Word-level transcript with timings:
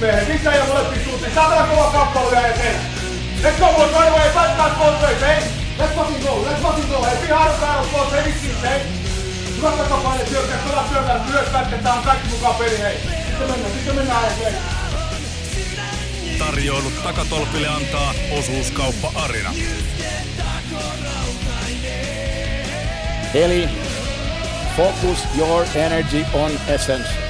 Mehän 0.00 0.26
sisään 0.26 0.58
ja 0.58 0.64
molempiin 0.64 1.04
suuntiin. 1.04 1.34
Saatana 1.34 1.66
kova 1.66 1.90
kappale 1.90 2.30
vielä 2.30 2.46
eteen. 2.46 2.80
Let's 3.42 3.60
go 3.60 3.66
boys, 3.66 3.92
right 3.92 4.08
away. 4.08 4.30
Back 4.56 4.78
both 4.78 5.02
ways, 5.02 5.20
hey. 5.20 5.42
Let's 5.78 5.94
fucking 5.94 6.22
go, 6.22 6.44
let's 6.44 6.62
fucking 6.62 6.88
go. 6.88 7.04
Hey, 7.04 7.26
be 7.26 7.34
hard 7.34 7.60
battle 7.60 7.90
boys, 7.92 8.12
hey, 8.12 8.24
vitsi, 8.24 8.56
hey. 8.62 8.80
Hyvä 9.56 9.70
takapaine, 9.70 10.26
syökkää, 10.26 10.58
pelaa 10.68 10.88
syökkää, 10.92 11.20
myös 11.30 11.48
pätketään, 11.48 11.98
on 11.98 12.04
kaikki 12.04 12.28
mukaan 12.28 12.54
peli, 12.54 12.78
hei. 12.78 12.96
Sitten 13.26 13.50
mennään, 13.50 13.72
sitten 13.72 13.94
mennään 13.94 14.24
eteen. 14.32 14.54
Tarjoilut 16.38 17.02
takatolpille 17.02 17.68
antaa 17.68 18.14
osuuskauppa 18.38 19.12
Arina. 19.14 19.54
Eli 23.34 23.68
focus 24.76 25.18
your 25.38 25.66
energy 25.74 26.24
on 26.32 26.50
essence. 26.68 27.29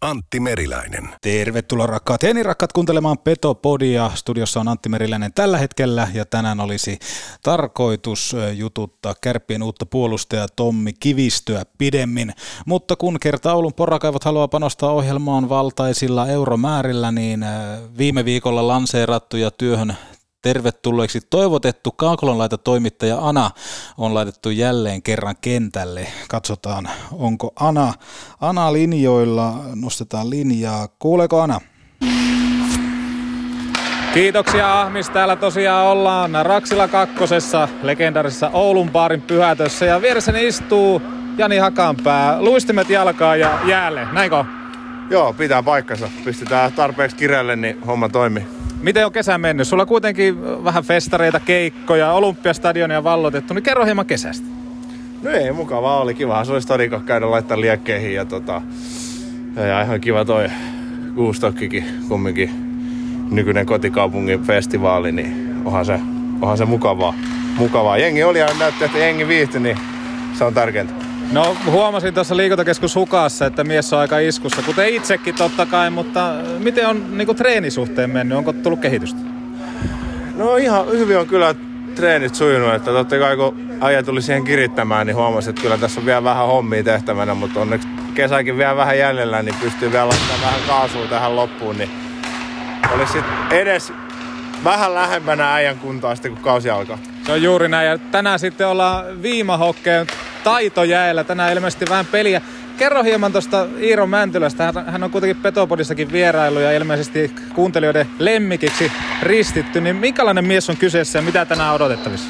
Antti 0.00 0.40
Meriläinen. 0.40 1.08
Tervetuloa 1.20 1.86
rakkaat 1.86 2.22
Heni 2.22 2.42
rakkaat 2.42 2.72
kuuntelemaan 2.72 3.18
Petopodia. 3.18 4.10
Studiossa 4.14 4.60
on 4.60 4.68
Antti 4.68 4.88
Meriläinen 4.88 5.32
tällä 5.32 5.58
hetkellä 5.58 6.08
ja 6.14 6.24
tänään 6.24 6.60
olisi 6.60 6.98
tarkoitus 7.42 8.36
jututtaa 8.54 9.14
kärppien 9.20 9.62
uutta 9.62 9.86
puolustajaa 9.86 10.46
Tommi 10.56 10.92
Kivistöä 10.92 11.62
pidemmin. 11.78 12.34
Mutta 12.66 12.96
kun 12.96 13.20
kerta 13.20 13.54
Oulun 13.54 13.74
porakaivot 13.74 14.24
haluaa 14.24 14.48
panostaa 14.48 14.92
ohjelmaan 14.92 15.48
valtaisilla 15.48 16.26
euromäärillä, 16.26 17.12
niin 17.12 17.44
viime 17.98 18.24
viikolla 18.24 18.68
lanseerattu 18.68 19.36
ja 19.36 19.50
työhön 19.50 19.96
tervetulleeksi 20.42 21.20
toivotettu 21.30 21.90
Kaakolonlaita 21.90 22.58
toimittaja 22.58 23.18
Ana 23.20 23.50
on 23.98 24.14
laitettu 24.14 24.50
jälleen 24.50 25.02
kerran 25.02 25.34
kentälle. 25.40 26.06
Katsotaan, 26.28 26.88
onko 27.12 27.52
Ana, 27.60 27.92
Ana 28.40 28.72
linjoilla, 28.72 29.54
nostetaan 29.74 30.30
linjaa. 30.30 30.88
Kuuleeko 30.98 31.40
Ana? 31.40 31.60
Kiitoksia 34.14 34.80
Ahmis, 34.80 35.10
täällä 35.10 35.36
tosiaan 35.36 35.86
ollaan 35.86 36.30
Raksila 36.42 36.88
kakkosessa, 36.88 37.68
legendaarisessa 37.82 38.50
Oulun 38.52 38.90
baarin 38.90 39.22
pyhätössä 39.22 39.84
ja 39.84 40.02
vieressäni 40.02 40.46
istuu 40.46 41.02
Jani 41.38 41.58
Hakanpää, 41.58 42.42
luistimet 42.42 42.90
jalkaa 42.90 43.36
ja 43.36 43.58
jäälle, 43.66 44.06
näinkö? 44.12 44.44
Joo, 45.10 45.32
pitää 45.32 45.62
paikkansa. 45.62 46.10
Pistetään 46.24 46.72
tarpeeksi 46.72 47.16
kireelle, 47.16 47.56
niin 47.56 47.82
homma 47.82 48.08
toimii. 48.08 48.57
Miten 48.82 49.06
on 49.06 49.12
kesä 49.12 49.38
mennyt? 49.38 49.68
Sulla 49.68 49.86
kuitenkin 49.86 50.64
vähän 50.64 50.84
festareita, 50.84 51.40
keikkoja, 51.40 52.12
olympiastadionia 52.12 53.04
vallotettu, 53.04 53.54
niin 53.54 53.62
kerro 53.62 53.84
hieman 53.84 54.06
kesästä. 54.06 54.46
No 55.22 55.30
ei, 55.30 55.52
mukavaa 55.52 56.00
oli. 56.00 56.14
Kiva 56.14 56.44
se 56.44 56.52
oli 56.52 56.62
stadikko 56.62 57.00
käydä 57.00 57.30
laittaa 57.30 57.60
liekkeihin 57.60 58.14
ja 58.14 58.24
tota... 58.24 58.62
Ja 59.56 59.82
ihan 59.82 60.00
kiva 60.00 60.24
toi 60.24 60.48
Guustokkikin 61.14 61.84
kumminkin 62.08 62.50
nykyinen 63.30 63.66
kotikaupungin 63.66 64.42
festivaali, 64.42 65.12
niin 65.12 65.62
onhan 65.64 65.84
se, 65.84 66.00
onhan 66.40 66.58
se 66.58 66.64
mukavaa. 66.64 67.14
mukavaa. 67.58 67.98
Jengi 67.98 68.22
oli 68.22 68.38
ja 68.38 68.48
näytti, 68.58 68.84
että 68.84 68.98
jengi 68.98 69.28
viihtyi, 69.28 69.60
niin 69.60 69.78
se 70.38 70.44
on 70.44 70.54
tärkeintä. 70.54 71.07
No 71.32 71.56
huomasin 71.66 72.14
tuossa 72.14 72.36
liikuntakeskus 72.36 72.94
Hukassa, 72.94 73.46
että 73.46 73.64
mies 73.64 73.92
on 73.92 73.98
aika 73.98 74.18
iskussa, 74.18 74.62
kuten 74.62 74.88
itsekin 74.88 75.34
totta 75.34 75.66
kai, 75.66 75.90
mutta 75.90 76.34
miten 76.58 76.88
on 76.88 77.18
niinku 77.18 77.34
treenisuhteen 77.34 78.10
mennyt? 78.10 78.38
Onko 78.38 78.52
tullut 78.52 78.80
kehitystä? 78.80 79.20
No 80.36 80.56
ihan 80.56 80.86
hyvin 80.88 81.18
on 81.18 81.26
kyllä 81.26 81.54
treenit 81.94 82.34
sujunut, 82.34 82.74
että 82.74 82.90
totta 82.90 83.18
kai 83.18 83.36
kun 83.36 83.60
äijä 83.80 84.02
tuli 84.02 84.22
siihen 84.22 84.44
kirittämään, 84.44 85.06
niin 85.06 85.16
huomasin, 85.16 85.50
että 85.50 85.62
kyllä 85.62 85.78
tässä 85.78 86.00
on 86.00 86.06
vielä 86.06 86.24
vähän 86.24 86.46
hommia 86.46 86.84
tehtävänä, 86.84 87.34
mutta 87.34 87.60
onneksi 87.60 87.88
kesäkin 88.14 88.56
vielä 88.56 88.76
vähän 88.76 88.98
jäljellä, 88.98 89.42
niin 89.42 89.54
pystyy 89.60 89.92
vielä 89.92 90.08
laittamaan 90.08 90.40
vähän 90.42 90.60
kaasua 90.66 91.06
tähän 91.06 91.36
loppuun, 91.36 91.78
niin 91.78 91.90
olisi 92.94 93.12
sit 93.12 93.24
edes 93.50 93.92
vähän 94.64 94.94
lähempänä 94.94 95.54
äijän 95.54 95.78
kuntoa 95.78 96.14
sitten, 96.14 96.32
kun 96.32 96.42
kausi 96.42 96.70
alkaa. 96.70 96.98
Se 97.26 97.32
on 97.32 97.42
juuri 97.42 97.68
näin. 97.68 97.88
Ja 97.88 97.98
tänään 97.98 98.38
sitten 98.38 98.68
ollaan 98.68 99.22
viimahokkeen 99.22 100.06
taitojäällä. 100.48 101.24
Tänään 101.24 101.52
ilmeisesti 101.52 101.84
vähän 101.88 102.06
peliä. 102.06 102.40
Kerro 102.78 103.02
hieman 103.02 103.32
tuosta 103.32 103.66
Iiro 103.80 104.06
Mäntylästä. 104.06 104.72
Hän 104.86 105.02
on 105.02 105.10
kuitenkin 105.10 105.42
Petopodissakin 105.42 106.12
vierailu 106.12 106.58
ja 106.58 106.72
ilmeisesti 106.72 107.32
kuuntelijoiden 107.54 108.06
lemmikiksi 108.18 108.92
ristitty. 109.22 109.80
Niin 109.80 109.96
minkälainen 109.96 110.44
mies 110.44 110.70
on 110.70 110.76
kyseessä 110.76 111.18
ja 111.18 111.22
mitä 111.22 111.44
tänään 111.44 111.74
odotettavissa? 111.74 112.28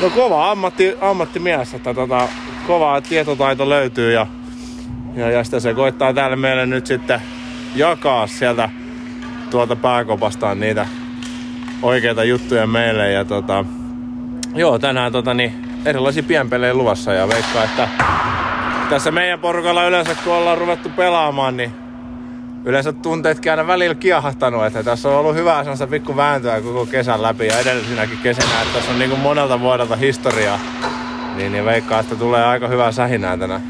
No 0.00 0.10
kova 0.10 0.50
ammatti, 0.50 0.94
ammattimies, 1.00 1.74
että 1.74 1.94
tota, 1.94 2.28
kova 2.66 3.00
tietotaito 3.00 3.68
löytyy 3.68 4.12
ja, 4.12 4.26
ja, 5.16 5.30
ja 5.30 5.44
sitä 5.44 5.60
se 5.60 5.74
koittaa 5.74 6.12
täällä 6.12 6.36
meille 6.36 6.66
nyt 6.66 6.86
sitten 6.86 7.20
jakaa 7.76 8.26
sieltä 8.26 8.70
tuolta 9.50 9.76
pääkopastaan 9.76 10.60
niitä 10.60 10.86
oikeita 11.82 12.24
juttuja 12.24 12.66
meille. 12.66 13.12
Ja 13.12 13.24
tota, 13.24 13.64
joo, 14.54 14.78
tänään 14.78 15.12
tota, 15.12 15.34
niin, 15.34 15.73
erilaisia 15.84 16.22
pienpelejä 16.22 16.74
luvassa 16.74 17.12
ja 17.12 17.28
veikkaa, 17.28 17.64
että 17.64 17.88
tässä 18.90 19.10
meidän 19.10 19.40
porukalla 19.40 19.86
yleensä 19.86 20.16
kun 20.24 20.32
ollaan 20.32 20.58
ruvettu 20.58 20.88
pelaamaan, 20.88 21.56
niin 21.56 21.72
yleensä 22.64 22.92
tunteetkin 22.92 23.52
aina 23.52 23.66
välillä 23.66 23.94
kiahahtanut, 23.94 24.66
että 24.66 24.82
tässä 24.82 25.08
on 25.08 25.16
ollut 25.16 25.34
hyvää 25.34 25.62
sellaista 25.62 25.86
pikku 25.86 26.16
vääntöä 26.16 26.60
koko 26.60 26.86
kesän 26.86 27.22
läpi 27.22 27.46
ja 27.46 27.58
edellisinäkin 27.58 28.18
kesänä, 28.18 28.62
että 28.62 28.74
tässä 28.74 28.92
on 28.92 28.98
niin 28.98 29.10
kuin 29.10 29.20
monelta 29.20 29.60
vuodelta 29.60 29.96
historiaa. 29.96 30.58
Niin, 31.36 31.52
niin 31.52 31.64
veikkaa, 31.64 32.00
että 32.00 32.16
tulee 32.16 32.44
aika 32.44 32.68
hyvää 32.68 32.92
sähinää 32.92 33.36
tänään. 33.36 33.62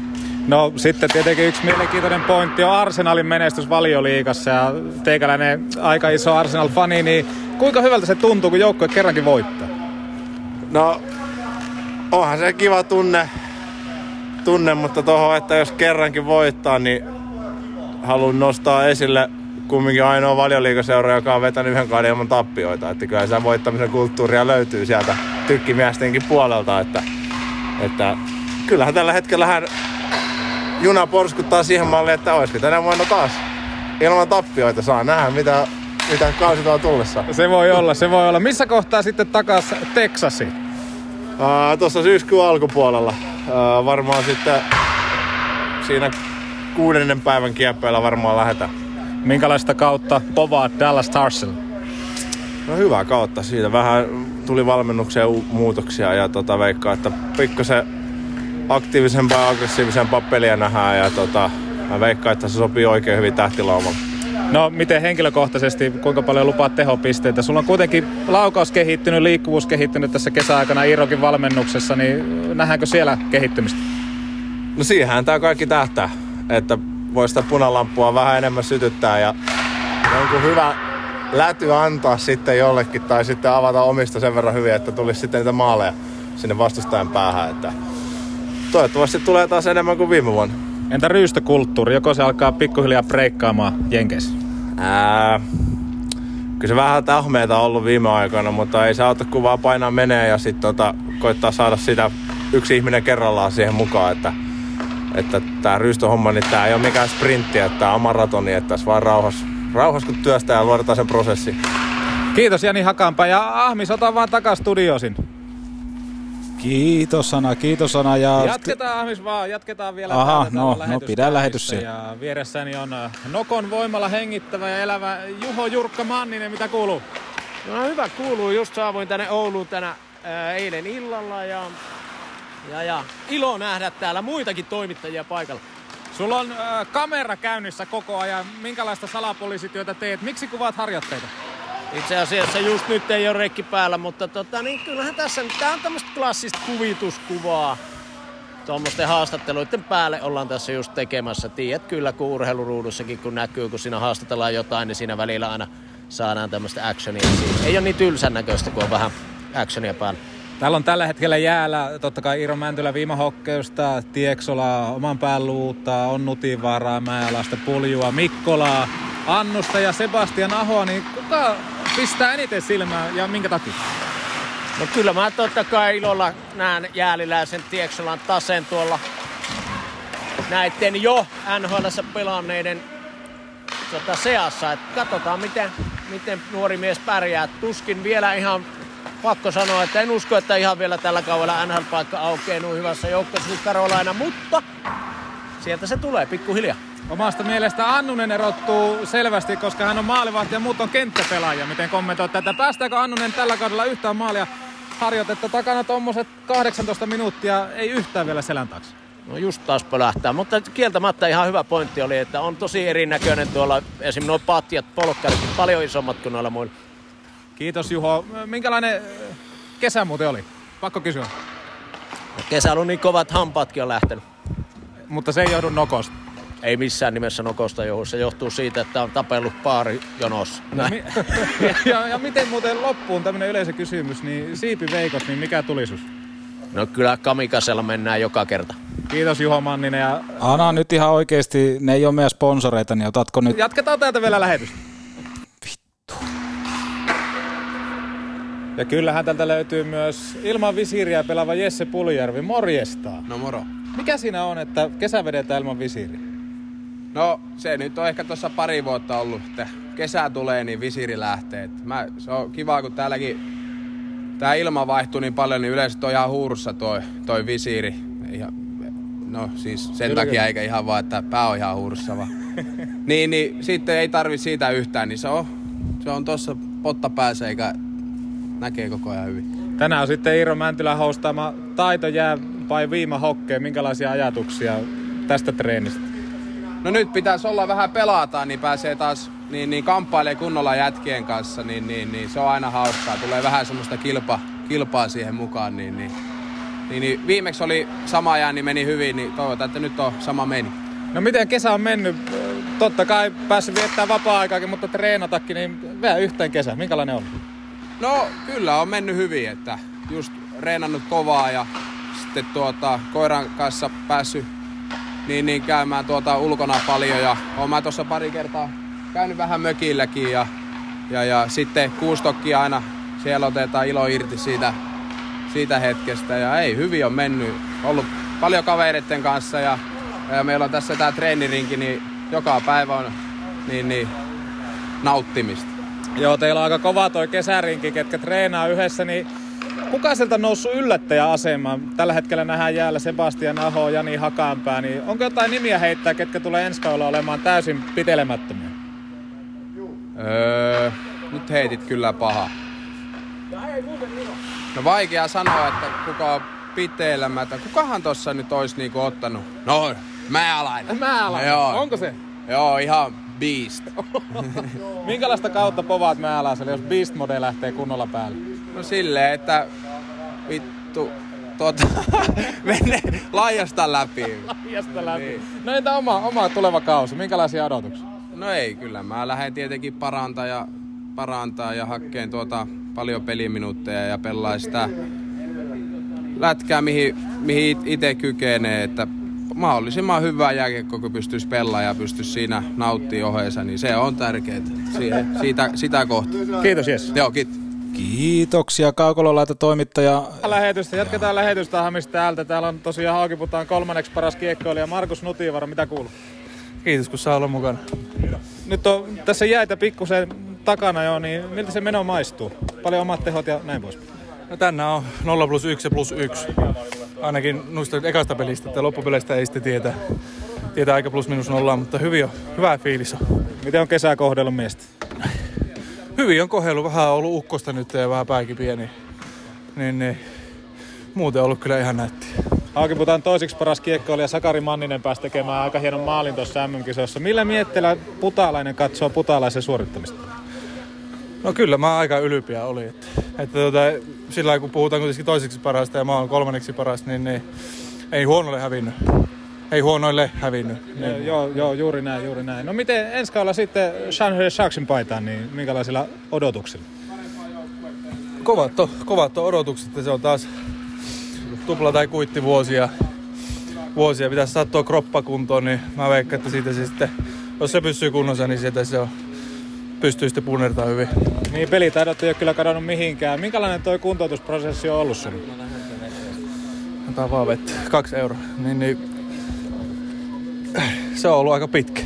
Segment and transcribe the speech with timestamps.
[0.47, 7.03] No sitten tietenkin yksi mielenkiintoinen pointti on Arsenalin menestys valioliigassa ja teikäläinen aika iso Arsenal-fani,
[7.03, 7.25] niin
[7.57, 9.67] kuinka hyvältä se tuntuu, kun joukkue kerrankin voittaa?
[10.71, 11.01] No,
[12.15, 13.29] onhan se kiva tunne,
[14.45, 17.03] tunne mutta tuohon, että jos kerrankin voittaa, niin
[18.03, 19.29] haluan nostaa esille
[19.67, 22.89] kumminkin ainoa valioliikaseura, joka on vetänyt yhden kauden ilman tappioita.
[22.89, 25.15] Että kyllä se voittamisen kulttuuria löytyy sieltä
[25.47, 26.79] tykkimiestenkin puolelta.
[26.79, 27.03] Että,
[27.81, 28.17] että
[28.67, 29.65] kyllähän tällä hetkellä hän
[30.81, 33.31] juna porskuttaa siihen malliin, että olisiko tänä vuonna taas
[34.01, 34.81] ilman tappioita.
[34.81, 35.67] Saa nähdä, mitä,
[36.11, 37.23] mitä kausi tuo tullessa.
[37.31, 38.39] Se voi olla, se voi olla.
[38.39, 40.47] Missä kohtaa sitten takas Texasi?
[41.79, 43.13] Tuossa syyskuun alkupuolella.
[43.47, 44.61] Uh, varmaan sitten
[45.87, 46.11] siinä
[46.75, 48.69] kuudennen päivän kieppeillä varmaan lähdetään.
[49.23, 51.53] Minkälaista kautta povaa Dallas Starsilla?
[52.67, 53.43] No hyvää kautta.
[53.43, 54.05] Siitä vähän
[54.45, 57.87] tuli valmennuksia muutoksia ja tota, veikkaa, että pikkasen
[58.69, 61.49] aktiivisempaa ja aggressiivisempaa peliä nähdään ja tota,
[61.89, 64.14] mä veikkaan, että se sopii oikein hyvin tähtilaumalle.
[64.55, 67.41] No miten henkilökohtaisesti, kuinka paljon lupaat tehopisteitä?
[67.41, 72.23] Sulla on kuitenkin laukaus kehittynyt, liikkuvuus kehittynyt tässä kesäaikana Iirokin valmennuksessa, niin
[72.57, 73.79] nähdäänkö siellä kehittymistä?
[74.77, 76.09] No siihenhän tää kaikki tähtää,
[76.49, 76.77] että
[77.13, 79.35] voi sitä punalampua vähän enemmän sytyttää ja
[80.19, 80.75] jonkun hyvä
[81.31, 85.51] läty antaa sitten jollekin tai sitten avata omista sen verran hyvin, että tulisi sitten niitä
[85.51, 85.93] maaleja
[86.35, 87.49] sinne vastustajan päähän.
[87.49, 87.73] Että
[88.71, 90.55] toivottavasti tulee taas enemmän kuin viime vuonna.
[90.91, 91.93] Entä ryystökulttuuri?
[91.93, 94.44] Joko se alkaa pikkuhiljaa breikkaamaan Jenkeissä?
[94.77, 95.39] Ää,
[96.59, 100.27] kyllä se vähän tahmeita ollut viime aikoina, mutta ei se auta kun vaan painaa menee
[100.27, 102.11] ja sitten tota, koittaa saada sitä
[102.53, 104.33] yksi ihminen kerrallaan siihen mukaan, että
[105.15, 108.85] että tämä ryystöhomma, niin tämä ei ole mikään sprintti, että tämä on maratoni, että tässä
[108.85, 111.55] vaan rauhassa, rauhassa kun työstää ja luodetaan sen prosessi.
[112.35, 115.15] Kiitos Jani Hakanpää ja Ahmis, ota vaan takas studiosin.
[116.61, 118.17] Kiitos sana, kiitos sana.
[118.17, 118.43] Ja...
[118.45, 120.21] Jatketaan Ahmis vaan, jatketaan vielä.
[120.21, 125.65] Aha, no, no pidä lähetys Ja vieressäni on äh, Nokon voimalla hengittävä ja elävä Juho
[125.65, 127.01] Jurkka Manninen, mitä kuuluu?
[127.67, 131.63] No hyvä kuuluu, just saavuin tänne Ouluun tänä ää, äh, eilen illalla ja,
[132.71, 135.61] ja, ja ilo nähdä täällä muitakin toimittajia paikalla.
[136.17, 138.45] Sulla on äh, kamera käynnissä koko ajan.
[138.61, 140.21] Minkälaista salapoliisityötä teet?
[140.21, 141.27] Miksi kuvaat harjoitteita?
[141.95, 145.79] Itse asiassa just nyt ei ole rekki päällä, mutta tota, niin kyllähän tässä tää on
[145.79, 147.77] tämmöistä klassista kuvituskuvaa.
[148.65, 151.49] Tuommoisten haastatteluiden päälle ollaan tässä just tekemässä.
[151.49, 155.67] Tiedät kyllä, kun urheiluruudussakin kun näkyy, kun siinä haastatellaan jotain, niin siinä välillä aina
[156.09, 157.21] saadaan tämmöistä actionia.
[157.21, 157.65] Siinä.
[157.65, 159.11] Ei ole niin tylsän näköistä, kun on vähän
[159.53, 160.19] actionia päällä.
[160.59, 166.25] Täällä on tällä hetkellä jäällä totta kai Iiro Mäntylä viimahokkeusta, Tieksola, oman pään luutta, on
[166.25, 168.87] Nutivaaraa, Määlasta, Puljua, Mikkolaa,
[169.27, 171.55] Annusta ja Sebastian Ahoa, niin kuka
[171.95, 173.73] pistää eniten silmää ja minkä takia?
[174.79, 178.99] No kyllä mä totta kai ilolla näen Jääliläisen Tieksolan tasen tuolla
[180.49, 181.27] näiden jo
[181.59, 182.83] nhl pelanneiden
[183.91, 184.71] tota, seassa.
[184.71, 185.71] Et katsotaan miten,
[186.09, 187.47] miten nuori mies pärjää.
[187.47, 188.65] Tuskin vielä ihan
[189.23, 194.13] pakko sanoa, että en usko, että ihan vielä tällä kaudella NHL-paikka aukeaa hyvässä joukkueessa Karolaina,
[194.13, 194.61] mutta
[195.61, 196.94] sieltä se tulee pikkuhiljaa.
[197.09, 201.65] Omasta mielestä Annunen erottuu selvästi, koska hän on maalivahti ja muut on kenttäpelaaja.
[201.65, 202.53] Miten kommentoit tätä?
[202.53, 204.47] Päästääkö Annunen tällä kaudella yhtään maalia
[204.99, 208.95] harjoitetta takana tuommoiset 18 minuuttia, ei yhtään vielä selän taakse?
[209.27, 213.77] No just taas pölähtää, mutta kieltämättä ihan hyvä pointti oli, että on tosi erinäköinen tuolla
[213.77, 216.73] esimerkiksi nuo patjat, polkkarit, paljon isommat kuin noilla muilla.
[217.55, 218.25] Kiitos Juho.
[218.45, 219.01] Minkälainen
[219.79, 220.43] kesä muuten oli?
[220.81, 221.25] Pakko kysyä.
[222.49, 224.23] Kesä on niin kovat hampaatkin on lähtenyt.
[225.07, 226.24] Mutta se ei johdu nokosta.
[226.65, 228.05] Ei missään nimessä nokosta johdu.
[228.05, 230.63] Se johtuu siitä, että on tapellut paari jonossa.
[230.73, 231.03] No, mi-
[231.91, 235.99] ja, ja, miten muuten loppuun tämmöinen yleisökysymys, niin Siipi Veikos, niin mikä tulisus?
[236.73, 238.75] No kyllä kamikasella mennään joka kerta.
[239.07, 239.99] Kiitos Juho Manninen.
[239.99, 240.21] Ja...
[240.39, 243.57] Ana nyt ihan oikeasti, ne ei ole meidän sponsoreita, niin otatko nyt...
[243.57, 244.77] Jatketaan täältä vielä lähetystä.
[248.77, 252.41] Ja kyllähän tältä löytyy myös ilman visiiriä pelaava Jesse Puljärvi.
[252.41, 253.09] Morjesta.
[253.27, 253.63] No moro.
[253.97, 256.24] Mikä siinä on, että kesä vedetään ilman visiiriä?
[257.15, 261.69] No se nyt on ehkä tuossa pari vuotta ollut, että kesä tulee, niin visiiri lähtee.
[261.83, 263.39] Mä, se on kiva, kun täälläkin
[264.39, 267.95] tää ilma vaihtuu niin paljon, niin yleensä on ihan huurussa toi, toi visiiri.
[268.31, 268.53] Ihan,
[269.27, 270.47] no siis sen kyllä, takia kyllä.
[270.47, 272.29] eikä ihan vaan, että pää on ihan huurussa vaan.
[273.05, 275.45] niin, niin sitten ei tarvi siitä yhtään, niin se on,
[275.99, 277.73] se on tossa potta päässä eikä
[278.59, 279.75] näkee koko ajan hyvin.
[279.77, 282.37] Tänään on sitten Iiro Mäntylä hostaama taito jää
[282.69, 283.63] vai viima hokkeen.
[283.63, 284.73] Minkälaisia ajatuksia
[285.27, 286.14] tästä treenistä?
[286.85, 291.63] No nyt pitäisi olla vähän pelata, niin pääsee taas niin, niin kamppailee kunnolla jätkien kanssa,
[291.63, 293.17] niin, niin, niin se on aina hauskaa.
[293.17, 294.39] Tulee vähän semmoista kilpa,
[294.69, 296.11] kilpaa siihen mukaan, niin, niin,
[296.89, 300.45] niin, niin viimeksi oli sama jää, niin meni hyvin, niin toivotaan, että nyt on sama
[300.45, 300.71] meni.
[301.13, 302.15] No miten kesä on mennyt?
[302.79, 306.75] Totta kai päässyt viettämään vapaa-aikaakin, mutta treenatakin, niin vielä yhteen kesä.
[306.75, 307.23] Minkälainen on?
[307.99, 311.65] No kyllä on mennyt hyvin, että just reenannut kovaa ja
[312.23, 314.45] sitten tuota, koiran kanssa päässyt
[315.27, 318.69] niin, niin käymään tuota ulkona paljon ja oon mä tuossa pari kertaa
[319.13, 320.47] käynyt vähän mökilläkin ja,
[321.09, 322.83] ja, ja sitten kuustokki aina
[323.23, 324.73] siellä otetaan ilo irti siitä,
[325.53, 327.55] siitä hetkestä ja ei, hyvin on mennyt.
[327.83, 328.05] Ollut
[328.41, 329.77] paljon kavereiden kanssa ja,
[330.31, 332.01] ja meillä on tässä tää treenirinki, niin
[332.31, 333.05] joka päivä on
[333.67, 334.07] niin, niin,
[335.03, 335.69] nauttimista.
[336.17, 339.27] Joo, teillä on aika kova toi kesärinki, ketkä treenaa yhdessä, niin
[339.91, 341.81] kuka sieltä noussut yllättäjäasemaan?
[341.97, 346.65] Tällä hetkellä nähdään jäällä Sebastian Aho, Jani Hakanpää, niin onko jotain nimiä heittää, ketkä tulee
[346.65, 348.69] ensi kaudella olemaan täysin pitelemättömiä?
[350.19, 350.91] Öö,
[351.31, 352.49] nyt heitit kyllä paha.
[354.75, 356.41] No vaikea sanoa, että kuka on
[356.75, 357.57] pitelemättä.
[357.57, 359.43] Kukahan tossa nyt olisi niinku ottanut?
[359.65, 359.95] No,
[360.29, 360.99] määläinen.
[360.99, 361.81] Määläinen, Joo.
[361.81, 362.13] onko se?
[362.47, 363.83] Joo, ihan Beast.
[365.05, 368.54] Minkälaista kautta povaat Mäläselle, jos Beast Mode lähtee kunnolla päälle?
[368.75, 369.67] No silleen, että
[370.49, 371.09] vittu,
[371.57, 371.87] tuota,
[372.63, 373.01] mene
[373.33, 374.25] laajasta läpi.
[374.47, 375.23] Laajasta läpi.
[375.23, 375.41] Niin.
[375.63, 378.05] No entä oma, oma tuleva kausi, minkälaisia odotuksia?
[378.35, 380.67] No ei, kyllä mä lähden tietenkin parantaa ja,
[381.15, 384.89] parantaa ja hakkeen tuota paljon peliminuutteja ja pelaa sitä
[386.37, 389.07] lätkää, mihin, mihin itse kykenee, että
[389.55, 394.61] mahdollisimman hyvää jääkiekkoa, kun pystyisi pelaamaan ja pystyisi siinä nauttimaan oheensa, niin se on tärkeää.
[395.41, 396.61] Siitä, sitä kohtaa.
[396.61, 397.11] Kiitos, Jes.
[397.15, 397.64] Joo, kiitos.
[397.95, 400.23] Kiitoksia Kaukololaita toimittaja.
[400.43, 402.45] Lähetystä, jatketaan lähetystä Hamis täältä.
[402.45, 405.67] Täällä on tosiaan Haukiputaan kolmanneksi paras kiekkoilija Markus Nutivara.
[405.67, 406.11] Mitä kuuluu?
[406.83, 407.77] Kiitos kun saa olla mukana.
[408.65, 410.29] Nyt on tässä jäitä pikkusen
[410.65, 412.51] takana jo, niin miltä se meno maistuu?
[412.83, 413.99] Paljon omat tehot ja näin pois.
[414.49, 416.47] No tänään on 0 plus 1 ja plus 1.
[417.21, 419.93] Ainakin noista ekasta pelistä, että loppupeleistä ei sitten tietä,
[420.73, 423.45] tietää aika plus minus nollaa, mutta hyvin on, hyvä fiilis on.
[423.65, 424.83] Miten on kesää kohdellut miestä?
[426.17, 428.89] Hyvin on kohdellut, vähän on ollut ukkosta nyt ja vähän pääkin pieni.
[429.75, 430.17] Niin, niin.
[431.13, 432.27] Muuten on ollut kyllä ihan nätti.
[432.75, 437.19] Haukiputaan toiseksi paras kiekkoilija Sakari Manninen pääsi tekemään aika hienon maalin tuossa MM-kisossa.
[437.19, 440.19] Millä mietteellä putalainen katsoo putalaisen suorittamista?
[441.43, 442.83] No kyllä mä aika ylpeä oli.
[442.83, 443.07] Että,
[443.39, 443.79] että tota,
[444.29, 447.43] sillä kun puhutaan kuitenkin toiseksi parasta ja mä oon kolmanneksi paras, niin, niin
[448.11, 448.93] ei huonolle hävinnyt.
[449.71, 450.99] Ei huonoille hävinnyt.
[450.99, 451.25] Niin.
[451.25, 452.65] Joo, joo, juuri näin, juuri näin.
[452.65, 456.85] No miten ensi kaudella sitten Shanghai Sharksin paitaan, niin minkälaisilla odotuksilla?
[458.43, 460.47] Kovat on, kovat on odotukset, että se on taas
[461.65, 462.89] tupla tai kuitti vuosia.
[463.95, 467.09] Vuosia pitäisi saattua kroppakuntoon, niin mä veikkaan, että siitä se sitten,
[467.59, 469.07] jos se pysyy kunnossa, niin sieltä se on,
[470.01, 471.07] pystyy sitten punnertamaan hyvin.
[471.51, 473.39] Niin, pelitaidot ei ole kyllä kadonnut mihinkään.
[473.39, 475.53] Minkälainen tuo kuntoutusprosessi on ollut sinulla?
[477.05, 477.71] Otetaan vaan vettä.
[477.91, 478.37] Kaksi euroa.
[478.57, 479.14] Niin, niin,
[481.15, 482.01] se on ollut aika pitkä.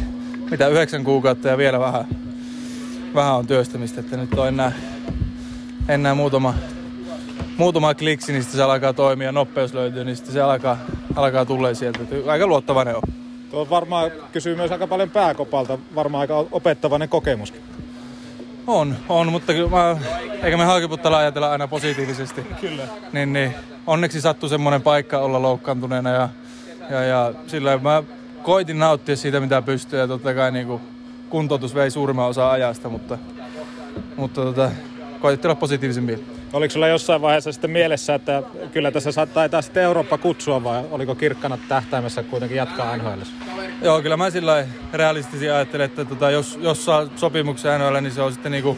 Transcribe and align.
Mitä 0.51 0.67
yhdeksän 0.67 1.03
kuukautta 1.03 1.47
ja 1.47 1.57
vielä 1.57 1.79
vähän, 1.79 2.05
vähän 3.15 3.35
on 3.35 3.47
työstämistä, 3.47 3.99
että 3.99 4.17
nyt 4.17 4.33
on 4.33 4.47
enää, 4.47 4.71
enää 5.87 6.15
muutama, 6.15 6.53
muutama 7.57 7.93
kliksi, 7.93 8.31
niin 8.31 8.43
se 8.43 8.63
alkaa 8.63 8.93
toimia, 8.93 9.31
nopeus 9.31 9.73
löytyy, 9.73 10.03
niin 10.03 10.17
se 10.17 10.41
alkaa, 10.41 10.77
alkaa 11.15 11.45
tulla 11.45 11.73
sieltä. 11.73 11.99
Aika 12.27 12.47
luottavainen 12.47 12.95
on. 12.95 13.01
Tuo 13.51 13.69
varmaan 13.69 14.11
kysyy 14.31 14.55
myös 14.55 14.71
aika 14.71 14.87
paljon 14.87 15.09
pääkopalta, 15.09 15.77
varmaan 15.95 16.21
aika 16.21 16.45
opettavainen 16.51 17.09
kokemuskin. 17.09 17.61
On, 18.67 18.95
on, 19.09 19.31
mutta 19.31 19.53
kyllä 19.53 19.69
mä, 19.69 19.97
eikä 20.43 20.57
me 20.57 20.63
Haakiputtalla 20.63 21.17
ajatella 21.17 21.51
aina 21.51 21.67
positiivisesti. 21.67 22.41
Kyllä. 22.61 22.83
Niin, 23.13 23.33
niin 23.33 23.55
onneksi 23.87 24.21
sattui 24.21 24.49
semmoinen 24.49 24.81
paikka 24.81 25.19
olla 25.19 25.41
loukkaantuneena 25.41 26.09
ja, 26.09 26.29
ja, 26.89 27.03
ja 27.03 27.33
sillä 27.47 27.77
mä 27.77 28.03
koitin 28.43 28.79
nauttia 28.79 29.15
siitä 29.15 29.39
mitä 29.39 29.61
pystyy 29.61 29.99
ja 29.99 30.07
totta 30.07 30.33
kai 30.33 30.51
niin 30.51 30.67
kuin 30.67 30.81
kuntoutus 31.29 31.75
vei 31.75 31.91
suurimman 31.91 32.27
osa 32.27 32.51
ajasta, 32.51 32.89
mutta, 32.89 33.17
mutta 34.17 34.41
tota, 34.41 34.71
koitettiin 35.21 35.49
olla 35.49 35.59
positiivisen 35.59 36.03
mielin. 36.03 36.25
Oliko 36.53 36.71
sulla 36.71 36.87
jossain 36.87 37.21
vaiheessa 37.21 37.51
sitten 37.51 37.71
mielessä, 37.71 38.15
että 38.15 38.43
kyllä 38.73 38.91
tässä 38.91 39.25
taitaa 39.25 39.61
sitten 39.61 39.83
Eurooppa 39.83 40.17
kutsua 40.17 40.63
vai 40.63 40.83
oliko 40.91 41.15
kirkkana 41.15 41.57
tähtäimessä 41.69 42.23
kuitenkin 42.23 42.57
jatkaa 42.57 42.97
NHL? 42.97 43.21
Joo, 43.81 44.01
kyllä 44.01 44.17
mä 44.17 44.29
sillä 44.29 44.65
realistisesti 44.93 45.49
ajattelen, 45.49 45.85
että 45.85 46.05
tota, 46.05 46.31
jos, 46.31 46.59
jos 46.61 46.85
saa 46.85 47.07
sopimuksen 47.15 47.79
NHL, 47.79 47.97
niin 48.01 48.11
se 48.11 48.21
on 48.21 48.33
sitten 48.33 48.51
niinku 48.51 48.77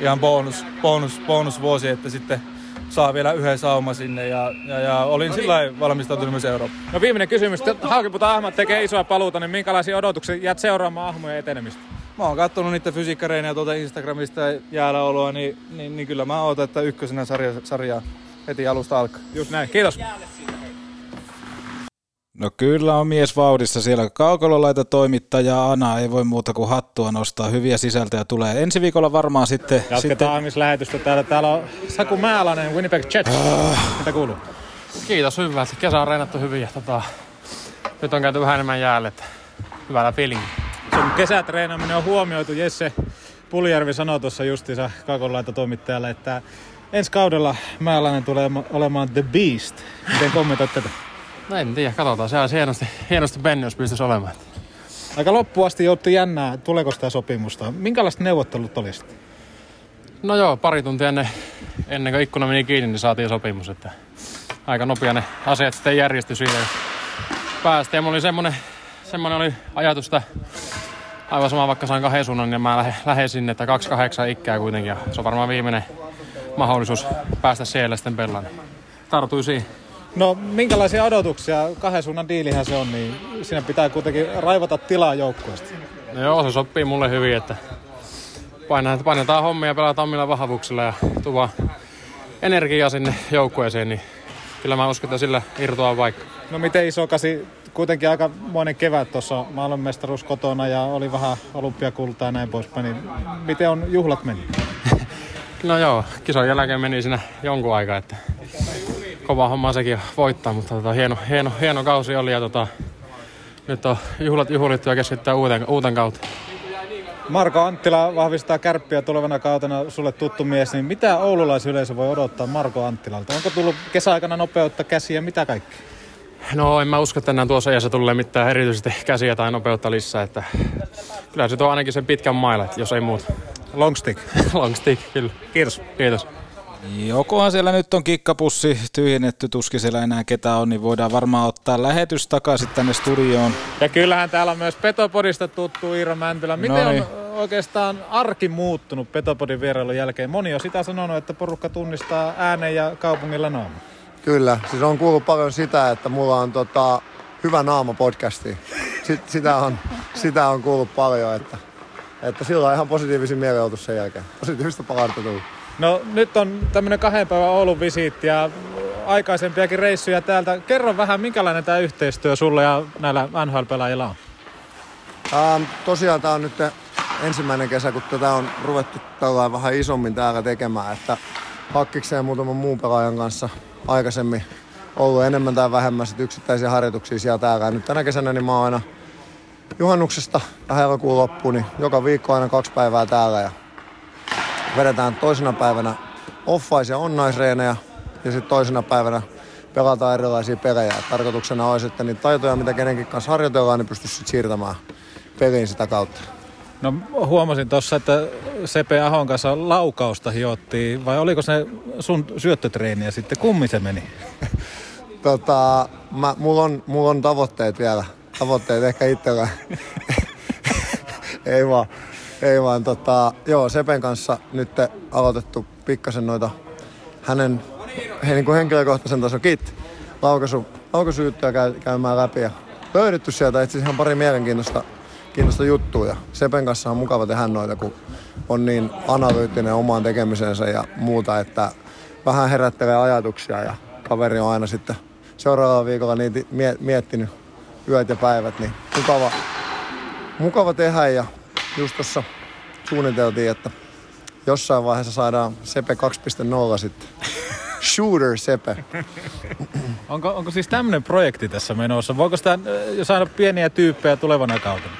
ihan 0.00 0.20
bonus, 0.20 0.64
bonus, 0.82 1.20
bonus 1.26 1.60
vuosi, 1.60 1.88
että 1.88 2.10
sitten 2.10 2.42
saa 2.90 3.14
vielä 3.14 3.32
yhden 3.32 3.58
sauma 3.58 3.94
sinne 3.94 4.28
ja, 4.28 4.52
ja, 4.66 4.80
ja 4.80 4.98
olin 4.98 5.28
no 5.28 5.34
niin. 5.34 5.42
sillä 5.42 5.80
valmistautunut 5.80 6.30
myös 6.30 6.44
Eurooppaan. 6.44 6.82
No 6.92 7.00
viimeinen 7.00 7.28
kysymys. 7.28 7.60
Haukiputa 7.82 8.34
Ahmat 8.34 8.56
tekee 8.56 8.84
isoa 8.84 9.04
paluuta, 9.04 9.40
niin 9.40 9.50
minkälaisia 9.50 9.96
odotuksia 9.96 10.36
jäät 10.36 10.58
seuraamaan 10.58 11.08
ahmojen 11.08 11.38
etenemistä? 11.38 11.80
Mä 12.18 12.24
oon 12.24 12.36
katsonut 12.36 12.72
niitä 12.72 12.92
fysiikkareinejä 12.92 13.54
tuolta 13.54 13.74
Instagramista 13.74 14.40
jäällä 14.72 15.02
oloa, 15.02 15.32
niin, 15.32 15.58
niin, 15.70 15.96
niin, 15.96 16.06
kyllä 16.06 16.24
mä 16.24 16.42
ootan, 16.42 16.64
että 16.64 16.80
ykkösenä 16.80 17.24
sarja, 17.24 17.52
sarjaa 17.64 18.02
heti 18.46 18.66
alusta 18.66 19.00
alkaa. 19.00 19.20
Just 19.34 19.50
näin. 19.50 19.68
Kiitos. 19.68 19.98
No 22.38 22.50
kyllä 22.56 22.96
on 22.96 23.06
mies 23.06 23.36
vauhdissa 23.36 23.82
siellä. 23.82 24.10
Kaukololaita 24.10 24.84
toimittaja 24.84 25.70
Ana 25.70 25.98
ei 25.98 26.10
voi 26.10 26.24
muuta 26.24 26.52
kuin 26.52 26.68
hattua 26.68 27.12
nostaa. 27.12 27.48
Hyviä 27.48 27.78
sisältöjä 27.78 28.24
tulee. 28.24 28.62
Ensi 28.62 28.80
viikolla 28.80 29.12
varmaan 29.12 29.46
sitten... 29.46 29.84
Jatketaan 29.90 30.44
sitten... 30.44 30.60
lähetystä 30.60 30.98
täällä. 30.98 31.22
Täällä 31.22 31.48
on 31.48 31.62
Saku 31.88 32.16
Määlänen, 32.16 32.74
Winnipeg 32.74 33.14
Jets. 33.14 33.30
Ah. 33.30 33.98
Mitä 33.98 34.12
kuuluu? 34.12 34.36
Kiitos, 35.06 35.38
hyvä. 35.38 35.66
Kesä 35.80 36.00
on 36.00 36.08
reenattu 36.08 36.38
hyvin 36.38 36.60
ja 36.60 36.68
tota, 36.74 37.02
nyt 38.02 38.14
on 38.14 38.22
käyty 38.22 38.40
vähän 38.40 38.54
enemmän 38.54 38.80
jäälle. 38.80 39.08
Että 39.08 39.24
hyvällä 39.88 40.12
feelingi. 40.12 40.46
Sun 40.94 41.10
kesätreenaaminen 41.16 41.96
on 41.96 42.04
huomioitu. 42.04 42.52
Jesse 42.52 42.92
Puljärvi 43.50 43.92
sanoi 43.92 44.20
tuossa 44.20 44.44
justiinsa 44.44 44.90
Kaukololaita 45.06 45.52
toimittajalle, 45.52 46.10
että 46.10 46.42
ensi 46.92 47.10
kaudella 47.10 47.56
Määlänen 47.80 48.24
tulee 48.24 48.50
olemaan 48.72 49.10
The 49.10 49.22
Beast. 49.22 49.74
Miten 50.12 50.30
kommentoit 50.30 50.74
tätä? 50.74 50.88
No 51.48 51.56
en 51.56 51.74
tiedä, 51.74 51.92
katsotaan. 51.96 52.28
Se 52.28 52.38
olisi 52.38 52.56
hienosti, 52.56 52.88
hienosti 53.10 53.38
mennyt, 53.38 53.66
jos 53.66 53.76
pystyisi 53.76 54.02
olemaan. 54.02 54.32
Aika 55.16 55.32
loppuasti 55.32 55.84
joutui 55.84 56.12
jännää, 56.12 56.56
tuleeko 56.56 56.90
sitä 56.90 57.10
sopimusta. 57.10 57.70
Minkälaiset 57.70 58.20
neuvottelut 58.20 58.78
oli 58.78 58.92
sitten? 58.92 59.16
No 60.22 60.36
joo, 60.36 60.56
pari 60.56 60.82
tuntia 60.82 61.08
ennen, 61.08 61.28
ennen 61.88 62.12
kuin 62.12 62.22
ikkuna 62.22 62.46
meni 62.46 62.64
kiinni, 62.64 62.86
niin 62.86 62.98
saatiin 62.98 63.28
sopimus. 63.28 63.68
Että 63.68 63.90
aika 64.66 64.86
nopea 64.86 65.12
ne 65.12 65.24
asiat 65.46 65.74
sitten 65.74 65.96
järjestyi 65.96 66.36
siihen. 66.36 66.62
Päästiin. 67.62 67.98
Ja 67.98 68.02
mulla 68.02 68.14
oli 68.14 68.20
semmonen, 68.20 68.56
semmonen 69.04 69.38
oli 69.38 69.54
ajatus, 69.74 70.06
että 70.06 70.22
aivan 71.30 71.50
sama 71.50 71.68
vaikka 71.68 71.86
saan 71.86 72.02
kahden 72.02 72.24
suunnan, 72.24 72.50
niin 72.50 72.60
mä 72.60 72.76
lähden, 72.76 72.94
lähden 73.06 73.28
sinne, 73.28 73.52
että 73.52 73.66
28 73.66 74.28
ikkää 74.28 74.58
kuitenkin. 74.58 74.88
Ja 74.88 74.96
se 75.12 75.20
on 75.20 75.24
varmaan 75.24 75.48
viimeinen 75.48 75.84
mahdollisuus 76.56 77.06
päästä 77.42 77.64
siellä 77.64 77.96
sitten 77.96 78.16
pelaan. 78.16 78.46
Tartui 79.10 79.44
siihen. 79.44 79.83
No 80.16 80.34
minkälaisia 80.34 81.04
odotuksia, 81.04 81.68
kahden 81.78 82.02
suunnan 82.02 82.28
diilihän 82.28 82.64
se 82.64 82.76
on, 82.76 82.92
niin 82.92 83.14
siinä 83.42 83.62
pitää 83.62 83.88
kuitenkin 83.88 84.26
raivata 84.42 84.78
tilaa 84.78 85.14
joukkueesta. 85.14 85.74
No 86.12 86.22
joo, 86.22 86.42
se 86.42 86.52
sopii 86.52 86.84
mulle 86.84 87.10
hyvin, 87.10 87.36
että 87.36 87.56
painetaan, 88.68 89.04
painetaan 89.04 89.42
hommia 89.42 89.68
ja 89.68 89.74
pelataan 89.74 90.08
omilla 90.08 90.28
vahvuuksilla 90.28 90.82
ja 90.82 90.92
tuva 91.22 91.48
energiaa 92.42 92.90
sinne 92.90 93.14
joukkueeseen, 93.30 93.88
niin 93.88 94.00
kyllä 94.62 94.76
mä 94.76 94.88
uskon, 94.88 95.08
että 95.08 95.18
sillä 95.18 95.42
irtoaa 95.58 95.96
vaikka. 95.96 96.24
No 96.50 96.58
miten 96.58 96.86
iso 96.86 97.06
kasi, 97.06 97.46
kuitenkin 97.74 98.08
aika 98.08 98.30
monen 98.38 98.76
kevät 98.76 99.12
tuossa 99.12 99.44
maailmanmestaruus 99.50 100.24
kotona 100.24 100.68
ja 100.68 100.80
oli 100.80 101.12
vähän 101.12 101.36
olympiakultaa 101.54 102.28
ja 102.28 102.32
näin 102.32 102.48
poispäin, 102.48 102.84
niin 102.84 102.96
miten 103.44 103.70
on 103.70 103.84
juhlat 103.88 104.24
mennyt? 104.24 104.46
no 105.62 105.78
joo, 105.78 106.04
kisojen 106.24 106.48
jälkeen 106.48 106.80
meni 106.80 107.02
siinä 107.02 107.18
jonkun 107.42 107.74
aikaa, 107.74 107.96
että 107.96 108.16
kova 109.26 109.48
homma 109.48 109.72
sekin 109.72 109.98
voittaa, 110.16 110.52
mutta 110.52 110.74
tota, 110.74 110.92
hieno, 110.92 111.18
hieno, 111.28 111.52
hieno 111.60 111.84
kausi 111.84 112.16
oli 112.16 112.32
ja 112.32 112.40
tota, 112.40 112.66
nyt 113.68 113.86
on 113.86 113.96
juhlat 114.20 114.50
juhlittu 114.50 114.88
ja 114.88 114.94
keskittää 114.94 115.34
uuteen, 115.34 115.64
uuteen 115.68 115.94
kautta. 115.94 116.20
Marko 117.28 117.60
Anttila 117.60 118.14
vahvistaa 118.14 118.58
kärppiä 118.58 119.02
tulevana 119.02 119.38
kautena 119.38 119.90
sulle 119.90 120.12
tuttu 120.12 120.44
mies, 120.44 120.72
niin 120.72 120.84
mitä 120.84 121.18
oululaisyleisö 121.18 121.96
voi 121.96 122.08
odottaa 122.08 122.46
Marko 122.46 122.84
Anttilalta? 122.84 123.34
Onko 123.34 123.50
tullut 123.50 123.74
kesäaikana 123.92 124.36
nopeutta 124.36 124.84
käsiä, 124.84 125.20
mitä 125.20 125.46
kaikki? 125.46 125.76
No 126.54 126.80
en 126.80 126.88
mä 126.88 126.98
usko, 126.98 127.18
että 127.18 127.30
enää 127.30 127.46
tuossa 127.46 127.70
ajassa 127.70 127.90
tulee 127.90 128.14
mitään 128.14 128.50
erityisesti 128.50 128.90
käsiä 129.06 129.36
tai 129.36 129.52
nopeutta 129.52 129.90
lisää. 129.90 130.22
Että 130.22 130.44
kyllä 131.32 131.48
se 131.48 131.56
tuo 131.56 131.68
ainakin 131.68 131.92
sen 131.92 132.06
pitkän 132.06 132.34
mailan, 132.34 132.68
jos 132.76 132.92
ei 132.92 133.00
muuta. 133.00 133.32
Long 133.74 133.96
stick. 133.96 134.20
Long 134.52 134.74
stick, 134.74 135.02
kyllä. 135.12 135.30
Kiitos. 135.52 135.82
Kiitos. 135.98 136.26
Jokohan 137.06 137.52
siellä 137.52 137.72
nyt 137.72 137.94
on 137.94 138.04
kikkapussi 138.04 138.80
tyhjennetty, 138.92 139.48
tuskin 139.48 139.80
siellä 139.80 140.02
enää 140.02 140.24
ketä 140.24 140.56
on, 140.56 140.68
niin 140.68 140.82
voidaan 140.82 141.12
varmaan 141.12 141.48
ottaa 141.48 141.82
lähetys 141.82 142.26
takaisin 142.26 142.68
tänne 142.68 142.92
studioon. 142.92 143.52
Ja 143.80 143.88
kyllähän 143.88 144.30
täällä 144.30 144.52
on 144.52 144.58
myös 144.58 144.76
Petopodista 144.76 145.48
tuttu 145.48 145.94
Iiro 145.94 146.14
Mäntylä. 146.16 146.56
Miten 146.56 146.84
Noniin. 146.84 147.02
on 147.02 147.08
oikeastaan 147.34 148.04
arki 148.10 148.48
muuttunut 148.48 149.12
Petopodin 149.12 149.60
vierailun 149.60 149.96
jälkeen? 149.96 150.30
Moni 150.30 150.54
on 150.54 150.60
sitä 150.60 150.82
sanonut, 150.82 151.16
että 151.16 151.34
porukka 151.34 151.68
tunnistaa 151.68 152.34
äänen 152.38 152.74
ja 152.74 152.96
kaupungilla 152.98 153.50
naaman. 153.50 153.80
Kyllä, 154.24 154.58
siis 154.70 154.82
on 154.82 154.98
kuullut 154.98 155.24
paljon 155.24 155.52
sitä, 155.52 155.90
että 155.90 156.08
mulla 156.08 156.36
on 156.36 156.52
tota, 156.52 157.00
hyvä 157.44 157.62
naama 157.62 157.94
podcasti. 157.94 158.58
Sit, 159.02 159.30
sitä, 159.30 159.56
on, 159.56 159.78
sitä 160.14 160.48
on 160.48 160.62
kuullut 160.62 160.94
paljon, 160.94 161.34
että, 161.34 161.58
että 162.22 162.44
sillä 162.44 162.68
on 162.68 162.74
ihan 162.74 162.88
positiivisen 162.88 163.38
mielenotus 163.38 163.84
sen 163.84 163.96
jälkeen. 163.96 164.24
Positiivista 164.40 164.82
palautetta 164.82 165.22
tullut. 165.22 165.42
No 165.78 166.00
nyt 166.12 166.36
on 166.36 166.60
tämmöinen 166.72 166.98
kahden 166.98 167.26
päivän 167.26 167.48
Oulun 167.48 167.80
visiitti 167.80 168.26
ja 168.26 168.50
aikaisempiakin 169.06 169.78
reissuja 169.78 170.20
täältä. 170.20 170.58
Kerro 170.58 170.96
vähän, 170.96 171.20
minkälainen 171.20 171.64
tämä 171.64 171.78
yhteistyö 171.78 172.36
sulle 172.36 172.62
ja 172.62 172.82
näillä 172.98 173.28
NHL-pelaajilla 173.46 174.08
on? 174.08 174.14
Ähm, 175.32 175.62
tosiaan 175.84 176.20
tämä 176.20 176.34
on 176.34 176.42
nyt 176.42 176.52
ensimmäinen 177.22 177.68
kesä, 177.68 177.92
kun 177.92 178.02
tätä 178.10 178.32
on 178.32 178.48
ruvettu 178.64 178.98
tällainen 179.20 179.52
vähän 179.52 179.74
isommin 179.74 180.14
täällä 180.14 180.42
tekemään, 180.42 180.92
että 180.92 181.16
Hakkiksen 181.74 182.16
ja 182.16 182.22
muutaman 182.22 182.56
muun 182.56 182.80
pelaajan 182.80 183.16
kanssa 183.16 183.48
aikaisemmin 183.88 184.42
ollut 184.96 185.24
enemmän 185.24 185.54
tai 185.54 185.70
vähemmän 185.70 186.06
sit 186.06 186.20
yksittäisiä 186.20 186.70
harjoituksia 186.70 187.18
siellä 187.18 187.38
täällä. 187.38 187.64
Ja 187.64 187.70
nyt 187.70 187.84
tänä 187.84 188.04
kesänä 188.04 188.32
niin 188.32 188.44
mä 188.44 188.52
oon 188.52 188.64
aina 188.64 188.80
juhannuksesta 189.78 190.40
tähän 190.66 190.84
elokuun 190.84 191.18
loppuun, 191.18 191.54
niin 191.54 191.66
joka 191.78 192.04
viikko 192.04 192.34
aina 192.34 192.48
kaksi 192.48 192.72
päivää 192.72 193.06
täällä 193.06 193.40
ja 193.40 193.50
vedetään 194.76 195.14
toisena 195.14 195.52
päivänä 195.52 195.94
offais- 196.46 196.88
ja 196.88 196.98
onnaisreenejä 196.98 197.76
ja 198.24 198.32
sitten 198.32 198.48
toisena 198.48 198.82
päivänä 198.82 199.22
pelataan 199.74 200.14
erilaisia 200.14 200.56
pelejä. 200.56 200.94
Tarkoituksena 201.10 201.70
olisi, 201.70 201.86
että 201.86 202.04
niitä 202.04 202.20
taitoja, 202.20 202.56
mitä 202.56 202.72
kenenkin 202.72 203.06
kanssa 203.06 203.30
harjoitellaan, 203.30 203.78
niin 203.78 203.88
pystyisi 203.88 204.16
sit 204.16 204.26
siirtämään 204.26 204.74
peliin 205.38 205.68
sitä 205.68 205.86
kautta. 205.86 206.20
No 206.82 206.94
huomasin 207.26 207.68
tuossa, 207.68 207.96
että 207.96 208.26
Sepe 208.64 209.00
Ahon 209.00 209.26
kanssa 209.26 209.68
laukausta 209.68 210.30
hiottiin, 210.30 211.04
vai 211.04 211.18
oliko 211.18 211.42
se 211.42 211.66
sun 212.00 212.26
syöttötreeniä 212.36 213.10
sitten? 213.10 213.38
Kummi 213.38 213.68
se 213.68 213.78
meni? 213.78 214.02
Tota, 215.22 215.88
mä, 216.10 216.34
mulla, 216.38 216.62
on, 216.62 216.82
mulla 216.86 217.10
on 217.10 217.22
tavoitteet 217.22 217.78
vielä. 217.78 218.04
Tavoitteet 218.38 218.84
ehkä 218.84 219.06
itsellä. 219.06 219.48
ei 221.46 221.68
vaan. 221.68 221.86
Ei 222.44 222.62
vaan. 222.62 222.84
Tota, 222.84 223.32
joo, 223.46 223.68
Sepen 223.68 224.00
kanssa 224.00 224.38
nyt 224.52 224.70
aloitettu 225.10 225.66
pikkasen 225.84 226.26
noita 226.26 226.50
hänen 227.22 227.62
he, 228.26 228.34
niin 228.34 228.44
kuin 228.44 228.56
henkilökohtaisen 228.56 229.20
tason 229.20 229.40
kit. 229.40 229.74
Laukaisu, 230.22 230.66
laukaisujuttuja 230.92 231.52
käy, 231.52 231.72
käymään 231.72 232.16
läpi 232.16 232.40
ja 232.40 232.50
löydetty 232.94 233.32
sieltä 233.32 233.62
itse 233.62 233.78
ihan 233.78 233.96
pari 233.96 234.14
mielenkiintoista 234.14 234.84
kiinnosta 235.32 235.64
juttua. 235.64 236.06
Ja 236.06 236.16
Sepen 236.32 236.64
kanssa 236.64 236.90
on 236.90 236.96
mukava 236.96 237.26
tehdä 237.26 237.48
noita, 237.48 237.76
kun 237.76 237.92
on 238.48 238.66
niin 238.66 238.90
analyyttinen 239.08 239.74
omaan 239.74 240.02
tekemisensä 240.02 240.64
ja 240.64 240.84
muuta, 240.96 241.40
että 241.40 241.70
vähän 242.26 242.50
herättelee 242.50 242.96
ajatuksia 242.96 243.62
ja 243.62 243.74
kaveri 244.08 244.40
on 244.40 244.50
aina 244.50 244.66
sitten 244.66 244.96
seuraavalla 245.36 245.84
viikolla 245.84 246.16
niitä 246.16 246.40
mie- 246.50 246.76
miettinyt 246.80 247.30
yöt 247.88 248.08
ja 248.08 248.16
päivät, 248.16 248.58
niin 248.58 248.72
mukava, 248.96 249.30
mukava 250.38 250.74
tehdä 250.74 251.08
ja 251.08 251.24
just 251.76 251.96
tuossa 251.96 252.22
suunniteltiin, 252.88 253.50
että 253.50 253.70
jossain 254.46 254.84
vaiheessa 254.84 255.12
saadaan 255.12 255.56
Sepe 255.62 255.94
2.0 255.94 256.78
sitten. 256.78 257.08
Shooter 257.80 258.38
Sepe. 258.38 258.84
Onko, 260.08 260.28
onko 260.28 260.50
siis 260.50 260.68
tämmöinen 260.68 261.02
projekti 261.02 261.48
tässä 261.48 261.74
menossa? 261.74 262.16
Voiko 262.16 262.36
sitä 262.36 262.58
saada 263.02 263.26
pieniä 263.26 263.70
tyyppejä 263.70 264.16
tulevana 264.16 264.58
kautena? 264.58 264.94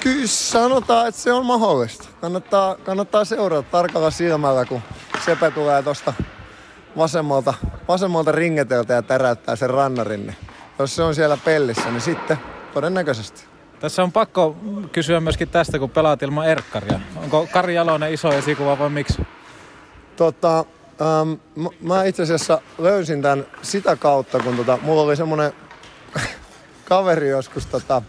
Kyllä 0.00 0.26
sanotaan, 0.26 1.08
että 1.08 1.20
se 1.20 1.32
on 1.32 1.46
mahdollista. 1.46 2.08
Kannattaa, 2.20 2.74
kannattaa 2.74 3.24
seurata 3.24 3.70
tarkalla 3.70 4.10
silmällä, 4.10 4.64
kun 4.64 4.80
Sepe 5.24 5.50
tulee 5.50 5.82
tuosta 5.82 6.12
vasemmalta, 6.96 7.54
vasemmalta 7.88 8.32
ringeteltä 8.32 8.94
ja 8.94 9.02
täräyttää 9.02 9.56
sen 9.56 9.70
rannarin. 9.70 10.36
Jos 10.78 10.96
se 10.96 11.02
on 11.02 11.14
siellä 11.14 11.36
pellissä, 11.36 11.90
niin 11.90 12.00
sitten 12.00 12.38
todennäköisesti. 12.74 13.55
Tässä 13.80 14.02
on 14.02 14.12
pakko 14.12 14.56
kysyä 14.92 15.20
myöskin 15.20 15.48
tästä, 15.48 15.78
kun 15.78 15.90
pelaat 15.90 16.22
ilman 16.22 16.48
Erkkaria. 16.48 17.00
Onko 17.16 17.48
Kari 17.52 17.74
Jalonen 17.74 18.12
iso 18.12 18.32
esikuva 18.32 18.78
vai 18.78 18.90
miksi? 18.90 19.22
Tota, 20.16 20.58
ähm, 20.58 21.62
mä 21.80 22.04
itse 22.04 22.22
asiassa 22.22 22.60
löysin 22.78 23.22
tämän 23.22 23.46
sitä 23.62 23.96
kautta, 23.96 24.38
kun 24.38 24.56
tota, 24.56 24.78
mulla 24.82 25.02
oli 25.02 25.16
semmonen 25.16 25.52
kaveri 26.88 27.28
joskus, 27.28 27.66
tota, 27.66 28.02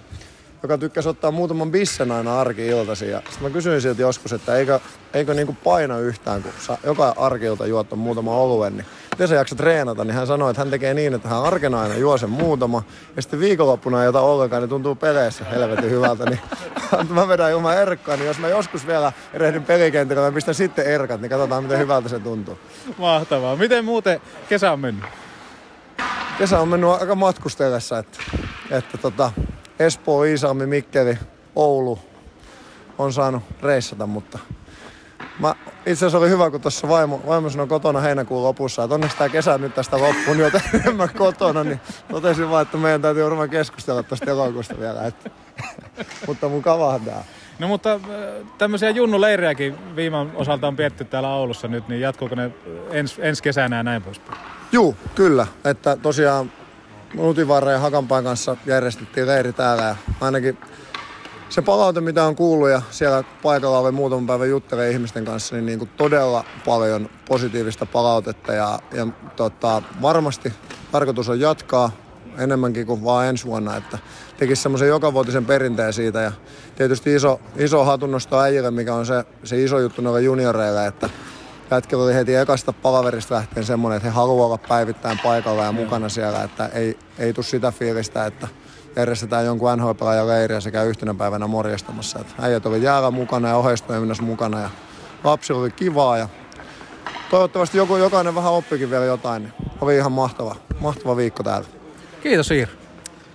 joka 0.63 0.77
tykkäsi 0.77 1.09
ottaa 1.09 1.31
muutaman 1.31 1.71
bissen 1.71 2.11
aina 2.11 2.41
arki-iltaisin. 2.41 3.09
Ja 3.09 3.21
sitten 3.25 3.43
mä 3.43 3.49
kysyin 3.49 3.81
siltä 3.81 4.01
joskus, 4.01 4.33
että 4.33 4.55
eikö, 4.55 4.79
eikö 5.13 5.33
niinku 5.33 5.57
paina 5.63 5.99
yhtään, 5.99 6.43
kun 6.43 6.51
saa 6.59 6.77
joka 6.83 7.13
arki-ilta 7.17 7.65
juottu 7.65 7.95
muutama 7.95 8.37
oluen, 8.37 8.77
niin 8.77 8.85
miten 9.11 9.27
sä 9.27 9.35
jaksat 9.35 9.57
treenata, 9.57 10.03
niin 10.03 10.15
hän 10.15 10.27
sanoi, 10.27 10.51
että 10.51 10.61
hän 10.61 10.69
tekee 10.69 10.93
niin, 10.93 11.13
että 11.13 11.29
hän 11.29 11.43
arkena 11.43 11.81
aina 11.81 11.95
juo 11.95 12.17
sen 12.17 12.29
muutama, 12.29 12.83
ja 13.15 13.21
sitten 13.21 13.39
viikonloppuna 13.39 14.01
ei 14.03 14.07
ota 14.07 14.21
ollenkaan, 14.21 14.61
niin 14.61 14.69
tuntuu 14.69 14.95
peleissä 14.95 15.45
helvetin 15.45 15.89
hyvältä, 15.89 16.25
niin 16.25 16.39
mä 17.09 17.27
vedän 17.27 17.51
ilman 17.51 17.77
erkkaa, 17.77 18.15
niin 18.15 18.27
jos 18.27 18.39
mä 18.39 18.47
joskus 18.47 18.87
vielä 18.87 19.11
erehdyn 19.33 19.63
pelikentillä, 19.63 20.21
mä 20.21 20.31
pistän 20.31 20.55
sitten 20.55 20.85
erkat, 20.85 21.21
niin 21.21 21.29
katsotaan 21.29 21.63
miten 21.63 21.79
hyvältä 21.79 22.09
se 22.09 22.19
tuntuu. 22.19 22.59
Mahtavaa. 22.97 23.55
Miten 23.55 23.85
muuten 23.85 24.21
kesä 24.49 24.71
on 24.71 24.79
mennyt? 24.79 25.05
Kesä 26.37 26.59
on 26.59 26.67
mennyt 26.67 26.89
aika 26.89 27.15
matkustellessa, 27.15 27.99
että, 27.99 28.19
että 28.71 28.97
tota, 28.97 29.31
Espoo, 29.79 30.23
Iisalmi, 30.23 30.65
Mikkeli, 30.65 31.17
Oulu 31.55 31.99
on 32.97 33.13
saanut 33.13 33.43
reissata, 33.61 34.07
mutta 34.07 34.39
mä, 35.39 35.55
itse 35.77 35.91
asiassa 35.91 36.17
oli 36.17 36.29
hyvä, 36.29 36.51
kun 36.51 36.61
tuossa 36.61 36.87
vaimo, 36.87 37.21
vaimo 37.27 37.49
sanoi 37.49 37.67
kotona 37.67 37.99
heinäkuun 37.99 38.43
lopussa, 38.43 38.83
että 38.83 38.95
onneksi 38.95 39.17
tämä 39.17 39.29
kesä 39.29 39.57
nyt 39.57 39.75
tästä 39.75 39.97
loppuun, 39.97 40.39
joten 40.39 40.61
enemmän 40.83 41.09
kotona, 41.17 41.63
niin 41.63 41.79
totesin 42.11 42.49
vaan, 42.49 42.61
että 42.61 42.77
meidän 42.77 43.01
täytyy 43.01 43.23
varmaan 43.23 43.49
keskustella 43.49 44.03
tuosta 44.03 44.31
elokuusta 44.31 44.79
vielä. 44.79 45.07
Että, 45.07 45.29
mutta 46.27 46.49
mukavahan 46.49 47.01
tää. 47.01 47.23
No 47.59 47.67
mutta 47.67 47.93
äh, 47.93 47.99
tämmöisiä 48.57 48.89
junnuleirejäkin 48.89 49.95
viiman 49.95 50.31
osalta 50.35 50.67
on 50.67 50.75
pietty 50.75 51.05
täällä 51.05 51.29
Oulussa 51.29 51.67
nyt, 51.67 51.87
niin 51.87 52.01
jatkuuko 52.01 52.35
ne 52.35 52.51
ens, 52.91 53.19
ensi 53.19 53.43
kesänä 53.43 53.77
ja 53.77 53.83
näin 53.83 54.01
poispäin? 54.01 54.39
Juu, 54.71 54.95
kyllä. 55.15 55.47
Että 55.65 55.95
tosiaan 55.95 56.51
Nutivarren 57.13 57.73
ja 57.73 57.79
Hakanpään 57.79 58.23
kanssa 58.23 58.57
järjestettiin 58.65 59.27
leiri 59.27 59.53
täällä 59.53 59.83
ja 59.83 59.95
ainakin 60.21 60.57
se 61.49 61.61
palaute, 61.61 62.01
mitä 62.01 62.23
on 62.23 62.35
kuullut 62.35 62.69
ja 62.69 62.81
siellä 62.91 63.23
paikalla 63.43 63.79
oli 63.79 63.91
muutaman 63.91 64.27
päivän 64.27 64.49
juttelee 64.49 64.91
ihmisten 64.91 65.25
kanssa, 65.25 65.55
niin, 65.55 65.65
niin 65.65 65.79
kuin 65.79 65.89
todella 65.97 66.45
paljon 66.65 67.09
positiivista 67.27 67.85
palautetta 67.85 68.53
ja, 68.53 68.79
ja 68.93 69.07
tota, 69.35 69.81
varmasti 70.01 70.53
tarkoitus 70.91 71.29
on 71.29 71.39
jatkaa 71.39 71.91
enemmänkin 72.37 72.87
kuin 72.87 73.03
vaan 73.03 73.27
ensi 73.27 73.45
vuonna, 73.45 73.77
että 73.77 73.97
tekisi 74.37 74.61
semmoisen 74.61 74.87
jokavuotisen 74.87 75.45
perinteen 75.45 75.93
siitä 75.93 76.21
ja 76.21 76.31
tietysti 76.75 77.15
iso, 77.15 77.39
iso 77.55 77.83
hatunnosto 77.83 78.39
äijille, 78.39 78.71
mikä 78.71 78.93
on 78.95 79.05
se, 79.05 79.25
se 79.43 79.63
iso 79.63 79.79
juttu 79.79 80.01
noille 80.01 80.21
junioreille, 80.21 80.87
että 80.87 81.09
jätkillä 81.71 82.03
oli 82.03 82.13
heti 82.13 82.35
ekasta 82.35 82.73
palaverista 82.73 83.35
lähtien 83.35 83.65
semmoinen, 83.65 83.97
että 83.97 84.09
he 84.09 84.15
haluaa 84.15 84.45
olla 84.45 84.57
päivittäin 84.57 85.19
paikalla 85.23 85.63
ja 85.63 85.71
mukana 85.71 86.09
siellä, 86.09 86.43
että 86.43 86.65
ei, 86.65 86.99
ei 87.19 87.33
tule 87.33 87.45
sitä 87.45 87.71
fiilistä, 87.71 88.25
että 88.25 88.47
järjestetään 88.95 89.45
jonkun 89.45 89.77
nhl 89.77 90.27
leiriä 90.27 90.59
sekä 90.59 90.83
yhtenä 90.83 91.13
päivänä 91.13 91.47
morjastamassa. 91.47 92.19
Että 92.19 92.33
äijät 92.39 92.65
oli 92.65 92.83
jäällä 92.83 93.11
mukana 93.11 93.47
ja 93.47 93.57
oheistoiminnassa 93.57 94.23
mukana 94.23 94.61
ja 94.61 94.69
lapsilla 95.23 95.61
oli 95.61 95.71
kivaa 95.71 96.17
ja 96.17 96.29
toivottavasti 97.29 97.77
joku, 97.77 97.97
jokainen 97.97 98.35
vähän 98.35 98.51
oppikin 98.53 98.89
vielä 98.89 99.05
jotain, 99.05 99.43
niin 99.43 99.53
oli 99.81 99.95
ihan 99.95 100.11
mahtava, 100.11 100.55
mahtava 100.79 101.17
viikko 101.17 101.43
täällä. 101.43 101.67
Kiitos 102.23 102.51
Iir. 102.51 102.86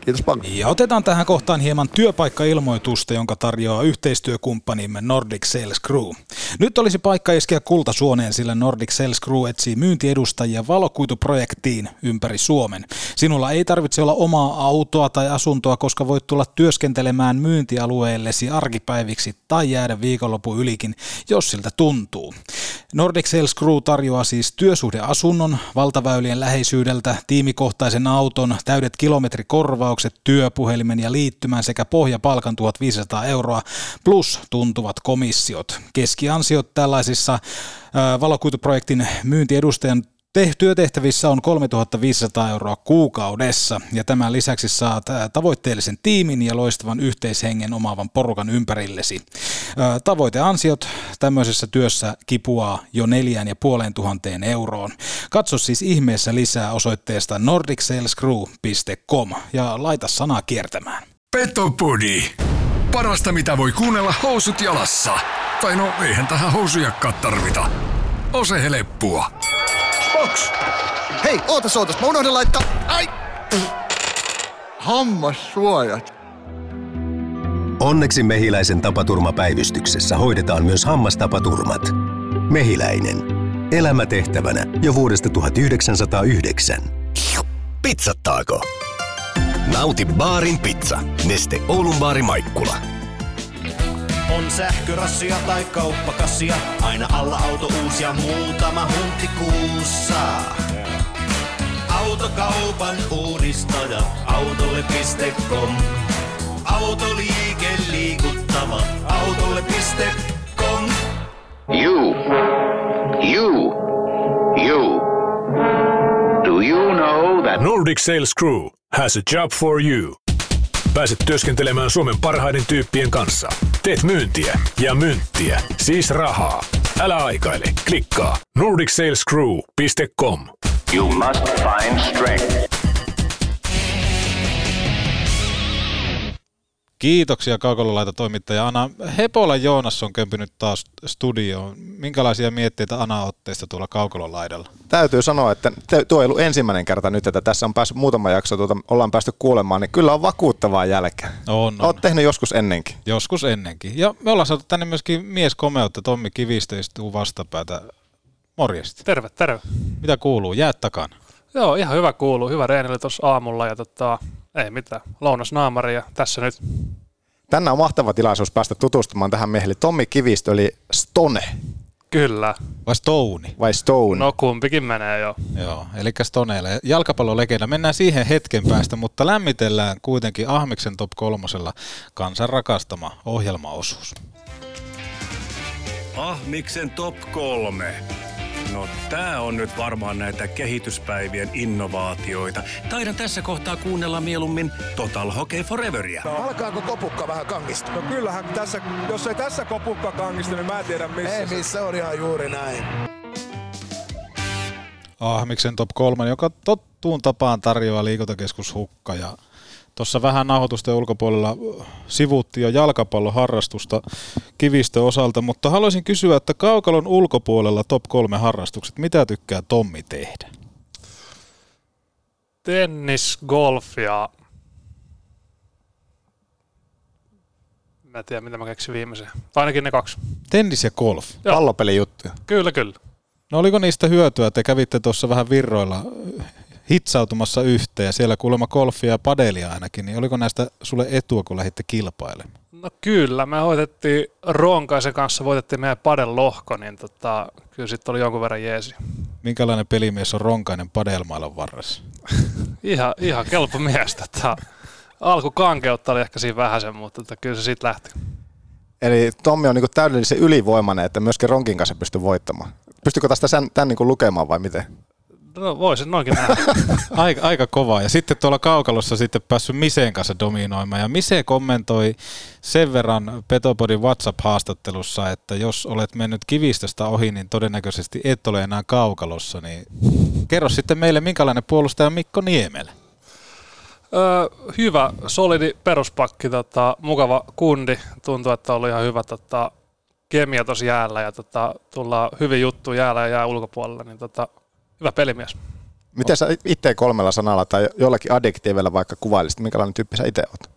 Kiitos 0.05 0.23
paljon. 0.23 0.57
Ja 0.57 0.69
otetaan 0.69 1.05
tähän 1.05 1.27
kohtaan 1.27 1.61
hieman 1.61 1.89
työpaikkailmoitusta, 1.89 3.15
jonka 3.15 3.37
tarjoaa 3.37 3.83
yhteistyökumppanimme 3.83 5.01
Nordic 5.01 5.47
Sales 5.47 5.81
Crew. 5.87 6.11
Nyt 6.59 6.79
olisi 6.79 6.99
paikka 6.99 7.33
iskeä 7.33 7.61
kultasuoneen, 7.61 8.33
sillä 8.33 8.55
Nordic 8.55 8.91
Sales 8.91 9.21
Crew 9.21 9.49
etsii 9.49 9.77
myyntiedustajia 9.77 10.67
valokuituprojektiin 10.69 11.89
ympäri 12.03 12.39
Suomen. 12.39 12.85
Sinulla 13.17 13.51
ei 13.51 13.65
tarvitse 13.65 14.03
olla 14.03 14.15
omaa 14.15 14.67
autoa 14.67 15.09
tai 15.09 15.29
asuntoa, 15.29 15.77
koska 15.77 16.09
voit 16.09 16.27
tulla 16.27 16.45
työskentelemään 16.45 17.37
myyntialueellesi 17.37 18.51
arkipäiviksi 18.51 19.35
tai 19.49 19.71
jäädä 19.71 20.01
viikonlopun 20.01 20.59
ylikin, 20.59 20.95
jos 21.31 21.51
siltä 21.51 21.71
tuntuu. 21.77 22.35
Nordic 22.95 23.27
Sales 23.27 23.55
Crew 23.55 23.79
tarjoaa 23.85 24.25
siis 24.25 24.53
työsuhdeasunnon 24.53 25.59
valtaväylien 25.75 26.41
läheisyydeltä, 26.41 27.17
tiimikohtaisen 27.27 28.07
auton, 28.07 28.57
täydet 28.65 28.97
kilometrikorvaukset, 28.97 30.15
työpuhelimen 30.25 31.01
ja 31.01 31.13
liittymän 31.13 31.63
sekä 31.63 31.85
pohjapalkan 31.85 32.57
1500 32.57 33.27
euroa 33.27 33.63
plus 34.05 34.41
tuntuvat 34.51 35.01
komissiot. 35.01 35.81
Keskiansiot 35.93 36.75
tällaisissa 36.75 37.39
valokuituprojektin 38.21 39.09
myyntiedustajan 39.25 40.03
työtehtävissä 40.59 41.29
on 41.29 41.43
3500 41.43 42.51
euroa 42.51 42.77
kuukaudessa 42.77 43.81
ja 43.93 44.05
tämän 44.05 44.33
lisäksi 44.33 44.69
saat 44.69 45.05
tavoitteellisen 45.33 45.99
tiimin 46.03 46.43
ja 46.43 46.57
loistavan 46.57 47.01
yhteishengen 47.01 47.75
omaavan 47.75 48.11
porukan 48.11 48.51
ympärillesi. 48.51 49.23
Tavoiteansiot 50.05 50.89
tämmöisessä 51.19 51.67
työssä 51.67 52.17
kipuaa 52.27 52.79
jo 52.93 53.07
neljään 53.07 53.49
ja 53.49 53.57
puoleen 53.57 53.95
tuhanteen 53.95 54.45
euroon. 54.45 54.91
Katso 55.31 55.59
siis 55.59 55.83
ihmeessä 55.83 56.35
lisää 56.35 56.73
osoitteesta 56.73 57.39
nordicsalescrew.com 57.39 59.31
ja 59.53 59.83
laita 59.83 60.09
sanaa 60.09 60.43
kiertämään. 60.43 61.03
Petopodi. 61.37 62.23
Parasta 62.93 63.33
mitä 63.33 63.57
voi 63.57 63.73
kuunnella 63.73 64.15
housut 64.23 64.61
jalassa. 64.61 65.13
Tai 65.61 65.77
no 65.77 65.89
eihän 66.03 66.27
tähän 66.27 66.53
housujakkaan 66.53 67.15
tarvita. 67.15 67.71
Ose 68.33 68.63
heleppua. 68.63 69.31
Box! 70.13 70.51
Hei, 71.25 71.41
ootas 71.49 71.77
ootas, 71.77 72.01
mä 72.01 72.07
unohdin 72.07 72.35
laittaa... 72.35 72.63
Ai! 72.87 73.09
Hammassuojat. 74.79 76.15
Onneksi 77.81 78.23
Mehiläisen 78.23 78.81
tapaturmapäivystyksessä 78.81 80.17
hoidetaan 80.17 80.65
myös 80.65 80.85
hammastapaturmat. 80.85 81.83
Mehiläinen. 82.51 83.23
Elämä 83.71 84.07
tehtävänä 84.07 84.67
jo 84.83 84.95
vuodesta 84.95 85.29
1909. 85.29 86.83
Pizzattaako? 87.83 88.61
Nauti 89.73 90.05
baarin 90.05 90.59
pizza. 90.59 90.99
Neste 91.29 91.63
Oulun 91.69 91.97
baari 91.97 92.23
Maikkula. 92.23 92.77
On 94.37 94.51
sähkörassia 94.51 95.37
tai 95.47 95.65
kauppakassia, 95.65 96.55
aina 96.83 97.09
alla 97.13 97.37
auto 97.37 97.69
uusia 97.85 98.13
muutama 98.13 98.81
hunti 98.87 99.31
kuussa. 99.39 100.15
Autokaupan 101.89 102.97
uudistaja, 103.11 104.03
autolle.com. 104.27 105.77
Autoliike 106.65 107.69
liikuttava, 107.91 108.83
autolle.com. 109.09 110.91
You. 111.69 112.15
You. 113.35 113.75
You. 114.57 115.01
Do 116.45 116.61
you 116.61 116.95
know 116.95 117.43
that... 117.43 117.61
Nordic 117.61 117.99
Sales 117.99 118.35
Crew 118.35 118.71
has 118.93 119.17
a 119.17 119.23
job 119.23 119.53
for 119.53 119.81
you. 119.81 120.17
Pääset 120.95 121.19
työskentelemään 121.27 121.91
Suomen 121.91 122.15
parhaiden 122.21 122.63
tyyppien 122.67 123.11
kanssa. 123.11 123.49
Teet 123.83 124.03
myyntiä 124.03 124.59
ja 124.81 124.95
myyntiä, 124.95 125.61
siis 125.77 126.11
rahaa. 126.11 126.65
Älä 127.01 127.17
aikaile, 127.17 127.65
klikkaa 127.87 128.37
nordicsalescrew.com. 128.59 130.49
You 130.95 131.13
must 131.13 131.45
find 131.45 132.01
strength. 132.01 132.72
Kiitoksia 137.03 137.59
Kaukololaita 137.59 138.13
toimittaja 138.13 138.67
Ana. 138.67 138.91
Hepola 139.19 139.57
Joonas 139.57 140.03
on 140.03 140.13
kömpynyt 140.13 140.53
taas 140.59 140.85
studioon. 141.07 141.75
Minkälaisia 141.77 142.51
mietteitä 142.51 143.03
Ana 143.03 143.25
otteista 143.25 143.67
tuolla 143.67 143.87
Kaukololaidalla? 143.89 144.69
Täytyy 144.89 145.23
sanoa, 145.23 145.53
että 145.53 145.73
tuo 146.09 146.23
ei 146.23 146.27
ollut 146.27 146.41
ensimmäinen 146.41 146.85
kerta 146.85 147.11
nyt, 147.11 147.27
että 147.27 147.41
tässä 147.41 147.67
on 147.67 147.75
päässyt 147.75 147.97
muutama 147.97 148.31
jakso, 148.31 148.57
tuota, 148.57 148.77
ollaan 148.89 149.11
päästy 149.11 149.33
kuulemaan, 149.39 149.81
niin 149.81 149.91
kyllä 149.91 150.15
on 150.15 150.23
vakuuttavaa 150.23 150.85
jälkeä. 150.85 151.33
On, 151.49 151.57
on. 151.57 151.81
Olet 151.81 152.01
tehnyt 152.01 152.25
joskus 152.25 152.53
ennenkin. 152.53 152.97
Joskus 153.07 153.45
ennenkin. 153.45 153.99
Ja 153.99 154.15
me 154.21 154.31
ollaan 154.31 154.47
saatu 154.47 154.65
tänne 154.69 154.87
myöskin 154.87 155.25
mies 155.25 155.55
komeutta, 155.55 156.03
Tommi 156.03 156.31
Kivistö 156.31 156.79
istuu 156.79 157.13
vastapäätä. 157.13 157.83
Morjesta. 158.57 159.05
Terve, 159.05 159.29
terve. 159.29 159.61
Mitä 160.01 160.17
kuuluu? 160.17 160.53
Jäät 160.53 160.81
takana. 160.81 161.17
Joo, 161.55 161.75
ihan 161.75 161.97
hyvä 161.97 162.13
kuuluu. 162.13 162.49
Hyvä 162.49 162.67
reeni 162.67 162.89
oli 162.89 162.99
tuossa 162.99 163.27
aamulla 163.27 163.67
ja 163.67 163.77
tota, 163.77 164.19
ei 164.55 164.71
mitään. 164.71 165.01
Lounasnaamari 165.21 165.95
ja 165.95 166.03
tässä 166.15 166.41
nyt. 166.41 166.59
Tänään 167.53 167.73
on 167.73 167.79
mahtava 167.79 168.15
tilaisuus 168.15 168.51
päästä 168.51 168.75
tutustumaan 168.75 169.31
tähän 169.31 169.49
miehelle. 169.49 169.75
Tommi 169.75 170.07
Kivistö 170.07 170.53
eli 170.53 170.73
Stone. 170.93 171.41
Kyllä. 172.11 172.55
Vai 172.87 172.97
Stone? 172.97 173.55
Vai 173.59 173.75
Stone? 173.75 174.19
No 174.19 174.33
kumpikin 174.37 174.85
menee 174.85 175.21
jo. 175.21 175.35
Joo, 175.57 175.87
eli 175.95 176.11
Stoneelle. 176.23 176.81
Jalkapallolegenda. 176.83 177.67
Mennään 177.67 177.95
siihen 177.95 178.27
hetken 178.27 178.63
päästä, 178.69 178.97
mutta 178.97 179.27
lämmitellään 179.27 179.97
kuitenkin 180.03 180.49
Ahmiksen 180.49 180.97
top 180.97 181.11
kolmosella 181.17 181.73
kansan 182.15 182.49
rakastama 182.49 183.11
ohjelmaosuus. 183.25 184.15
Ahmiksen 186.17 186.91
top 186.91 187.17
kolme. 187.33 187.95
No 188.73 188.89
tää 189.11 189.41
on 189.41 189.57
nyt 189.57 189.77
varmaan 189.79 190.19
näitä 190.19 190.49
kehityspäivien 190.49 191.51
innovaatioita. 191.55 192.63
Taidan 192.91 193.15
tässä 193.15 193.43
kohtaa 193.43 193.77
kuunnella 193.77 194.21
mieluummin 194.21 194.73
Total 194.97 195.31
Hockey 195.31 195.63
Foreveria. 195.63 196.23
No, 196.25 196.37
alkaako 196.37 196.81
kopukka 196.81 197.29
vähän 197.29 197.47
kangistua? 197.47 197.95
No 197.95 198.03
kyllähän 198.03 198.45
tässä, 198.45 198.81
jos 199.09 199.27
ei 199.27 199.35
tässä 199.35 199.65
kopukka 199.65 200.13
kangistu, 200.13 200.55
niin 200.55 200.67
mä 200.67 200.79
en 200.79 200.85
tiedä 200.85 201.09
missä. 201.09 201.37
Ei 201.37 201.47
missä, 201.47 201.85
on 201.85 201.95
ihan 201.95 202.19
juuri 202.19 202.49
näin. 202.49 202.85
Ahmiksen 205.21 205.77
top 205.77 205.89
3, 205.95 206.29
joka 206.29 206.51
tottuun 206.65 207.23
tapaan 207.23 207.61
tarjoaa 207.61 208.05
liikuntakeskus 208.05 208.75
Hukka 208.75 209.15
ja 209.15 209.37
Tuossa 209.95 210.23
vähän 210.23 210.47
nauhoitusten 210.47 210.95
ulkopuolella 210.95 211.57
sivuttiin 212.09 212.63
jo 212.63 212.69
jalkapalloharrastusta 212.69 214.03
kivistö 214.59 215.05
osalta, 215.05 215.43
mutta 215.43 215.71
haluaisin 215.71 216.05
kysyä, 216.05 216.37
että 216.37 216.55
kaukalon 216.55 217.07
ulkopuolella 217.07 217.85
top 217.85 218.03
kolme 218.09 218.39
harrastukset, 218.39 218.99
mitä 218.99 219.27
tykkää 219.27 219.63
Tommi 219.63 220.03
tehdä? 220.03 220.49
Tennis, 222.63 223.39
golf 223.47 223.99
ja... 223.99 224.29
Mä 228.05 228.19
en 228.19 228.25
tiedä, 228.25 228.41
mitä 228.41 228.59
mä 228.59 228.65
keksin 228.65 228.95
viimeisen. 228.95 229.29
Ainakin 229.57 229.85
ne 229.85 229.91
kaksi. 229.91 230.17
Tennis 230.51 230.85
ja 230.85 230.91
golf. 230.91 231.31
Joo. 231.45 231.55
Pallopelijuttuja. 231.55 232.35
Kyllä, 232.47 232.73
kyllä. 232.73 232.95
No 233.53 233.59
oliko 233.59 233.79
niistä 233.79 234.09
hyötyä? 234.09 234.51
Te 234.51 234.63
kävitte 234.63 235.01
tuossa 235.01 235.29
vähän 235.29 235.51
virroilla 235.51 236.05
hitsautumassa 236.91 237.63
yhteen 237.63 238.07
ja 238.07 238.13
siellä 238.13 238.37
kuulemma 238.37 238.67
golfia 238.67 239.11
ja 239.11 239.19
padelia 239.19 239.73
ainakin, 239.73 240.07
niin 240.07 240.19
oliko 240.19 240.37
näistä 240.37 240.67
sulle 240.83 241.07
etua, 241.11 241.43
kun 241.43 241.57
lähditte 241.57 241.83
kilpailemaan? 241.87 242.63
No 242.73 242.91
kyllä, 243.01 243.47
me 243.47 243.61
hoitettiin 243.61 244.27
Ronkaisen 244.43 245.13
kanssa, 245.13 245.45
voitettiin 245.45 245.81
meidän 245.81 245.99
padel 245.99 246.37
lohko, 246.37 246.77
niin 246.77 246.97
tota, 246.97 247.47
kyllä 247.71 247.87
sitten 247.87 248.13
oli 248.13 248.21
jonkun 248.21 248.41
verran 248.41 248.63
jeesi. 248.63 248.95
Minkälainen 249.43 249.87
pelimies 249.87 250.35
on 250.35 250.41
Ronkainen 250.41 250.91
padelmailan 250.91 251.57
varressa? 251.57 252.03
ihan, 252.83 253.15
ihan 253.21 253.47
kelpo 253.51 253.79
miestä. 253.79 254.25
Tota, 254.33 254.57
alku 255.21 255.51
kankeutta 255.51 256.13
oli 256.13 256.21
ehkä 256.21 256.39
siinä 256.39 256.57
vähäsen, 256.57 256.97
mutta 256.97 257.23
tota, 257.23 257.37
kyllä 257.37 257.57
se 257.57 257.63
sitten 257.63 257.89
lähti. 257.89 258.11
Eli 259.03 259.31
Tommi 259.43 259.69
on 259.69 259.75
niinku 259.75 259.89
täydellisen 259.95 260.39
ylivoimainen, 260.39 261.05
että 261.05 261.21
myöskin 261.21 261.49
Ronkin 261.49 261.77
kanssa 261.77 261.95
pystyy 261.95 262.21
voittamaan. 262.21 262.73
Pystykö 263.05 263.29
tästä 263.29 263.49
tämän, 263.49 263.71
tämän 263.75 263.89
niinku 263.89 264.07
lukemaan 264.07 264.49
vai 264.49 264.59
miten? 264.59 264.87
No 265.57 265.79
voisin 265.79 266.11
noinkin 266.11 266.35
nähdä. 266.35 266.57
aika, 267.11 267.41
aika 267.43 267.67
kovaa. 267.67 268.03
Ja 268.03 268.09
sitten 268.09 268.37
tuolla 268.37 268.59
kaukalossa 268.59 269.17
sitten 269.17 269.43
päässyt 269.49 269.77
Miseen 269.77 270.13
kanssa 270.13 270.39
dominoimaan. 270.39 271.03
Ja 271.03 271.09
Mise 271.09 271.43
kommentoi 271.43 272.15
sen 272.61 272.93
verran 272.93 273.45
Petopodin 273.49 274.01
WhatsApp-haastattelussa, 274.01 275.31
että 275.31 275.55
jos 275.55 275.87
olet 275.87 276.15
mennyt 276.15 276.41
kivistöstä 276.47 277.07
ohi, 277.07 277.33
niin 277.33 277.49
todennäköisesti 277.49 278.21
et 278.25 278.47
ole 278.47 278.63
enää 278.63 278.83
kaukalossa. 278.87 279.61
Niin 279.61 279.87
kerro 280.49 280.69
sitten 280.69 280.99
meille, 280.99 281.21
minkälainen 281.21 281.65
puolustaja 281.67 282.11
Mikko 282.11 282.41
Niemelä? 282.41 282.93
Öö, 284.15 284.73
hyvä, 284.79 285.13
solidi 285.27 285.77
peruspakki, 285.85 286.51
tota, 286.51 286.97
mukava 287.01 287.45
kundi. 287.57 287.99
Tuntuu, 288.25 288.53
että 288.53 288.73
on 288.73 288.77
ollut 288.77 288.89
ihan 288.89 289.03
hyvä 289.03 289.23
tota, 289.23 289.71
kemia 290.29 290.65
tuossa 290.65 290.85
jäällä 290.85 291.21
ja 291.21 291.33
tota, 291.33 291.75
tullaan 291.95 292.31
hyvin 292.41 292.61
juttu 292.61 292.93
jäällä 292.93 293.21
ja 293.21 293.29
jää 293.29 293.47
ulkopuolella. 293.47 294.05
Niin 294.05 294.19
tota, 294.19 294.49
hyvä 295.03 295.13
pelimies. 295.13 295.57
Miten 296.17 296.37
sä 296.37 296.47
itse 296.65 296.95
kolmella 296.95 297.33
sanalla 297.33 297.65
tai 297.65 297.89
jollakin 297.97 298.33
adjektiivilla 298.33 298.93
vaikka 298.93 299.17
kuvailisit, 299.21 299.61
minkälainen 299.61 299.95
tyyppi 299.95 300.17
sä 300.17 300.25
itse 300.27 300.43
oot? 300.51 300.71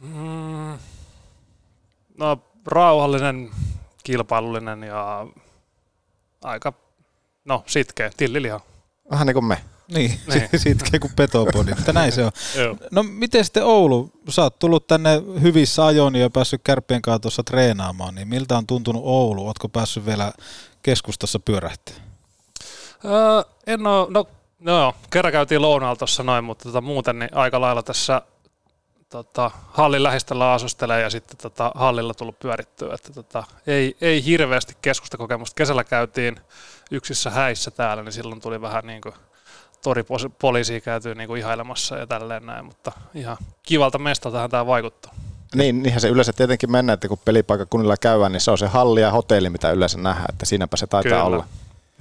Mm, 0.00 0.78
no 2.18 2.38
rauhallinen, 2.66 3.50
kilpailullinen 4.04 4.82
ja 4.82 5.26
aika, 6.42 6.72
no 7.44 7.64
sitkeä, 7.66 8.10
tilliliha. 8.16 8.60
Vähän 9.10 9.26
niin 9.26 9.34
kuin 9.34 9.44
me. 9.44 9.60
Niin, 9.88 10.20
Niin. 10.26 10.48
siitä 10.56 10.98
kuin 11.00 11.12
petopodi, 11.16 11.74
mutta 11.74 11.92
näin 11.92 12.12
se 12.12 12.24
on. 12.24 12.30
No 12.90 13.02
miten 13.02 13.44
sitten 13.44 13.64
Oulu, 13.64 14.12
sä 14.28 14.42
oot 14.42 14.58
tullut 14.58 14.86
tänne 14.86 15.10
hyvissä 15.42 15.86
ajoin 15.86 16.14
ja 16.14 16.30
päässyt 16.30 16.60
kärppien 16.64 17.02
kanssa 17.02 17.18
tuossa 17.18 17.42
treenaamaan, 17.42 18.14
niin 18.14 18.28
miltä 18.28 18.56
on 18.58 18.66
tuntunut 18.66 19.02
Oulu? 19.04 19.46
Ootko 19.46 19.68
päässyt 19.68 20.06
vielä 20.06 20.32
keskustassa 20.82 21.38
pyörähtää? 21.40 21.94
Öö, 23.04 23.42
en 23.66 23.86
oo, 23.86 24.06
no, 24.10 24.26
no 24.60 24.78
joo, 24.78 24.94
kerran 25.10 25.32
käytiin 25.32 25.62
lounaalla 25.62 25.96
tuossa 25.96 26.22
noin, 26.22 26.44
mutta 26.44 26.64
tota, 26.64 26.80
muuten 26.80 27.18
niin 27.18 27.36
aika 27.36 27.60
lailla 27.60 27.82
tässä 27.82 28.22
tota, 29.12 29.50
hallin 29.72 30.02
lähistöllä 30.02 30.52
asustelee 30.52 31.02
ja 31.02 31.10
sitten 31.10 31.36
tota, 31.36 31.72
hallilla 31.74 32.14
tullut 32.14 32.38
pyörittyä. 32.38 32.94
Että, 32.94 33.12
tota, 33.12 33.44
ei, 33.66 33.96
ei 34.00 34.24
hirveästi 34.24 34.76
keskustakokemusta. 34.82 35.54
Kesällä 35.54 35.84
käytiin 35.84 36.40
yksissä 36.90 37.30
häissä 37.30 37.70
täällä, 37.70 38.02
niin 38.02 38.12
silloin 38.12 38.40
tuli 38.40 38.60
vähän 38.60 38.86
niin 38.86 39.00
kuin 39.00 39.14
toripoliisia 39.82 40.80
käytyy 40.80 41.14
niin 41.14 41.28
kuin 41.28 41.40
ihailemassa 41.40 41.96
ja 41.96 42.06
tälleen 42.06 42.46
näin, 42.46 42.64
mutta 42.64 42.92
ihan 43.14 43.36
kivalta 43.62 43.98
mestaltahan 43.98 44.50
tämä 44.50 44.66
vaikuttaa. 44.66 45.14
Niin, 45.54 45.82
niinhän 45.82 46.00
se 46.00 46.08
yleensä 46.08 46.32
tietenkin 46.32 46.70
mennään, 46.70 46.94
että 46.94 47.08
kun 47.08 47.18
pelipaikkakunnilla 47.24 47.96
käydään, 47.96 48.32
niin 48.32 48.40
se 48.40 48.50
on 48.50 48.58
se 48.58 48.66
halli 48.66 49.00
ja 49.00 49.10
hotelli, 49.10 49.50
mitä 49.50 49.70
yleensä 49.70 49.98
nähdään, 49.98 50.26
että 50.28 50.46
siinäpä 50.46 50.76
se 50.76 50.86
taitaa 50.86 51.02
Kyllä. 51.02 51.24
olla. 51.24 51.46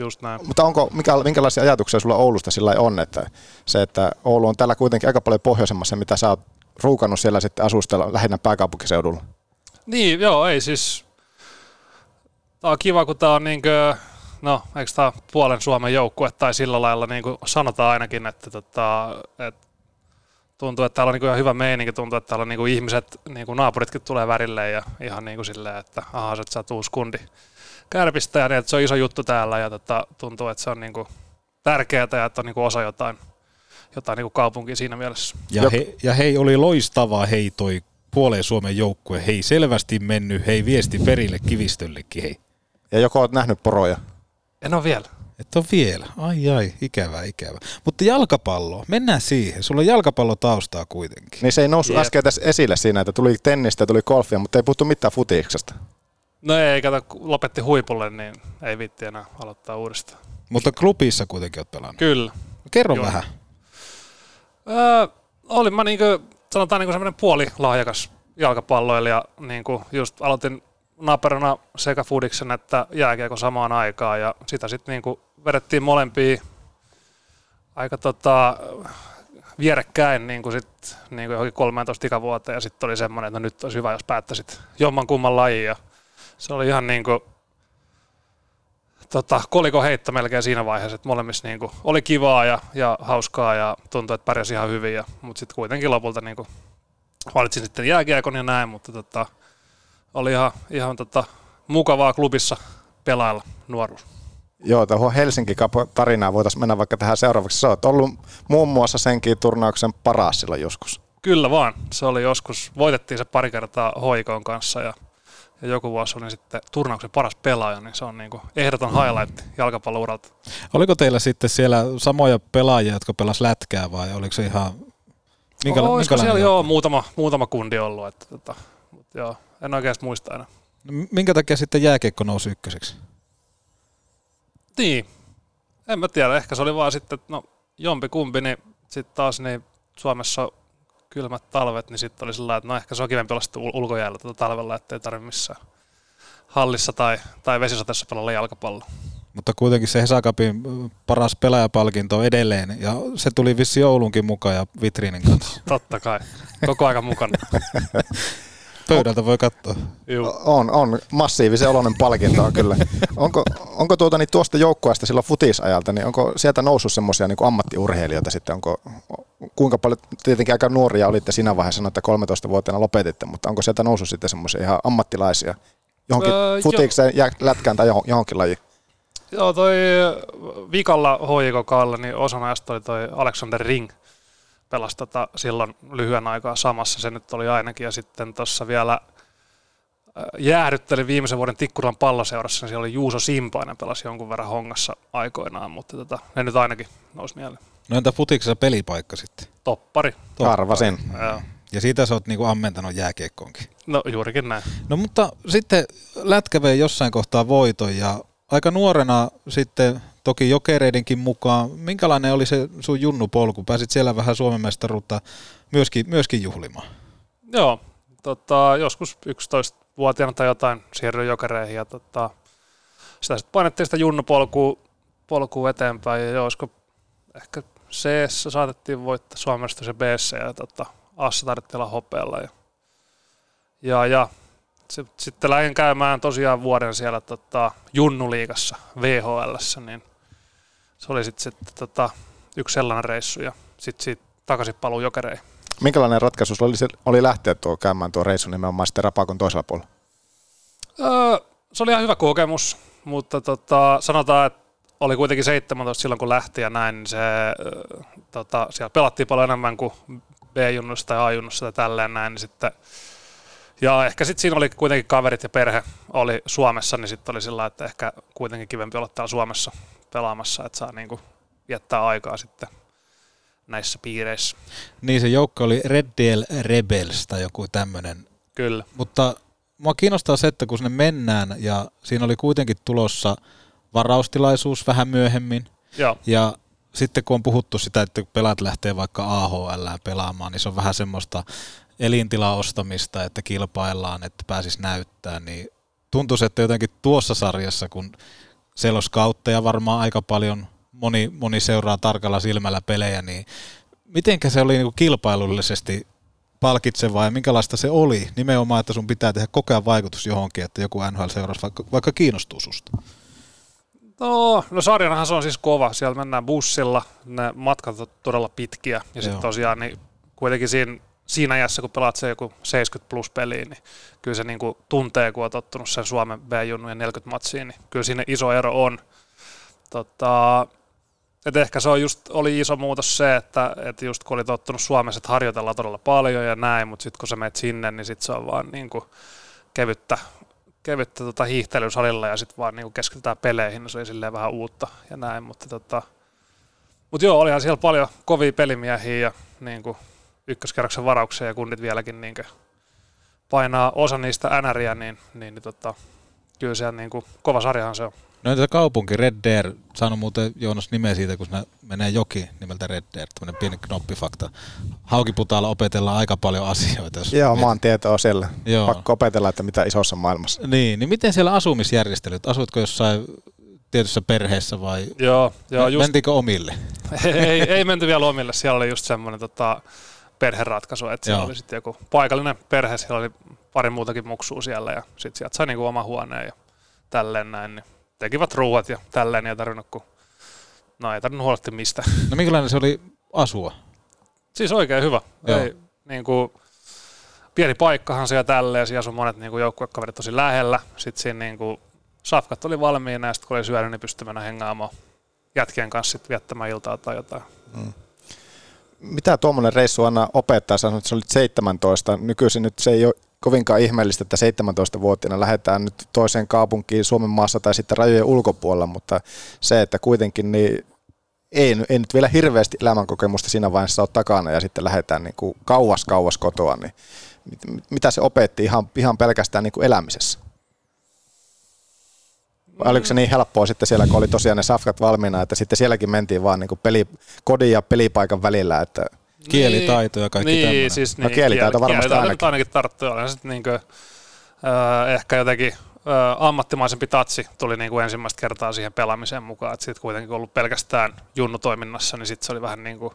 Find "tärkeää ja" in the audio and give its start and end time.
31.64-32.26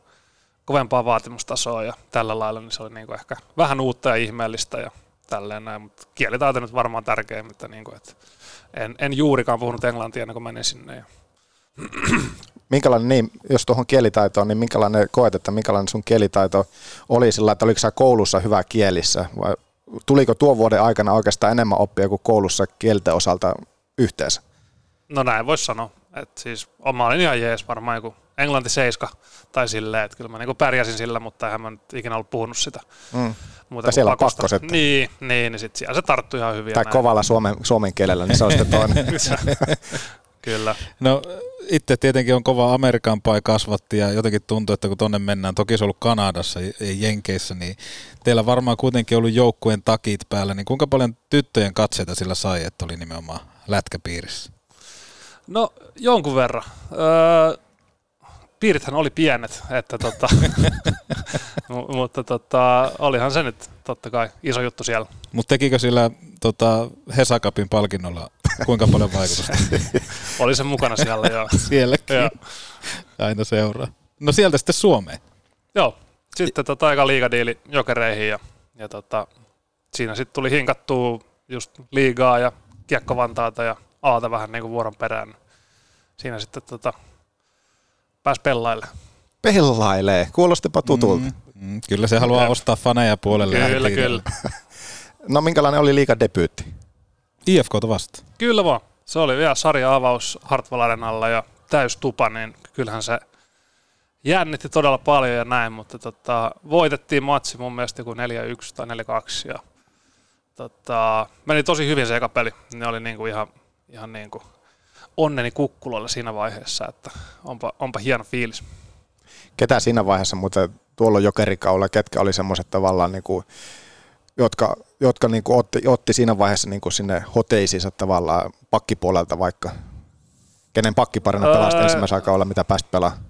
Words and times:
kovempaa 0.65 1.05
vaatimustasoa 1.05 1.83
ja 1.83 1.93
tällä 2.11 2.39
lailla, 2.39 2.61
niin 2.61 2.71
se 2.71 2.83
oli 2.83 2.95
niin 2.95 3.07
kuin 3.07 3.19
ehkä 3.19 3.37
vähän 3.57 3.81
uutta 3.81 4.09
ja 4.09 4.17
ihmeellistä 4.17 4.79
ja 4.79 4.91
tälleen 5.27 5.65
näin, 5.65 5.83
mutta 5.83 6.03
kielitaito 6.15 6.61
nyt 6.61 6.75
varmaan 6.75 7.05
tärkein, 7.05 7.47
mutta 7.47 7.69
niin 7.69 7.85
kuin, 7.85 7.97
että 7.97 8.13
en, 8.77 8.95
en 8.99 9.17
juurikaan 9.17 9.59
puhunut 9.59 9.85
englantia 9.85 10.23
ennen 10.23 10.35
kuin 10.35 10.43
menin 10.43 10.65
sinne. 10.65 10.97
Ja 10.97 11.05
minkälainen, 12.69 13.09
niin, 13.09 13.31
jos 13.51 13.67
tuohon 13.67 13.87
kielitaitoon, 13.87 14.49
niin 14.49 14.59
minkälainen 14.59 15.09
koet, 15.11 15.35
että 15.35 15.51
minkälainen 15.51 15.89
sun 15.89 16.05
kielitaito 16.05 16.67
oli 17.09 17.33
sillä, 17.33 17.53
että 17.53 17.65
oliko 17.65 17.81
sä 17.81 17.91
koulussa 17.91 18.41
hyvä 18.41 18.65
kielissä 18.65 19.25
vai 19.39 19.55
tuliko 20.07 20.35
tuon 20.35 20.57
vuoden 20.57 20.83
aikana 20.83 21.13
oikeastaan 21.13 21.53
enemmän 21.53 21.79
oppia 21.79 22.09
kuin 22.09 22.21
koulussa 22.25 22.67
kielten 22.67 23.15
osalta 23.15 23.55
yhteensä? 23.99 24.43
No 25.09 25.23
näin 25.23 25.47
voisi 25.47 25.65
sanoa. 25.65 25.91
Et 26.17 26.39
siis 26.39 26.69
oma 26.79 27.07
olin 27.07 27.21
ihan 27.21 27.41
jees 27.41 27.69
varmaan 27.69 27.97
joku 27.97 28.15
englanti 28.39 28.71
seiska 28.71 29.09
tai 29.53 29.69
silleen, 29.69 30.05
että 30.05 30.17
kyllä 30.17 30.29
mä 30.29 30.39
niinku 30.39 30.55
pärjäsin 30.55 30.99
sillä, 30.99 31.21
mutta 31.21 31.47
eihän 31.47 31.61
mä 31.61 31.71
nyt 31.71 31.95
ikinä 31.95 32.15
ollut 32.15 32.31
puhunut 32.31 32.57
sitä. 32.57 32.81
Mm. 33.13 33.35
Muuta 33.69 33.87
Tai 33.87 33.93
siellä 33.93 34.13
on 34.13 34.19
pakko 34.19 34.49
sitten. 34.49 34.71
Niin, 34.71 35.11
niin, 35.21 35.53
niin 35.53 35.61
sit 35.61 35.77
siellä 35.77 35.95
se 35.95 36.03
tarttui 36.03 36.41
ihan 36.41 36.55
hyvin. 36.55 36.75
Tai 36.75 36.85
näin. 36.85 36.93
kovalla 36.93 37.23
suomen, 37.23 37.57
suomen 37.63 37.95
kielellä, 37.95 38.27
niin 38.27 38.39
se 38.39 38.45
on 38.45 38.51
sitten 38.51 38.71
toinen. 38.71 39.07
Kyllä. 40.43 40.75
No 41.01 41.23
itse 41.69 41.97
tietenkin 41.97 42.35
on 42.35 42.45
kova 42.45 42.75
Amerikan 42.75 43.23
pai 43.23 43.41
kasvatti 43.45 43.99
ja 43.99 44.13
jotenkin 44.13 44.43
tuntuu, 44.47 44.75
että 44.75 44.89
kun 44.89 44.97
tonne 44.97 45.19
mennään, 45.19 45.55
toki 45.55 45.79
se 45.79 45.85
on 45.85 45.87
ollut 45.87 45.97
Kanadassa 46.01 46.61
ja 46.61 46.73
Jenkeissä, 46.81 47.55
niin 47.55 47.77
teillä 48.25 48.47
varmaan 48.47 48.77
kuitenkin 48.77 49.19
ollut 49.19 49.33
joukkueen 49.33 49.83
takit 49.83 50.21
päällä, 50.29 50.55
niin 50.55 50.65
kuinka 50.65 50.87
paljon 50.87 51.17
tyttöjen 51.31 51.75
katseita 51.75 52.15
sillä 52.15 52.35
sai, 52.35 52.65
että 52.65 52.85
oli 52.85 52.97
nimenomaan 52.97 53.41
lätkäpiirissä? 53.69 54.53
No 55.47 55.73
jonkun 55.97 56.35
verran. 56.35 56.65
Öö, 56.93 57.66
piirithän 58.61 58.95
oli 58.95 59.11
pienet, 59.11 59.63
että 59.71 59.99
tota, 59.99 60.29
mu- 61.73 61.97
mutta 61.97 62.25
tota, 62.25 62.93
olihan 62.99 63.33
se 63.33 63.43
nyt 63.43 63.71
totta 63.85 64.11
kai 64.11 64.29
iso 64.43 64.61
juttu 64.61 64.85
siellä. 64.85 65.07
Mutta 65.33 65.49
tekikö 65.49 65.79
sillä 65.79 66.11
tota, 66.41 66.91
Hesakapin 67.17 67.69
palkinnolla 67.69 68.31
kuinka 68.67 68.87
paljon 68.93 69.13
vaikutusta? 69.13 69.53
Oli 70.45 70.55
se 70.55 70.63
mukana 70.63 70.97
siellä, 70.97 71.27
joo. 71.27 71.49
Sielläkin. 71.57 72.17
Joo. 72.17 72.31
Aina 73.19 73.45
seuraa. 73.45 73.89
No 74.21 74.33
sieltä 74.33 74.59
sitten 74.59 74.75
Suomeen. 74.75 75.19
Joo, 75.75 75.99
sitten 76.37 76.65
tota, 76.65 76.87
aika 76.87 77.07
liigadiili 77.07 77.59
jokereihin 77.69 78.29
ja, 78.29 78.39
ja 78.75 78.89
tota, 78.89 79.27
siinä 79.95 80.15
sitten 80.15 80.35
tuli 80.35 80.51
hinkattua 80.51 81.21
just 81.49 81.71
liigaa 81.91 82.39
ja 82.39 82.53
Kiekko 82.87 83.17
Vantaata 83.17 83.63
ja 83.63 83.77
Aata 84.03 84.31
vähän 84.31 84.53
niin 84.53 84.63
kuin 84.63 84.73
vuoron 84.73 84.97
perään. 84.97 85.35
Siinä 86.17 86.39
sitten 86.39 86.63
tota, 86.63 86.93
pääsi 88.27 88.41
pellaille. 88.41 88.87
Pellailee, 89.43 90.29
kuulostipa 90.33 90.83
tutulta. 90.83 91.25
Mm, 91.25 91.33
mm, 91.55 91.81
kyllä 91.89 92.07
se 92.07 92.19
haluaa 92.19 92.43
Jep. 92.43 92.51
ostaa 92.51 92.77
faneja 92.77 93.17
puolelle. 93.17 93.57
Kyllä, 93.57 93.91
kyllä. 93.91 94.23
No 95.29 95.41
minkälainen 95.41 95.81
oli 95.81 95.95
liikan 95.95 96.21
debyytti? 96.21 96.65
IFKta 97.47 97.89
vasta. 97.89 98.23
Kyllä 98.39 98.65
vaan. 98.65 98.81
Se 99.05 99.19
oli 99.19 99.37
vielä 99.37 99.55
sarja-avaus 99.55 100.39
Hartwall 100.43 100.81
Arenalla 100.81 101.29
ja 101.29 101.43
täystupa, 101.71 102.29
niin 102.29 102.55
kyllähän 102.73 103.03
se 103.03 103.19
jännitti 104.25 104.69
todella 104.69 104.99
paljon 104.99 105.37
ja 105.37 105.45
näin, 105.45 105.73
mutta 105.73 105.99
tota, 105.99 106.51
voitettiin 106.71 107.23
matsi 107.23 107.59
mun 107.59 107.75
mielestä 107.75 108.01
joku 108.01 108.15
4-1 108.15 108.17
tai 108.77 108.87
4-2 108.87 109.49
ja 109.49 109.59
tota, 110.55 111.27
meni 111.47 111.63
tosi 111.63 111.87
hyvin 111.87 112.07
se 112.07 112.17
eka 112.17 112.29
peli. 112.29 112.51
Ne 112.75 112.87
oli 112.87 113.01
niinku 113.01 113.27
ihan, 113.27 113.47
ihan 113.89 114.13
niinku 114.13 114.43
onneni 115.17 115.51
kukkuloilla 115.51 116.09
siinä 116.09 116.35
vaiheessa, 116.35 116.87
että 116.89 117.11
onpa, 117.45 117.73
onpa 117.79 117.99
hieno 117.99 118.25
fiilis. 118.25 118.65
Ketä 119.57 119.81
siinä 119.81 120.07
vaiheessa 120.07 120.37
muuten 120.37 120.81
tuolla 120.97 121.21
jokerikaudella, 121.21 121.89
ketkä 121.89 122.21
oli 122.21 122.33
semmoiset 122.33 122.71
tavallaan, 122.71 123.13
niin 123.13 123.23
kuin, 123.23 123.45
jotka, 124.37 124.77
jotka 125.01 125.29
niin 125.29 125.43
kuin 125.43 125.59
otti, 125.59 125.83
otti, 125.87 126.13
siinä 126.13 126.39
vaiheessa 126.39 126.71
niin 126.71 126.81
kuin 126.81 126.93
sinne 126.93 127.25
hoteisiinsa 127.35 127.91
tavallaan 127.91 128.53
pakkipuolelta 128.71 129.39
vaikka? 129.39 129.71
Kenen 130.73 130.95
pakkiparina 130.95 131.47
pelasit 131.47 131.79
Öö, 131.79 131.85
ensimmäisellä 131.85 132.21
kaudella, 132.21 132.45
mitä 132.45 132.65
pääsit 132.65 132.91
pelaamaan? 132.91 133.25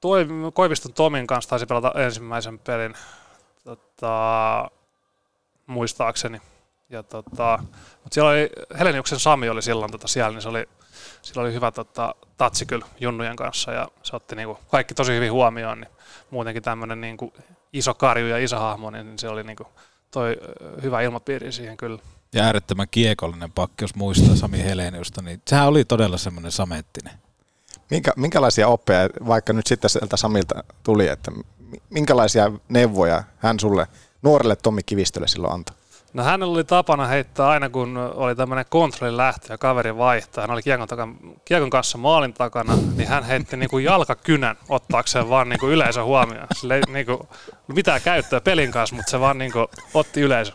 Toi, 0.00 0.26
Koiviston 0.54 0.92
Tomin 0.92 1.26
kanssa 1.26 1.50
taisi 1.50 1.66
pelata 1.66 1.92
ensimmäisen 1.96 2.58
pelin 2.58 2.94
tota, 3.64 4.70
muistaakseni. 5.66 6.40
Ja 6.90 7.02
tota, 7.02 7.58
mutta 8.02 8.14
siellä 8.14 8.30
oli, 8.30 8.50
Heleniuksen 8.78 9.20
Sami 9.20 9.48
oli 9.48 9.62
silloin 9.62 9.92
tota 9.92 10.08
siellä, 10.08 10.32
niin 10.32 10.42
se 10.42 10.48
oli, 10.48 10.68
sillä 11.22 11.42
oli 11.42 11.52
hyvä 11.52 11.70
tota, 11.70 12.14
tatsi 12.36 12.66
kyllä 12.66 12.86
Junnujen 13.00 13.36
kanssa 13.36 13.72
ja 13.72 13.88
se 14.02 14.16
otti 14.16 14.36
niinku 14.36 14.58
kaikki 14.70 14.94
tosi 14.94 15.12
hyvin 15.12 15.32
huomioon, 15.32 15.80
niin 15.80 15.90
muutenkin 16.30 16.62
tämmöinen 16.62 17.00
niinku 17.00 17.32
iso 17.72 17.94
karju 17.94 18.26
ja 18.26 18.38
iso 18.38 18.58
hahmo, 18.58 18.90
niin 18.90 19.18
se 19.18 19.28
oli 19.28 19.42
niinku 19.42 19.66
toi 20.10 20.36
hyvä 20.82 21.00
ilmapiiri 21.00 21.52
siihen 21.52 21.76
kyllä. 21.76 21.98
Ja 22.32 22.44
äärettömän 22.44 22.86
kiekollinen 22.90 23.52
pakki, 23.52 23.84
jos 23.84 23.94
muistaa 23.94 24.36
Sami 24.36 24.64
Heleniusta, 24.64 25.22
niin 25.22 25.42
sehän 25.48 25.68
oli 25.68 25.84
todella 25.84 26.18
semmoinen 26.18 26.52
samettinen. 26.52 27.14
Minkä, 27.90 28.12
minkälaisia 28.16 28.68
oppeja, 28.68 29.08
vaikka 29.26 29.52
nyt 29.52 29.66
sitten 29.66 29.90
sieltä 29.90 30.16
Samilta 30.16 30.64
tuli, 30.82 31.08
että 31.08 31.30
mi- 31.30 31.82
minkälaisia 31.90 32.52
neuvoja 32.68 33.22
hän 33.38 33.60
sulle, 33.60 33.86
nuorelle 34.22 34.56
Tommi 34.56 34.82
Kivistölle 34.82 35.28
silloin 35.28 35.54
antoi? 35.54 35.75
No 36.16 36.22
hänellä 36.24 36.52
oli 36.52 36.64
tapana 36.64 37.06
heittää 37.06 37.48
aina, 37.48 37.68
kun 37.68 37.96
oli 37.96 38.36
tämmöinen 38.36 38.64
kontrollin 38.68 39.16
lähtö 39.16 39.52
ja 39.52 39.58
kaveri 39.58 39.96
vaihtaa. 39.96 40.42
Hän 40.42 40.50
oli 40.50 40.62
kiekon, 40.62 40.88
takan, 40.88 41.16
kiekon 41.44 41.70
kanssa 41.70 41.98
maalin 41.98 42.32
takana, 42.32 42.76
niin 42.96 43.08
hän 43.08 43.24
heitti 43.24 43.56
niinku 43.56 43.78
jalkakynän 43.78 44.56
ottaakseen 44.68 45.28
vaan 45.28 45.48
niinku 45.48 45.68
yleisön 45.68 46.04
huomioon. 46.04 46.46
Sillä 46.54 46.74
ei 46.74 46.82
niinku 46.88 47.28
mitään 47.68 48.00
käyttöä 48.02 48.40
pelin 48.40 48.72
kanssa, 48.72 48.96
mutta 48.96 49.10
se 49.10 49.20
vaan 49.20 49.38
niinku 49.38 49.66
otti 49.94 50.20
yleisö. 50.20 50.52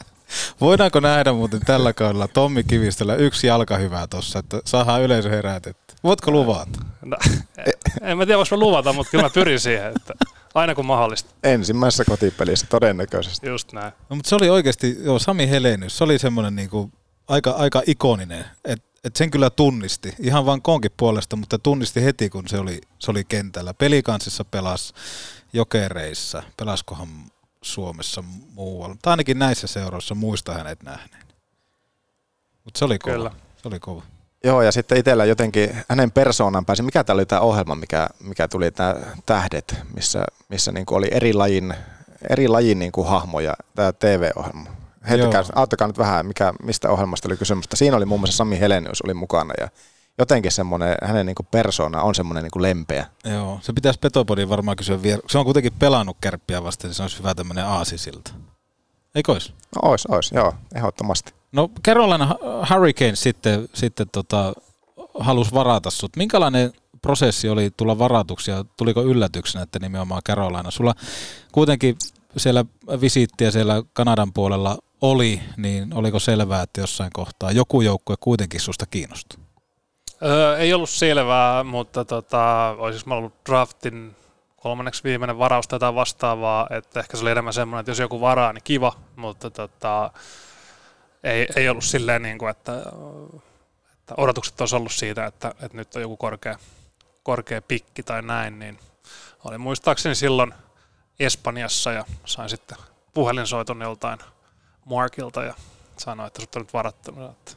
Voidaanko 0.62 1.00
nähdä 1.00 1.34
muuten 1.34 1.62
tällä 1.66 1.94
kaudella 1.94 2.28
Tommi 2.28 2.64
Kivistöllä 2.64 3.16
yksi 3.16 3.48
jalka 3.48 3.78
hyvää 3.78 4.08
tossa, 4.08 4.40
että 4.40 4.60
saadaan 4.66 5.02
yleisö 5.02 5.30
herätetty? 5.30 5.96
Voitko 6.04 6.32
luvata? 6.32 6.80
No, 7.06 7.18
en 8.02 8.18
mä 8.18 8.26
tiedä, 8.26 8.38
voisi 8.38 8.54
mä 8.56 8.60
luvata, 8.60 8.94
mutta 8.94 9.12
kyllä 9.12 9.24
mä 9.24 9.30
pyrin 9.30 9.60
siihen, 9.60 9.94
että 9.96 10.14
aina 10.54 10.76
kun 10.76 10.86
mahdollista. 10.86 11.30
Ensimmäisessä 11.44 12.06
kotipelissä 12.06 12.68
todennäköisesti. 12.70 13.48
Just 13.48 13.74
näin. 13.74 13.94
No, 14.10 14.16
mutta 14.16 14.30
se 14.30 14.36
oli 14.36 14.50
oikeasti, 14.50 14.98
joo, 15.00 15.20
Sami 15.20 15.50
Helenius, 15.50 15.98
se 15.98 16.04
oli 16.04 16.20
semmoinen 16.20 16.56
niinku 16.56 16.92
aika, 17.28 17.52
aika 17.52 17.82
ikoninen, 17.86 18.46
että 18.66 18.92
et 19.04 19.16
sen 19.16 19.32
kyllä 19.32 19.50
tunnisti, 19.50 20.16
ihan 20.20 20.46
vaan 20.46 20.62
konkin 20.62 20.92
puolesta, 20.98 21.36
mutta 21.36 21.60
tunnisti 21.60 22.04
heti, 22.04 22.30
kun 22.30 22.48
se 22.48 22.60
oli, 22.60 22.82
se 23.00 23.12
oli 23.12 23.24
kentällä. 23.24 23.74
Pelikansissa 23.74 24.46
pelas 24.46 24.94
jokereissa, 25.54 26.44
pelaskohan 26.58 27.08
Suomessa 27.62 28.24
muualla, 28.54 28.94
mutta 28.94 29.12
ainakin 29.12 29.40
näissä 29.40 29.68
seuroissa 29.68 30.16
muista 30.16 30.54
hänet 30.54 30.84
nähneen. 30.84 31.26
Mutta 32.64 32.78
se 32.78 32.86
oli 32.86 33.00
kova. 33.00 33.16
Kyllä. 33.16 33.32
Se 33.62 33.68
oli 33.68 33.80
kova. 33.80 34.04
Joo, 34.44 34.62
ja 34.62 34.72
sitten 34.72 34.98
itsellä 34.98 35.26
jotenkin 35.26 35.78
hänen 35.90 36.12
persoonan 36.12 36.66
pääsi. 36.66 36.84
Mikä 36.84 37.04
tämä 37.04 37.16
oli 37.16 37.26
tämä 37.26 37.42
ohjelma, 37.42 37.76
mikä, 37.76 38.10
mikä 38.24 38.48
tuli, 38.48 38.72
tämä 38.72 38.96
Tähdet, 39.26 39.76
missä, 39.94 40.26
missä 40.50 40.72
niin 40.72 40.86
oli 40.92 41.08
eri 41.12 41.34
lajin, 41.34 41.74
eri 42.30 42.48
lajin 42.48 42.80
niin 42.80 42.92
kuin 42.92 43.08
hahmoja, 43.08 43.54
tämä 43.76 43.92
TV-ohjelma. 43.92 44.70
Heittäkää, 45.10 45.44
auttakaa 45.56 45.88
nyt 45.88 45.98
vähän, 45.98 46.26
mikä, 46.26 46.54
mistä 46.64 46.90
ohjelmasta 46.90 47.28
oli 47.28 47.38
kysymys. 47.38 47.66
Siinä 47.74 47.98
oli 47.98 48.06
muun 48.06 48.20
muassa 48.20 48.38
Sami 48.38 48.60
Helenius 48.60 49.02
oli 49.02 49.14
mukana 49.14 49.54
ja 49.60 49.70
jotenkin 50.18 50.52
semmoinen, 50.52 50.96
hänen 51.04 51.26
niin 51.26 51.36
kuin 51.36 51.48
persoona 51.52 52.02
on 52.02 52.16
semmoinen 52.16 52.44
niin 52.44 52.52
kuin 52.52 52.64
lempeä. 52.64 53.06
Joo, 53.24 53.60
se 53.62 53.74
pitäisi 53.74 54.00
Petopodin 54.00 54.50
varmaan 54.50 54.78
kysyä 54.78 55.02
vielä. 55.02 55.22
Se 55.30 55.38
on 55.38 55.46
kuitenkin 55.46 55.74
pelannut 55.80 56.18
kärppiä 56.22 56.64
vastaan, 56.64 56.90
niin 56.90 56.96
se 56.96 57.02
olisi 57.02 57.18
hyvä 57.18 57.36
tämmöinen 57.36 57.66
aasisilta. 57.66 58.32
Eikö 59.16 59.32
olisi? 59.32 59.54
No 59.76 59.90
ois, 59.90 60.06
ois, 60.06 60.32
joo, 60.32 60.54
ehdottomasti. 60.76 61.41
No 61.52 61.70
Carolina 61.86 62.36
Hurricanes 62.70 63.24
sitten, 63.24 63.70
sitten 63.74 64.08
tota, 64.12 64.54
halusi 65.20 65.54
varata 65.54 65.90
sut. 65.90 66.16
Minkälainen 66.16 66.72
prosessi 67.02 67.50
oli 67.50 67.72
tulla 67.78 68.00
varatuksi 68.00 68.52
ja 68.52 68.66
tuliko 68.78 69.02
yllätyksenä, 69.04 69.64
että 69.64 69.80
nimenomaan 69.80 70.22
Carolina? 70.28 70.72
Sulla 70.72 70.94
kuitenkin 71.52 71.98
siellä 72.38 72.66
visiittiä 73.02 73.52
siellä 73.52 73.84
Kanadan 73.94 74.34
puolella 74.34 74.78
oli, 75.02 75.42
niin 75.58 75.94
oliko 75.94 76.20
selvää, 76.20 76.62
että 76.62 76.82
jossain 76.82 77.10
kohtaa 77.14 77.52
joku 77.52 77.82
joukkue 77.82 78.16
kuitenkin 78.20 78.60
susta 78.60 78.86
kiinnostui? 78.86 79.40
Öö, 80.24 80.58
ei 80.58 80.74
ollut 80.74 80.90
selvää, 80.90 81.64
mutta 81.64 82.06
tota, 82.06 82.76
olisinko 82.78 83.10
mä 83.10 83.16
ollut 83.16 83.34
draftin 83.50 84.16
kolmanneksi 84.56 85.04
viimeinen 85.04 85.38
varaus 85.38 85.66
jotain 85.72 85.96
vastaavaa, 85.96 86.68
että 86.70 87.00
ehkä 87.00 87.18
se 87.18 87.24
oli 87.24 87.32
enemmän 87.32 87.54
semmoinen, 87.54 87.80
että 87.80 87.92
jos 87.92 88.00
joku 88.00 88.22
varaa, 88.22 88.54
niin 88.54 88.64
kiva, 88.64 88.94
mutta 89.16 89.50
tota, 89.50 90.12
ei, 91.24 91.48
ei 91.56 91.70
ollut 91.70 91.84
silleen, 91.84 92.22
niin 92.22 92.38
kuin, 92.38 92.50
että, 92.50 92.74
että 94.00 94.14
odotukset 94.18 94.62
olisi 94.62 94.76
ollut 94.76 94.92
siitä, 94.92 95.26
että, 95.26 95.48
että 95.62 95.78
nyt 95.78 95.96
on 95.96 96.02
joku 96.02 96.18
korkea, 96.18 96.60
korkea 97.24 97.62
pikki 97.62 98.04
tai 98.04 98.22
näin, 98.22 98.60
niin 98.60 98.80
oli 99.44 99.58
muistaakseni 99.58 100.16
silloin 100.16 100.54
Espanjassa 101.20 101.92
ja 101.92 102.06
sain 102.26 102.50
sitten 102.50 102.78
puhelinsoiton 103.14 103.82
joltain 103.82 104.20
Markilta 104.86 105.44
ja 105.44 105.54
sanoi, 105.98 106.28
että 106.28 106.42
sut 106.42 106.56
on 106.56 106.62
nyt 106.62 106.74
varattu. 106.74 107.12
Sanoin, 107.12 107.32
Että 107.32 107.52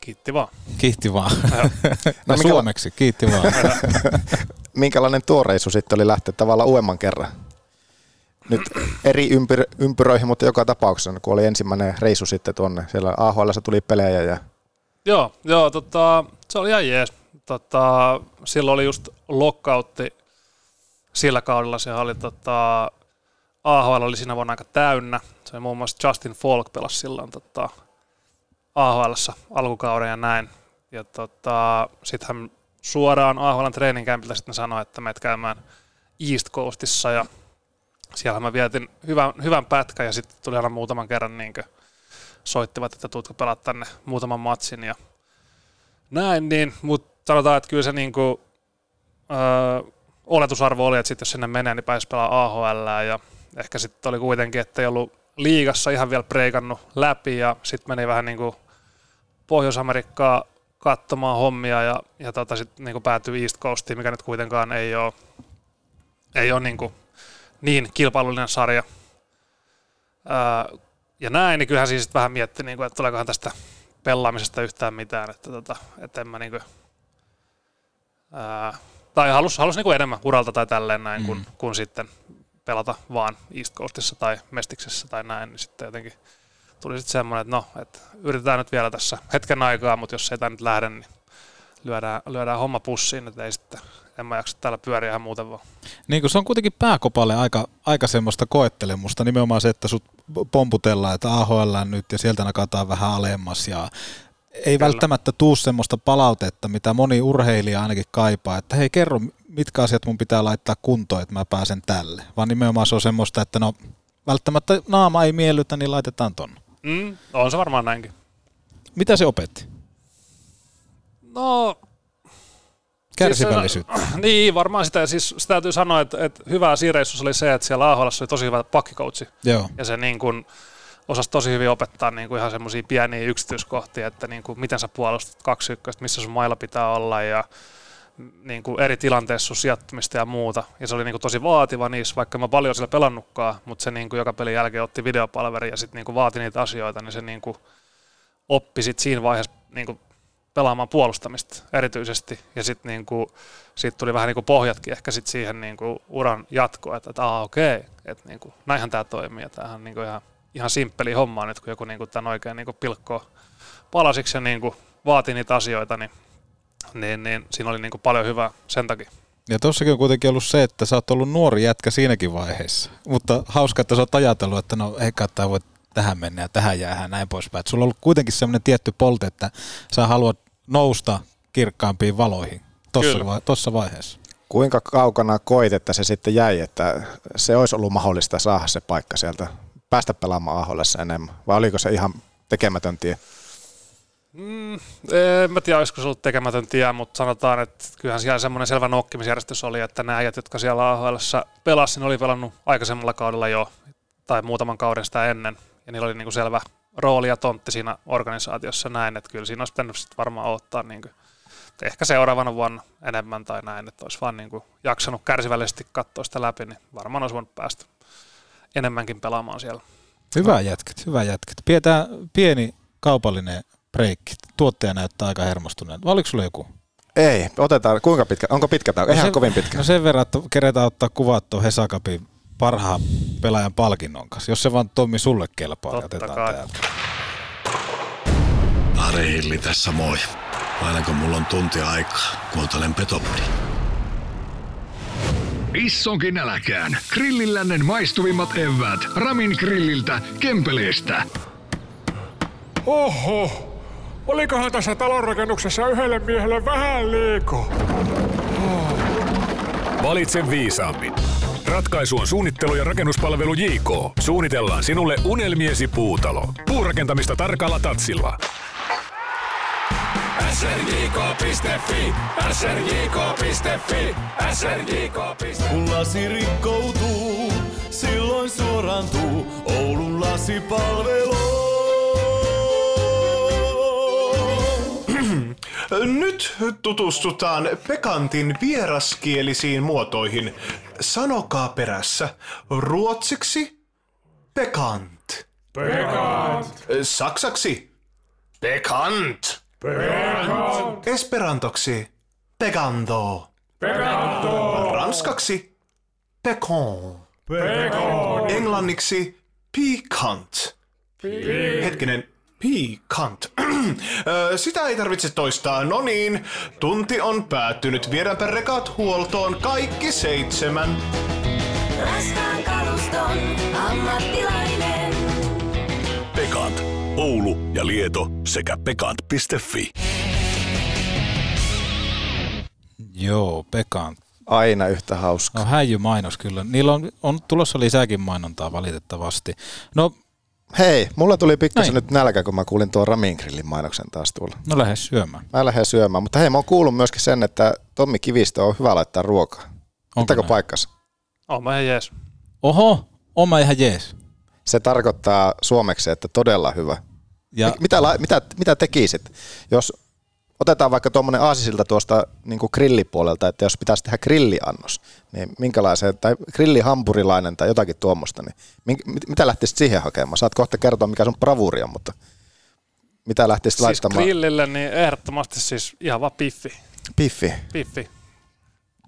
kiitti 0.00 0.34
vaan. 0.34 0.48
Kiitti 0.78 1.12
vaan. 1.12 1.30
No, 2.26 2.36
minkä- 2.36 2.48
suomeksi, 2.48 2.90
kiitti 2.90 3.26
vaan. 3.26 3.44
Minkälainen 4.76 5.22
tuo 5.26 5.42
reissu 5.42 5.70
sitten 5.70 5.96
oli 5.98 6.06
lähteä 6.06 6.34
tavallaan 6.36 6.68
uudemman 6.68 6.98
kerran? 6.98 7.32
Nyt 8.50 8.60
eri 9.04 9.28
ympyr- 9.28 9.74
ympyröihin, 9.78 10.26
mutta 10.26 10.44
joka 10.44 10.64
tapauksessa, 10.64 11.20
kun 11.22 11.32
oli 11.32 11.44
ensimmäinen 11.44 11.94
reissu 11.98 12.26
sitten 12.26 12.54
tuonne, 12.54 12.84
siellä 12.88 13.14
AHL 13.16 13.50
tuli 13.64 13.80
pelejä 13.80 14.22
ja 14.22 14.38
Joo, 15.06 15.32
joo 15.44 15.70
tota, 15.70 16.24
se 16.50 16.58
oli 16.58 16.68
ihan 16.68 16.88
jees. 16.88 17.12
Tota, 17.46 18.20
silloin 18.44 18.74
oli 18.74 18.84
just 18.84 19.08
lockoutti 19.28 20.14
sillä 21.12 21.42
kaudella. 21.42 21.78
Se 21.78 21.94
oli 21.94 22.14
tota, 22.14 22.90
AHL 23.64 24.02
oli 24.02 24.16
siinä 24.16 24.36
vuonna 24.36 24.52
aika 24.52 24.64
täynnä. 24.64 25.20
Se 25.44 25.56
oli 25.56 25.60
muun 25.60 25.76
muassa 25.76 26.08
Justin 26.08 26.32
Falk 26.32 26.72
pelasi 26.72 26.96
silloin 26.96 27.30
tota, 27.30 27.68
AHLssä 28.74 29.32
alkukauden 29.50 30.08
ja 30.08 30.16
näin. 30.16 30.48
Ja 30.92 31.04
tota, 31.04 31.88
sitten 32.02 32.28
hän 32.28 32.50
suoraan 32.82 33.38
AHLn 33.38 33.72
treeninkämpiltä 33.72 34.34
sitten 34.34 34.54
sanoi, 34.54 34.82
että 34.82 35.00
menet 35.00 35.20
käymään 35.20 35.56
East 36.30 36.50
Coastissa 36.50 37.10
ja 37.10 37.24
siellä 38.14 38.40
mä 38.40 38.52
vietin 38.52 38.88
hyvän, 39.06 39.32
hyvän 39.42 39.66
pätkän 39.66 40.06
ja 40.06 40.12
sitten 40.12 40.36
tuli 40.44 40.56
aina 40.56 40.68
muutaman 40.68 41.08
kerran 41.08 41.38
niin 41.38 41.54
soittivat, 42.44 42.92
että 42.92 43.08
tuutko 43.08 43.34
pelaa 43.34 43.56
tänne 43.56 43.86
muutaman 44.04 44.40
matsin 44.40 44.84
ja 44.84 44.94
näin, 46.10 46.48
niin, 46.48 46.74
mutta 46.82 47.14
sanotaan, 47.26 47.56
että 47.56 47.68
kyllä 47.68 47.82
se 47.82 47.92
niinku, 47.92 48.40
öö, 49.30 49.92
oletusarvo 50.26 50.86
oli, 50.86 50.98
että 50.98 51.08
sit 51.08 51.20
jos 51.20 51.30
sinne 51.30 51.46
menee, 51.46 51.74
niin 51.74 51.84
pääsi 51.84 52.06
pelaa 52.08 52.44
AHL 52.44 52.86
ja 53.06 53.18
ehkä 53.56 53.78
sitten 53.78 54.10
oli 54.10 54.18
kuitenkin, 54.18 54.60
että 54.60 54.82
ei 54.82 54.86
ollut 54.86 55.12
liigassa 55.36 55.90
ihan 55.90 56.10
vielä 56.10 56.22
preikannut 56.22 56.80
läpi 56.94 57.38
ja 57.38 57.56
sitten 57.62 57.96
meni 57.96 58.06
vähän 58.06 58.24
niin 58.24 58.38
kuin 58.38 58.56
Pohjois-Amerikkaa 59.46 60.44
katsomaan 60.78 61.38
hommia 61.38 61.82
ja, 61.82 62.00
ja 62.18 62.32
tota 62.32 62.56
sitten 62.56 62.84
niin 62.84 63.02
päätyi 63.02 63.42
East 63.42 63.58
Coastiin, 63.58 63.98
mikä 63.98 64.10
nyt 64.10 64.22
kuitenkaan 64.22 64.72
ei 64.72 64.94
ole, 64.94 65.12
ei 66.34 66.52
ole 66.52 66.60
niin, 66.60 66.76
kuin 66.76 66.92
niin 67.64 67.88
kilpailullinen 67.94 68.48
sarja. 68.48 68.82
Öö, 70.30 70.78
ja 71.20 71.30
näin, 71.30 71.58
niin 71.58 71.68
kyllähän 71.68 71.88
siis 71.88 72.14
vähän 72.14 72.32
mietti, 72.32 72.62
niin 72.62 72.76
kuin, 72.76 72.86
että 72.86 72.96
tuleekohan 72.96 73.26
tästä 73.26 73.50
pelaamisesta 74.02 74.62
yhtään 74.62 74.94
mitään, 74.94 75.30
että, 75.30 75.50
tota, 75.50 75.76
että 75.98 76.20
en 76.20 76.28
mä 76.28 76.38
niin 76.38 76.50
kuin, 76.50 76.62
ää, 78.32 78.78
tai 79.14 79.30
halus, 79.30 79.58
halus 79.58 79.76
niin 79.76 79.84
kuin 79.84 79.94
enemmän 79.94 80.18
uralta 80.24 80.52
tai 80.52 80.66
tälleen 80.66 81.04
näin, 81.04 81.22
mm. 81.22 81.26
kun, 81.26 81.46
kun 81.58 81.74
sitten 81.74 82.08
pelata 82.64 82.94
vaan 83.12 83.36
East 83.54 83.74
Coastissa 83.74 84.16
tai 84.16 84.38
Mestiksessä 84.50 85.08
tai 85.08 85.22
näin, 85.22 85.50
niin 85.50 85.58
sitten 85.58 85.86
jotenkin 85.86 86.12
tuli 86.80 86.98
sitten 86.98 87.12
semmoinen, 87.12 87.40
että 87.40 87.56
no, 87.56 87.82
että 87.82 87.98
yritetään 88.22 88.58
nyt 88.58 88.72
vielä 88.72 88.90
tässä 88.90 89.18
hetken 89.32 89.62
aikaa, 89.62 89.96
mutta 89.96 90.14
jos 90.14 90.32
ei 90.32 90.38
tämä 90.38 90.50
nyt 90.50 90.60
lähde, 90.60 90.88
niin 90.88 91.04
lyödään, 91.84 92.22
lyödään 92.26 92.58
homma 92.58 92.80
pussiin, 92.80 93.28
että 93.28 93.44
ei 93.44 93.52
sitten, 93.52 93.80
en 94.18 94.26
mä 94.26 94.36
jaksa 94.36 94.56
täällä 94.60 94.78
pyöriä 94.78 95.10
ihan 95.10 95.20
muuten 95.20 95.50
vaan. 95.50 95.60
Niin 96.08 96.22
kuin 96.22 96.30
se 96.30 96.38
on 96.38 96.44
kuitenkin 96.44 96.72
pääkopalle 96.78 97.34
aika, 97.34 97.68
aika 97.86 98.06
semmoista 98.06 98.46
koettelemusta, 98.46 99.24
nimenomaan 99.24 99.60
se, 99.60 99.68
että 99.68 99.88
sut 99.88 100.04
pomputellaan, 100.50 101.14
että 101.14 101.34
AHL 101.34 101.76
nyt 101.84 102.04
ja 102.12 102.18
sieltä 102.18 102.44
nakataan 102.44 102.88
vähän 102.88 103.10
alemmas 103.10 103.68
ja 103.68 103.88
ei 104.66 104.78
välttämättä 104.78 105.32
tuu 105.32 105.56
semmoista 105.56 105.98
palautetta, 105.98 106.68
mitä 106.68 106.94
moni 106.94 107.20
urheilija 107.20 107.82
ainakin 107.82 108.04
kaipaa, 108.10 108.58
että 108.58 108.76
hei 108.76 108.90
kerro, 108.90 109.20
mitkä 109.48 109.82
asiat 109.82 110.06
mun 110.06 110.18
pitää 110.18 110.44
laittaa 110.44 110.76
kuntoon, 110.82 111.22
että 111.22 111.34
mä 111.34 111.44
pääsen 111.44 111.82
tälle. 111.86 112.22
Vaan 112.36 112.48
nimenomaan 112.48 112.86
se 112.86 112.94
on 112.94 113.00
semmoista, 113.00 113.42
että 113.42 113.58
no 113.58 113.72
välttämättä 114.26 114.82
naama 114.88 115.24
ei 115.24 115.32
miellytä, 115.32 115.76
niin 115.76 115.90
laitetaan 115.90 116.34
ton. 116.34 116.50
Mm, 116.82 117.16
on 117.32 117.50
se 117.50 117.58
varmaan 117.58 117.84
näinkin. 117.84 118.12
Mitä 118.94 119.16
se 119.16 119.26
opetti? 119.26 119.66
No, 121.22 121.78
Kärsivällisyyttä. 123.18 123.96
Siis, 123.96 124.14
niin, 124.14 124.54
varmaan 124.54 124.84
sitä. 124.84 125.06
Siis 125.06 125.34
sitä 125.38 125.54
täytyy 125.54 125.72
sanoa, 125.72 126.00
että, 126.00 126.24
että 126.24 126.44
hyvä 126.50 126.76
siinä 126.76 126.92
reissussa 126.92 127.24
oli 127.24 127.34
se, 127.34 127.54
että 127.54 127.66
siellä 127.66 127.92
AHL 127.92 128.02
oli 128.02 128.26
tosi 128.28 128.46
hyvä 128.46 128.64
pakkikoutsi. 128.64 129.28
Joo. 129.44 129.68
Ja 129.78 129.84
se 129.84 129.96
niin 129.96 130.18
kuin, 130.18 130.46
osasi 131.08 131.30
tosi 131.30 131.50
hyvin 131.50 131.70
opettaa 131.70 132.10
niin 132.10 132.28
kuin 132.28 132.38
ihan 132.38 132.50
semmoisia 132.50 132.82
pieniä 132.88 133.20
yksityiskohtia, 133.20 134.06
että 134.06 134.26
niin 134.26 134.42
kuin, 134.42 134.60
miten 134.60 134.78
sä 134.78 134.88
puolustat 134.88 135.42
kaksi 135.42 135.72
ykköstä, 135.72 136.02
missä 136.02 136.22
sun 136.22 136.30
mailla 136.30 136.56
pitää 136.56 136.90
olla 136.90 137.22
ja 137.22 137.44
niin 138.42 138.62
kuin 138.62 138.80
eri 138.80 138.96
tilanteissa 138.96 139.46
sun 139.46 139.56
sijoittumista 139.56 140.18
ja 140.18 140.26
muuta. 140.26 140.64
Ja 140.80 140.86
se 140.86 140.94
oli 140.94 141.04
niin 141.04 141.12
kuin 141.12 141.20
tosi 141.20 141.42
vaativa 141.42 141.88
niissä, 141.88 142.16
vaikka 142.16 142.38
mä 142.38 142.48
paljon 142.48 142.74
siellä 142.74 142.90
pelannutkaan, 142.90 143.54
mutta 143.64 143.82
se 143.82 143.90
niin 143.90 144.08
kuin 144.08 144.18
joka 144.18 144.32
pelin 144.32 144.54
jälkeen 144.54 144.82
otti 144.82 145.04
videopalveri 145.04 145.68
ja 145.68 145.76
sitten 145.76 145.98
niin 145.98 146.04
kuin 146.04 146.14
vaati 146.14 146.38
niitä 146.38 146.62
asioita, 146.62 147.02
niin 147.02 147.12
se 147.12 147.20
niin 147.20 147.40
kuin 147.40 147.56
oppi 148.48 148.82
sit 148.82 148.98
siinä 148.98 149.22
vaiheessa 149.22 149.52
niin 149.70 149.86
kuin 149.86 150.00
pelaamaan 150.54 150.88
puolustamista 150.88 151.62
erityisesti. 151.72 152.40
Ja 152.56 152.64
sitten 152.64 152.90
niinku, 152.90 153.30
siitä 153.74 153.98
tuli 153.98 154.14
vähän 154.14 154.26
niinku 154.26 154.42
pohjatkin 154.42 154.92
ehkä 154.92 155.10
sit 155.10 155.26
siihen 155.26 155.60
niinku 155.60 156.02
uran 156.08 156.46
jatkoon, 156.50 156.96
että, 156.96 157.10
että 157.10 157.24
aa 157.24 157.42
okei, 157.42 157.84
että 158.04 158.28
niinku, 158.28 158.54
näinhän 158.66 158.90
tämä 158.90 159.04
toimii. 159.04 159.42
Ja 159.42 159.48
tämähän 159.48 159.74
on 159.74 159.84
niinku 159.84 160.00
ihan, 160.00 160.20
ihan 160.54 160.70
simppeli 160.70 161.12
homma 161.12 161.46
nyt, 161.46 161.60
kun 161.60 161.70
joku 161.70 161.84
niinku 161.84 162.06
tämän 162.06 162.30
oikein 162.30 162.56
niinku 162.56 162.72
pilkkoo 162.72 163.26
palasiksi 163.90 164.36
ja 164.36 164.40
niinku 164.40 164.76
vaatii 165.04 165.34
niitä 165.34 165.54
asioita, 165.54 165.96
niin, 165.96 166.10
niin, 166.94 167.22
niin 167.22 167.46
siinä 167.50 167.70
oli 167.70 167.78
niinku 167.78 167.98
paljon 167.98 168.26
hyvää 168.26 168.50
sen 168.68 168.86
takia. 168.86 169.10
Ja 169.48 169.58
tossakin 169.58 169.92
on 169.92 169.98
kuitenkin 169.98 170.30
ollut 170.30 170.44
se, 170.44 170.62
että 170.62 170.86
sä 170.86 170.96
oot 170.96 171.10
ollut 171.10 171.30
nuori 171.30 171.62
jätkä 171.62 171.90
siinäkin 171.90 172.32
vaiheessa. 172.32 172.90
Mutta 173.08 173.42
hauska, 173.46 173.80
että 173.80 173.94
sä 173.94 174.02
oot 174.02 174.14
ajatellut, 174.14 174.58
että 174.58 174.76
no 174.76 174.96
eikä 175.00 175.28
tämä 175.34 175.48
voi 175.48 175.60
tähän 175.94 176.18
mennä 176.18 176.42
ja 176.42 176.48
tähän 176.48 176.80
jäähän 176.80 177.10
näin 177.10 177.28
poispäin. 177.28 177.60
Et 177.60 177.66
sulla 177.66 177.82
on 177.82 177.86
ollut 177.86 177.98
kuitenkin 178.00 178.32
semmoinen 178.32 178.62
tietty 178.62 178.92
polte, 178.98 179.26
että 179.26 179.50
sä 179.92 180.06
haluat 180.06 180.38
nousta 180.66 181.20
kirkkaampiin 181.52 182.16
valoihin 182.16 182.60
tuossa 182.92 183.26
vai, 183.26 183.40
tossa 183.40 183.72
vaiheessa. 183.72 184.18
Kuinka 184.48 184.80
kaukana 184.80 185.38
koit, 185.38 185.72
että 185.72 185.92
se 185.92 186.04
sitten 186.04 186.34
jäi, 186.34 186.60
että 186.60 187.02
se 187.36 187.56
olisi 187.56 187.76
ollut 187.76 187.92
mahdollista 187.92 188.38
saada 188.38 188.66
se 188.66 188.80
paikka 188.80 189.16
sieltä, 189.16 189.46
päästä 189.90 190.14
pelaamaan 190.14 190.58
AHLissa 190.58 191.02
enemmän, 191.02 191.34
vai 191.46 191.56
oliko 191.56 191.78
se 191.78 191.90
ihan 191.90 192.14
tekemätön 192.48 192.98
tie? 192.98 193.18
Mm, 194.32 194.74
en 194.74 195.50
mä 195.52 195.60
tiedä, 195.60 195.78
olisiko 195.78 196.00
se 196.00 196.06
ollut 196.06 196.22
tekemätön 196.22 196.66
tie, 196.66 196.92
mutta 196.92 197.18
sanotaan, 197.18 197.60
että 197.60 197.84
kyllähän 198.00 198.20
siellä 198.20 198.38
semmoinen 198.38 198.66
selvä 198.66 198.88
nokkimisjärjestys 198.88 199.64
oli, 199.64 199.80
että 199.80 200.02
nämä 200.02 200.18
äijät, 200.18 200.36
jotka 200.36 200.58
siellä 200.58 200.90
AHL 200.90 201.16
pelasivat, 201.64 202.00
niin 202.00 202.06
oli 202.06 202.18
pelannut 202.18 202.54
aikaisemmalla 202.66 203.12
kaudella 203.12 203.48
jo, 203.48 203.70
tai 204.26 204.42
muutaman 204.42 204.78
kauden 204.78 205.04
sitä 205.04 205.30
ennen, 205.30 205.58
ja 205.86 205.92
niillä 205.92 206.06
oli 206.06 206.14
niinku 206.14 206.30
selvä 206.30 206.60
rooli 206.96 207.28
ja 207.28 207.36
tontti 207.36 207.70
siinä 207.72 207.98
organisaatiossa 208.06 208.88
näin, 208.88 209.16
että 209.16 209.30
kyllä 209.30 209.44
siinä 209.44 209.60
olisi 209.60 209.72
pitänyt 209.72 209.96
sit 209.96 210.18
varmaan 210.18 210.48
ottaa 210.48 210.82
niin 210.82 211.02
kuin, 211.02 211.12
ehkä 211.82 212.04
seuraavana 212.04 212.54
vuonna 212.54 212.82
enemmän 213.02 213.44
tai 213.44 213.62
näin, 213.62 213.88
että 213.88 214.04
olisi 214.04 214.18
vaan 214.20 214.36
niin 214.36 214.50
kuin 214.50 214.62
jaksanut 214.84 215.22
kärsivällisesti 215.24 215.86
katsoa 215.92 216.24
sitä 216.24 216.42
läpi, 216.42 216.66
niin 216.66 216.78
varmaan 216.94 217.22
olisi 217.22 217.34
voinut 217.34 217.54
päästä 217.54 217.84
enemmänkin 218.74 219.20
pelaamaan 219.20 219.60
siellä. 219.60 219.80
Hyvä 220.36 220.60
jätket, 220.60 221.06
hyvä 221.06 221.22
jätket. 221.22 221.54
Pidetään 221.64 222.06
pieni 222.32 222.74
kaupallinen 223.00 223.64
breikki. 223.92 224.34
Tuottaja 224.56 224.94
näyttää 224.94 225.28
aika 225.28 225.42
hermostuneen. 225.42 226.00
Oliko 226.04 226.28
sulla 226.28 226.44
joku? 226.44 226.66
Ei, 227.16 227.48
otetaan. 227.58 228.00
Kuinka 228.00 228.26
pitkä? 228.26 228.46
Onko 228.50 228.68
pitkä 228.68 228.92
tauko? 228.92 229.12
Eihän 229.12 229.26
no 229.26 229.32
kovin 229.32 229.52
pitkä. 229.52 229.78
No 229.78 229.84
sen 229.84 230.04
verran, 230.04 230.22
että 230.22 230.38
keretään 230.50 230.86
ottaa 230.86 231.08
kuvat 231.08 231.50
tuon 231.50 231.62
Hesakapin 231.62 232.28
parhaan 232.58 233.00
pelaajan 233.40 233.74
palkinnon 233.74 234.28
kanssa. 234.28 234.52
Jos 234.52 234.62
se 234.62 234.72
vaan 234.72 234.90
Tommi 234.90 235.18
sulle 235.18 235.46
kelpaa, 235.56 235.92
Totta 235.92 236.06
otetaan 236.16 236.34
kai. 236.34 236.54
täältä. 236.54 236.78
Ari 238.98 239.32
Hilli 239.32 239.58
tässä 239.58 239.92
moi. 239.92 240.16
Aina 240.82 241.02
kun 241.02 241.14
mulla 241.16 241.36
on 241.36 241.46
tunti 241.46 241.80
aikaa, 241.80 242.32
kuuntelen 242.52 242.94
Petopodi. 242.94 243.42
Issonkin 245.74 246.38
äläkään. 246.38 246.98
Grillillännen 247.10 247.84
maistuvimmat 247.84 248.58
evät. 248.58 249.00
Ramin 249.16 249.56
grilliltä, 249.58 250.20
Kempeleestä. 250.40 251.22
Oho, 252.86 253.50
olikohan 254.26 254.72
tässä 254.72 254.94
talonrakennuksessa 254.94 255.88
yhdelle 255.88 256.18
miehelle 256.18 256.64
vähän 256.64 257.10
liikaa? 257.10 257.66
Valitse 260.02 260.50
viisaammin. 260.50 261.12
Ratkaisu 261.74 262.16
on 262.16 262.26
suunnittelu- 262.26 262.74
ja 262.74 262.84
rakennuspalvelu 262.84 263.54
JK. 263.54 263.90
Suunnitellaan 264.20 264.84
sinulle 264.84 265.16
unelmiesi 265.24 265.88
puutalo. 265.88 266.48
Puurakentamista 266.66 267.36
tarkalla 267.36 267.80
tatsilla. 267.80 268.38
srjk.fi, 270.52 272.14
srjk.fi, 272.52 274.14
srjk.fi. 274.52 275.68
Kun 275.70 275.90
lasi 275.90 276.28
rikkoutuu, 276.28 277.52
silloin 277.90 278.50
suorantuu 278.50 279.46
Oulun 279.64 280.20
lasipalvelu. 280.20 281.34
Nyt 286.04 286.56
tutustutaan 286.82 287.68
Pekantin 287.88 288.54
vieraskielisiin 288.60 289.82
muotoihin. 289.82 290.54
Sanokaa 291.00 291.68
perässä. 291.68 292.28
Ruotsiksi 292.70 293.86
Pekant. 294.54 295.46
Pekant. 295.72 296.84
Saksaksi 297.02 297.94
Bekant. 298.60 299.64
Pekant. 299.80 301.06
Esperantoksi 301.06 302.08
Peganto. 302.58 303.50
Pekanto. 303.78 304.90
Ranskaksi 304.92 305.78
Pekon. 306.42 307.26
Pekon. 307.48 308.50
Englanniksi 308.50 309.40
Piquant. 309.72 310.76
Hetkinen, 311.82 312.28
Piquant. 312.64 313.52
Ö, 314.52 314.58
Sitä 314.58 314.80
ei 314.80 314.96
tarvitse 314.96 315.30
toistaa. 315.30 315.84
No 315.84 316.02
niin, 316.02 316.44
tunti 316.80 317.20
on 317.20 317.44
päättynyt. 317.44 318.10
Viedäänpä 318.10 318.46
rekat 318.46 318.96
huoltoon 318.98 319.56
kaikki 319.62 320.12
seitsemän. 320.12 320.96
Raskaan 322.00 322.62
kaluston 322.64 323.38
ammattilainen. 323.90 325.14
Pekant. 326.36 326.82
Oulu 327.16 327.56
ja 327.74 327.86
Lieto 327.86 328.30
sekä 328.46 328.76
pekant.fi. 328.84 329.90
Joo, 333.14 333.64
Pekan. 333.70 334.16
Aina 334.46 334.88
yhtä 334.88 335.16
hauska. 335.16 335.58
No 335.58 335.64
häijy 335.64 335.98
mainos 335.98 336.38
kyllä. 336.38 336.64
Niillä 336.64 336.92
on, 336.92 337.10
on 337.22 337.38
tulossa 337.48 337.80
lisääkin 337.80 338.20
mainontaa 338.20 338.72
valitettavasti. 338.72 339.52
No, 339.94 340.12
Hei, 340.78 341.08
mulla 341.16 341.36
tuli 341.36 341.56
pikkasen 341.56 341.94
Näin. 341.94 342.04
nyt 342.04 342.10
nälkä, 342.10 342.42
kun 342.42 342.54
mä 342.54 342.64
kuulin 342.64 342.90
tuon 342.90 343.08
Ramin 343.08 343.36
grillin 343.36 343.66
mainoksen 343.66 344.06
taas 344.12 344.32
tuolla. 344.32 344.56
no 344.66 344.78
lähde 344.78 344.96
syömään. 344.96 345.46
Mä 345.52 345.64
lähden 345.64 345.86
syömään, 345.86 346.22
mutta 346.22 346.38
hei, 346.38 346.50
mä 346.50 346.58
oon 346.58 346.64
kuullut 346.64 346.96
myöskin 346.96 347.20
sen, 347.20 347.42
että 347.42 347.74
Tommi 347.94 348.18
Kivistö 348.18 348.64
on 348.64 348.74
hyvä 348.78 348.94
laittaa 348.94 349.22
ruokaa. 349.22 349.62
Pitääkö 350.14 350.42
näin? 350.42 350.48
paikkansa? 350.48 350.88
Oh, 351.48 351.62
mä 351.62 351.70
ihan 351.72 351.86
jees. 351.86 352.12
Oho, 352.62 353.08
oma 353.36 353.58
ihan 353.58 353.78
jees. 353.78 354.16
Se 354.66 354.80
tarkoittaa 354.80 355.54
suomeksi, 355.62 356.10
että 356.10 356.28
todella 356.28 356.72
hyvä. 356.72 356.96
Ja- 357.56 357.68
Mi- 357.68 357.74
mitä, 357.80 358.02
la- 358.02 358.18
mitä, 358.18 358.42
mitä 358.58 358.76
tekisit, 358.76 359.32
jos 359.70 359.92
otetaan 360.60 360.90
vaikka 360.90 361.10
tuommoinen 361.10 361.40
aasisilta 361.40 361.84
tuosta 361.84 362.26
niin 362.44 362.60
grillipuolelta, 362.72 363.48
että 363.48 363.64
jos 363.64 363.78
pitäisi 363.78 364.02
tehdä 364.02 364.18
grilliannos, 364.18 365.00
niin 365.32 365.48
minkälaisen, 365.58 366.18
tai 366.18 366.36
grillihampurilainen 366.52 367.56
tai 367.56 367.68
jotakin 367.68 367.96
tuommoista, 367.96 368.42
niin 368.42 368.54
mink- 368.90 369.12
mit- 369.12 369.28
mitä 369.28 369.46
lähtisit 369.46 369.76
siihen 369.76 370.02
hakemaan? 370.02 370.36
Saat 370.36 370.54
kohta 370.54 370.78
kertoa, 370.78 371.08
mikä 371.08 371.24
sun 371.24 371.36
bravuri 371.40 371.82
on, 371.82 371.90
mutta 371.92 372.12
mitä 373.26 373.48
lähtisit 373.48 373.76
Siis 373.78 373.84
laittamaan? 373.86 374.24
grillille 374.24 374.66
niin 374.66 374.92
ehdottomasti 374.92 375.60
siis 375.60 375.96
ihan 376.00 376.20
vaan 376.20 376.32
piffi. 376.32 376.78
Piffi. 377.16 377.52
Piffi. 377.72 378.10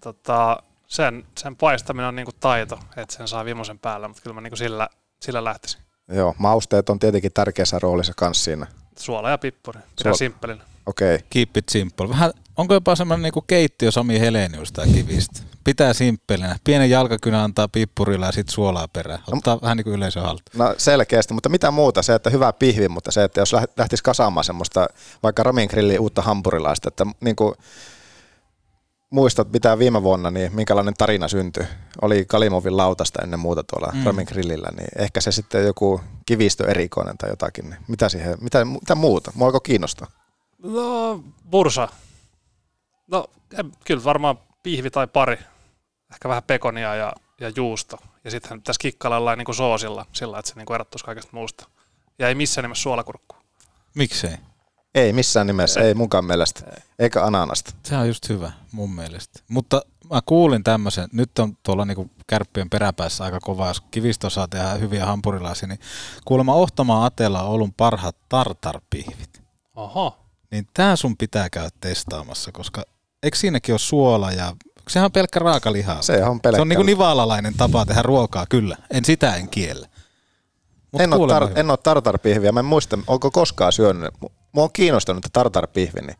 Tota, 0.00 0.62
sen, 0.86 1.24
sen 1.38 1.56
paistaminen 1.56 2.08
on 2.08 2.16
niinku 2.16 2.32
taito, 2.40 2.78
että 2.96 3.16
sen 3.16 3.28
saa 3.28 3.44
viimeisen 3.44 3.78
päällä, 3.78 4.08
mutta 4.08 4.22
kyllä 4.22 4.34
mä 4.34 4.40
niinku 4.40 4.56
sillä, 4.56 4.88
sillä 5.22 5.44
lähtisin. 5.44 5.80
Joo, 6.08 6.34
mausteet 6.38 6.90
on 6.90 6.98
tietenkin 6.98 7.32
tärkeässä 7.32 7.78
roolissa 7.78 8.12
kanssa 8.16 8.44
siinä. 8.44 8.66
Suola 8.98 9.30
ja 9.30 9.38
pippuri. 9.38 9.80
Pidä 9.80 10.10
Suol- 10.10 10.16
simppelinä. 10.16 10.64
Okei. 10.86 11.14
Okay. 11.14 11.26
Keep 11.30 11.56
it 11.56 11.68
simple. 11.68 12.08
Vähän, 12.08 12.32
onko 12.56 12.74
jopa 12.74 12.96
semmoinen 12.96 13.22
niinku 13.22 13.42
keittiö 13.42 13.90
Sami 13.90 14.20
Helenius 14.20 14.72
tai 14.72 14.86
kivistä? 14.88 15.40
Pitää 15.64 15.92
simppelinä. 15.92 16.56
Pienen 16.64 16.90
jalkakynä 16.90 17.44
antaa 17.44 17.68
pippurilla 17.68 18.26
ja 18.26 18.32
sitten 18.32 18.54
suolaa 18.54 18.88
perään. 18.88 19.18
Ottaa 19.32 19.60
vähän 19.62 19.76
niin 19.76 19.84
kuin 19.84 19.94
yleisön 19.94 20.22
haltuun. 20.22 20.66
No 20.66 20.74
selkeästi, 20.78 21.34
mutta 21.34 21.48
mitä 21.48 21.70
muuta? 21.70 22.02
Se, 22.02 22.14
että 22.14 22.30
hyvä 22.30 22.52
pihvi, 22.52 22.88
mutta 22.88 23.12
se, 23.12 23.24
että 23.24 23.40
jos 23.40 23.54
läht- 23.54 23.72
lähtisi 23.76 24.02
kasaamaan 24.02 24.44
semmoista 24.44 24.86
vaikka 25.22 25.42
Ramin 25.42 25.68
grilliin 25.70 26.00
uutta 26.00 26.22
hampurilaista, 26.22 26.88
että 26.88 27.06
niin 27.20 27.36
kuin 27.36 27.54
muistat 29.10 29.52
mitä 29.52 29.78
viime 29.78 30.02
vuonna, 30.02 30.30
niin 30.30 30.54
minkälainen 30.54 30.94
tarina 30.94 31.28
syntyi. 31.28 31.66
Oli 32.02 32.24
Kalimovin 32.24 32.76
lautasta 32.76 33.22
ennen 33.22 33.40
muuta 33.40 33.64
tuolla 33.64 33.92
Mm. 33.94 34.04
Ramin 34.04 34.26
grillillä, 34.28 34.68
niin 34.76 34.88
ehkä 34.98 35.20
se 35.20 35.32
sitten 35.32 35.66
joku 35.66 36.00
kivistö 36.26 36.70
erikoinen 36.70 37.18
tai 37.18 37.30
jotakin. 37.30 37.70
Niin 37.70 37.80
mitä, 37.88 38.08
siihen, 38.08 38.38
mitä, 38.40 38.64
mitä 38.64 38.94
muuta? 38.94 39.32
Mua 39.34 39.46
alkoi 39.46 39.60
kiinnostaa. 39.60 40.08
No, 40.62 41.20
bursa. 41.50 41.88
No, 43.06 43.24
en, 43.58 43.72
kyllä 43.84 44.04
varmaan 44.04 44.38
pihvi 44.62 44.90
tai 44.90 45.06
pari. 45.06 45.38
Ehkä 46.12 46.28
vähän 46.28 46.42
pekonia 46.42 46.94
ja, 46.94 47.12
ja 47.40 47.52
juusto. 47.56 47.98
Ja 48.24 48.30
sittenhän 48.30 48.62
tässä 48.62 48.80
kikkailla 48.80 49.16
jollain 49.16 49.38
niin 49.38 49.46
kuin 49.46 49.56
soosilla, 49.56 50.06
sillä 50.12 50.38
että 50.38 50.48
se 50.48 50.54
niin 50.56 50.66
kuin 50.66 50.74
erottuisi 50.74 51.04
kaikesta 51.04 51.30
muusta. 51.32 51.68
Ja 52.18 52.28
ei 52.28 52.34
missään 52.34 52.62
nimessä 52.62 52.82
suolakurkku. 52.82 53.36
Miksei? 53.94 54.36
Ei 54.96 55.12
missään 55.12 55.46
nimessä, 55.46 55.80
ei, 55.80 55.94
munkaan 55.94 56.24
mielestä. 56.24 56.60
Eikä 56.98 57.24
ananasta. 57.24 57.72
Se 57.82 57.96
on 57.96 58.08
just 58.08 58.28
hyvä 58.28 58.52
mun 58.72 58.94
mielestä. 58.94 59.40
Mutta 59.48 59.82
mä 60.10 60.20
kuulin 60.26 60.64
tämmöisen, 60.64 61.08
nyt 61.12 61.38
on 61.38 61.56
tuolla 61.62 61.84
niinku 61.84 62.10
kärppien 62.26 62.70
peräpäässä 62.70 63.24
aika 63.24 63.40
kova, 63.40 63.68
jos 63.68 63.80
kivistä 63.90 64.26
osaa 64.26 64.48
tehdä 64.48 64.74
hyviä 64.74 65.06
hampurilaisia, 65.06 65.68
niin 65.68 65.80
kuulemma 66.24 66.54
Ohtamaa 66.54 67.04
Atella 67.04 67.42
on 67.42 67.48
Oulun 67.48 67.72
parhaat 67.72 68.16
tartarpihvit. 68.28 69.42
Oho. 69.74 70.18
Niin 70.50 70.68
tää 70.74 70.96
sun 70.96 71.16
pitää 71.16 71.50
käydä 71.50 71.70
testaamassa, 71.80 72.52
koska 72.52 72.84
eikö 73.22 73.36
siinäkin 73.36 73.72
ole 73.72 73.78
suola 73.78 74.32
ja 74.32 74.52
sehän 74.88 75.04
on 75.04 75.12
pelkkä 75.12 75.38
raaka 75.38 75.72
lihaa. 75.72 76.02
Se 76.02 76.24
on 76.24 76.40
pelkkä. 76.40 76.56
Se 76.58 76.62
on 76.62 76.68
niinku 76.68 76.82
nivalalainen 76.82 77.54
tapa 77.54 77.86
tehdä 77.86 78.02
ruokaa, 78.02 78.46
kyllä. 78.48 78.76
En 78.90 79.04
sitä 79.04 79.34
en 79.34 79.48
kiellä. 79.48 79.88
Mut 80.92 81.02
en, 81.02 81.12
ole 81.12 81.38
tar- 81.38 81.48
hyvä. 81.48 81.60
en 81.60 81.70
ole 81.70 81.78
tartarpihviä. 81.82 82.52
Mä 82.52 82.60
en 82.60 82.66
muista, 82.66 82.98
onko 83.06 83.30
koskaan 83.30 83.72
syönyt. 83.72 84.14
Mua 84.56 84.64
on 84.64 84.70
kiinnostanut 84.72 85.26
että 85.26 85.40
tartarpihvi, 85.40 86.00
niin 86.00 86.16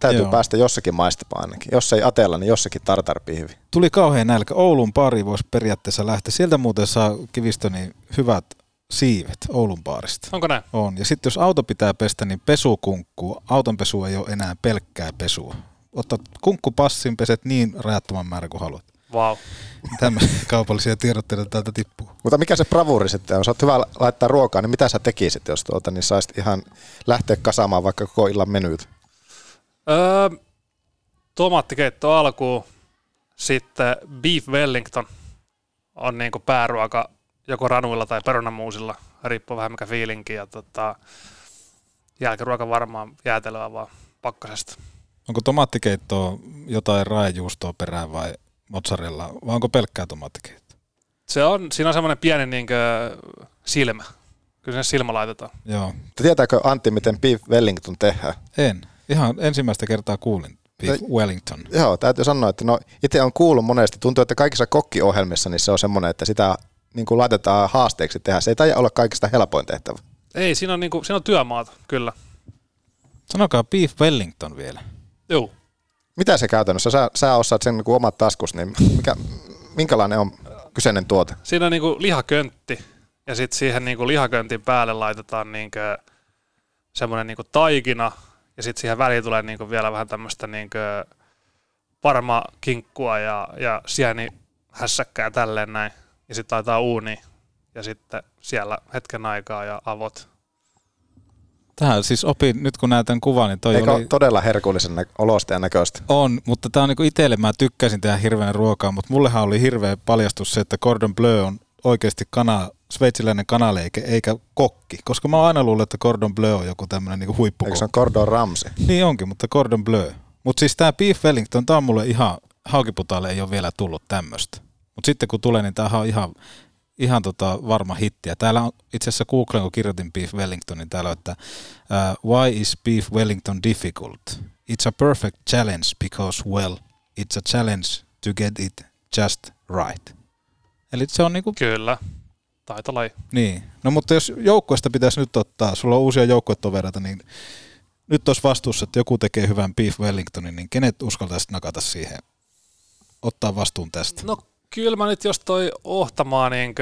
täytyy 0.00 0.22
Joo. 0.22 0.30
Päästä 0.30 0.56
jossakin 0.56 0.94
maistamaan 0.94 1.44
ainakin. 1.44 1.68
Jos 1.72 1.92
ei 1.92 2.02
Atella, 2.02 2.38
niin 2.38 2.48
jossakin 2.48 2.82
tartarpihvi. 2.84 3.52
Tuli 3.70 3.90
kauhean 3.90 4.26
nälkä. 4.26 4.54
Oulun 4.54 4.92
pari 4.92 5.26
voisi 5.26 5.44
periaatteessa 5.50 6.06
lähteä. 6.06 6.32
Sieltä 6.32 6.58
muuten 6.58 6.86
saa 6.86 7.16
Kivistöni 7.32 7.90
hyvät 8.16 8.44
siivet 8.90 9.38
Oulun 9.48 9.84
baarista. 9.84 10.28
Onko 10.32 10.46
näin? 10.46 10.62
On. 10.72 10.98
Ja 10.98 11.04
sitten 11.04 11.30
jos 11.30 11.38
auto 11.38 11.62
pitää 11.62 11.94
pestä, 11.94 12.24
niin 12.24 12.40
pesukunkku. 12.46 13.42
Autonpesu 13.48 14.04
ei 14.04 14.16
ole 14.16 14.28
enää 14.28 14.56
pelkkää 14.62 15.10
pesua. 15.18 15.54
Otat 15.92 16.20
kunkkupassin, 16.40 17.16
peset 17.16 17.44
niin 17.44 17.74
rajattoman 17.78 18.26
määrä 18.26 18.48
kuin 18.48 18.60
haluat. 18.60 18.84
Vau. 19.12 19.36
Tämmöisiä 20.00 20.38
kaupallisia 20.48 20.96
tiedotteita 20.96 21.44
täältä 21.44 21.72
tippuu. 21.72 22.10
Mutta 22.22 22.38
mikä 22.38 22.56
se 22.56 22.64
bravuri 22.64 23.08
sitten 23.08 23.36
on? 23.36 23.40
Jos 23.40 23.48
olet 23.48 23.62
hyvä 23.62 23.80
laittaa 24.00 24.28
ruokaa, 24.28 24.62
niin 24.62 24.70
mitä 24.70 24.88
sä 24.88 24.98
tekisit, 24.98 25.48
jos 25.48 25.64
tuota, 25.64 25.90
niin 25.90 26.02
saisit 26.02 26.38
ihan 26.38 26.62
lähteä 27.06 27.36
kasaamaan 27.42 27.84
vaikka 27.84 28.06
koko 28.06 28.26
illan 28.26 28.50
menyt? 28.50 28.88
Öö, 29.90 30.30
tomaattikeitto 31.34 32.12
alkuun, 32.12 32.64
sitten 33.36 33.96
beef 34.20 34.48
wellington 34.48 35.06
on 35.94 36.18
niinku 36.18 36.38
pääruoka 36.38 37.10
joko 37.48 37.68
ranuilla 37.68 38.06
tai 38.06 38.20
perunamuusilla, 38.24 38.94
riippuu 39.24 39.56
vähän 39.56 39.72
mikä 39.72 39.86
fiilinki. 39.86 40.32
Ja 40.32 40.46
tota, 40.46 40.94
jälkiruoka 42.20 42.68
varmaan 42.68 43.16
jäätelöä 43.24 43.72
vaan 43.72 43.88
pakkasesta. 44.22 44.74
Onko 45.28 45.40
tomaattikeittoa 45.44 46.38
jotain 46.66 47.06
raajuustoa 47.06 47.72
perään 47.72 48.12
vai 48.12 48.34
mozzarella, 48.68 49.34
vai 49.46 49.54
onko 49.54 49.68
pelkkää 49.68 50.06
tomaattikeittoa? 50.06 50.78
Se 51.28 51.44
on, 51.44 51.72
siinä 51.72 51.88
on 51.88 51.94
semmoinen 51.94 52.18
pieni 52.18 52.46
niinkö 52.46 52.74
silmä. 53.64 54.04
Kyllä 54.62 54.76
sinne 54.76 54.82
silmä 54.82 55.14
laitetaan. 55.14 55.50
Joo. 55.64 55.92
Tietääkö 56.22 56.60
Antti, 56.64 56.90
miten 56.90 57.20
beef 57.20 57.42
Wellington 57.48 57.96
tehdään? 57.98 58.34
En. 58.58 58.80
Ihan 59.08 59.34
ensimmäistä 59.38 59.86
kertaa 59.86 60.16
kuulin 60.16 60.58
Beef 60.82 61.00
Wellington. 61.02 61.64
Joo, 61.70 61.96
täytyy 61.96 62.24
sanoa, 62.24 62.50
että 62.50 62.64
no, 62.64 62.78
itse 63.02 63.22
on 63.22 63.32
kuullut 63.32 63.64
monesti, 63.64 63.98
tuntuu, 64.00 64.22
että 64.22 64.34
kaikissa 64.34 64.66
kokkiohjelmissa 64.66 65.50
niin 65.50 65.60
se 65.60 65.72
on 65.72 65.78
semmoinen, 65.78 66.10
että 66.10 66.24
sitä 66.24 66.54
niin 66.94 67.06
kuin 67.06 67.18
laitetaan 67.18 67.70
haasteeksi 67.72 68.20
tehdä. 68.20 68.40
Se 68.40 68.50
ei 68.50 68.54
taida 68.54 68.76
olla 68.76 68.90
kaikista 68.90 69.28
helpoin 69.32 69.66
tehtävä. 69.66 69.98
Ei, 70.34 70.54
siinä 70.54 70.74
on, 70.74 70.80
niinku, 70.80 71.04
siinä 71.04 71.16
on 71.16 71.22
työmaata, 71.22 71.72
kyllä. 71.88 72.12
Sanokaa 73.24 73.64
Beef 73.64 74.00
Wellington 74.00 74.56
vielä. 74.56 74.80
Joo. 75.28 75.50
Mitä 76.18 76.36
se 76.36 76.48
käytännössä? 76.48 76.90
Sä, 76.90 77.10
sä 77.14 77.34
osaat 77.34 77.62
sen 77.62 77.76
niin 77.76 77.84
kuin 77.84 77.96
omat 77.96 78.18
taskus, 78.18 78.54
niin 78.54 78.74
mikä, 78.96 79.14
minkälainen 79.76 80.18
on 80.18 80.32
kyseinen 80.74 81.06
tuote? 81.06 81.34
Siinä 81.42 81.66
on 81.66 81.72
niinku 81.72 81.96
lihaköntti 81.98 82.84
ja 83.26 83.34
sitten 83.34 83.58
siihen 83.58 83.84
niinku 83.84 84.06
lihaköntin 84.06 84.62
päälle 84.62 84.92
laitetaan 84.92 85.52
niinku 85.52 85.78
semmoinen 86.92 87.26
niinku 87.26 87.44
taikina 87.44 88.12
ja 88.56 88.62
sitten 88.62 88.80
siihen 88.80 88.98
väliin 88.98 89.24
tulee 89.24 89.42
niinku 89.42 89.70
vielä 89.70 89.92
vähän 89.92 90.08
tämmöistä 90.08 90.46
niinku 90.46 90.78
parmakinkkua 92.00 93.18
ja, 93.18 93.48
ja 93.60 93.82
sieni 93.86 94.28
hässäkkää 94.70 95.30
tälleen 95.30 95.72
näin. 95.72 95.92
Ja 96.28 96.34
sitten 96.34 96.56
laitetaan 96.56 96.82
uuni 96.82 97.20
ja 97.74 97.82
sitten 97.82 98.22
siellä 98.40 98.78
hetken 98.94 99.26
aikaa 99.26 99.64
ja 99.64 99.82
avot. 99.84 100.28
Tähän 101.78 102.04
siis 102.04 102.24
opin, 102.24 102.62
nyt 102.62 102.76
kun 102.76 102.90
näytän 102.90 103.20
kuvan, 103.20 103.48
niin 103.48 103.60
toi 103.60 103.76
Eikö 103.76 103.92
oli... 103.92 104.06
todella 104.06 104.40
herkullisen 104.40 104.94
nä- 104.94 105.04
olosta 105.18 105.52
ja 105.52 105.58
näköistä? 105.58 106.00
On, 106.08 106.40
mutta 106.46 106.70
tämä 106.72 106.82
on 106.82 106.88
niinku 106.88 107.02
itselle, 107.02 107.36
mä 107.36 107.52
tykkäsin 107.58 108.00
tehdä 108.00 108.16
hirveän 108.16 108.54
ruokaa, 108.54 108.92
mutta 108.92 109.12
mullehan 109.12 109.42
oli 109.42 109.60
hirveä 109.60 109.96
paljastus 109.96 110.50
se, 110.50 110.60
että 110.60 110.78
Cordon 110.78 111.14
Bleu 111.14 111.44
on 111.44 111.58
oikeasti 111.84 112.24
kana, 112.30 112.70
sveitsiläinen 112.92 113.46
kanaleike 113.46 114.00
eikä 114.00 114.36
kokki, 114.54 114.98
koska 115.04 115.28
mä 115.28 115.36
oon 115.36 115.46
aina 115.46 115.64
luullut, 115.64 115.82
että 115.82 115.98
Cordon 115.98 116.34
Bleu 116.34 116.56
on 116.56 116.66
joku 116.66 116.86
tämmöinen 116.86 117.18
niinku 117.18 117.36
huippukokki. 117.36 117.70
Eikö 117.70 117.78
se 117.78 117.84
on 117.84 117.92
Cordon 117.92 118.28
Ramsay? 118.28 118.70
Niin 118.86 119.04
onkin, 119.04 119.28
mutta 119.28 119.48
Cordon 119.48 119.84
Bleu. 119.84 120.10
Mutta 120.44 120.60
siis 120.60 120.76
tämä 120.76 120.92
Beef 120.92 121.24
Wellington, 121.24 121.66
tämä 121.66 121.76
on 121.76 121.84
mulle 121.84 122.06
ihan, 122.06 122.38
haukiputalle 122.64 123.30
ei 123.30 123.40
ole 123.40 123.50
vielä 123.50 123.70
tullut 123.76 124.02
tämmöistä. 124.08 124.58
Mutta 124.94 125.06
sitten 125.06 125.28
kun 125.28 125.40
tulee, 125.40 125.62
niin 125.62 125.74
tämähän 125.74 126.00
on 126.00 126.06
ihan, 126.06 126.32
ihan 126.98 127.22
tota 127.22 127.58
varma 127.68 127.94
hitti. 127.94 128.28
Ja 128.28 128.36
täällä 128.36 128.62
on 128.62 128.72
itse 128.92 129.08
asiassa 129.08 129.24
Googlen, 129.24 129.62
kun 129.62 129.72
kirjoitin 129.72 130.12
Beef 130.12 130.34
Wellington, 130.34 130.78
niin 130.78 130.90
täällä 130.90 131.10
on, 131.10 131.16
että 131.18 131.36
uh, 132.22 132.30
why 132.32 132.60
is 132.60 132.78
Beef 132.84 133.12
Wellington 133.12 133.62
difficult? 133.62 134.20
It's 134.72 134.88
a 134.88 134.92
perfect 134.92 135.36
challenge 135.50 135.86
because, 135.98 136.44
well, 136.48 136.74
it's 137.20 137.38
a 137.38 137.40
challenge 137.48 137.88
to 138.24 138.34
get 138.34 138.58
it 138.58 138.86
just 139.16 139.50
right. 139.76 140.10
Eli 140.92 141.06
se 141.08 141.22
on 141.22 141.32
niinku... 141.32 141.52
Kyllä, 141.58 141.98
taitolaji. 142.66 143.10
Niin. 143.32 143.62
No 143.82 143.90
mutta 143.90 144.14
jos 144.14 144.32
joukkueesta 144.36 144.90
pitäisi 144.90 145.20
nyt 145.20 145.36
ottaa, 145.36 145.74
sulla 145.74 145.96
on 145.96 146.00
uusia 146.00 146.24
joukkuetovereita, 146.24 147.00
niin 147.00 147.22
nyt 148.06 148.28
olisi 148.28 148.42
vastuussa, 148.42 148.84
että 148.84 148.98
joku 148.98 149.18
tekee 149.18 149.48
hyvän 149.48 149.74
Beef 149.74 150.00
Wellingtonin, 150.00 150.56
niin 150.56 150.68
kenet 150.68 151.02
uskaltaisi 151.02 151.46
nakata 151.52 151.80
siihen, 151.80 152.18
ottaa 153.22 153.54
vastuun 153.54 153.90
tästä? 153.90 154.22
No 154.24 154.38
kyllä 154.74 154.96
mä 154.96 155.06
nyt 155.06 155.24
jos 155.24 155.40
toi 155.40 155.70
ohtamaa 155.84 156.50
niin 156.50 156.74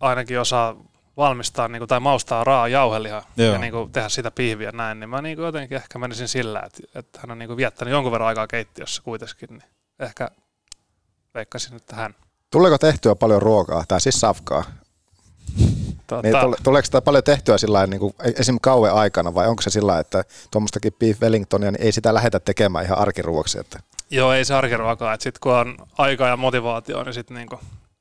ainakin 0.00 0.40
osaa 0.40 0.76
valmistaa 1.16 1.68
niin 1.68 1.86
tai 1.88 2.00
maustaa 2.00 2.44
raa 2.44 2.68
jauhelihaa 2.68 3.30
Joo. 3.36 3.52
ja 3.52 3.58
niin 3.58 3.92
tehdä 3.92 4.08
sitä 4.08 4.30
pihviä 4.30 4.72
näin, 4.72 5.00
niin 5.00 5.10
mä 5.10 5.22
niin 5.22 5.38
jotenkin 5.38 5.76
ehkä 5.76 5.98
menisin 5.98 6.28
sillä, 6.28 6.62
että, 6.66 6.98
että 6.98 7.20
hän 7.20 7.30
on 7.30 7.38
niin 7.38 7.56
viettänyt 7.56 7.92
jonkun 7.92 8.12
verran 8.12 8.28
aikaa 8.28 8.46
keittiössä 8.46 9.02
kuitenkin, 9.02 9.48
niin 9.50 9.62
ehkä 10.00 10.30
veikkasin, 11.34 11.76
että 11.76 11.96
hän. 11.96 12.14
Tuleeko 12.50 12.78
tehtyä 12.78 13.14
paljon 13.14 13.42
ruokaa, 13.42 13.84
tai 13.88 14.00
siis 14.00 14.20
safkaa? 14.20 14.64
Tota, 16.06 16.22
Niin, 16.22 16.40
tule, 16.40 16.56
tuleeko 16.62 16.84
sitä 16.84 17.02
paljon 17.02 17.24
tehtyä 17.24 17.58
sillä 17.58 17.76
lailla, 17.76 17.90
niin 17.90 18.00
kuin 18.00 18.14
esim. 18.38 18.58
kauan 18.62 18.94
aikana, 18.94 19.34
vai 19.34 19.48
onko 19.48 19.62
se 19.62 19.70
sillä 19.70 19.86
lailla, 19.86 20.00
että 20.00 20.24
tuommoistakin 20.50 20.92
beef 20.92 21.22
Wellingtonia, 21.22 21.70
niin 21.70 21.82
ei 21.82 21.92
sitä 21.92 22.14
lähdetä 22.14 22.40
tekemään 22.40 22.84
ihan 22.84 22.98
arkiruoksi? 22.98 23.58
Että 23.58 23.78
Joo, 24.10 24.32
ei 24.32 24.44
se 24.44 24.54
arkiruokaa, 24.54 25.16
sitten 25.20 25.40
kun 25.40 25.52
on 25.52 25.76
aikaa 25.98 26.28
ja 26.28 26.36
motivaatio, 26.36 27.02
niin 27.02 27.14
sitten 27.14 27.36
niin 27.36 27.48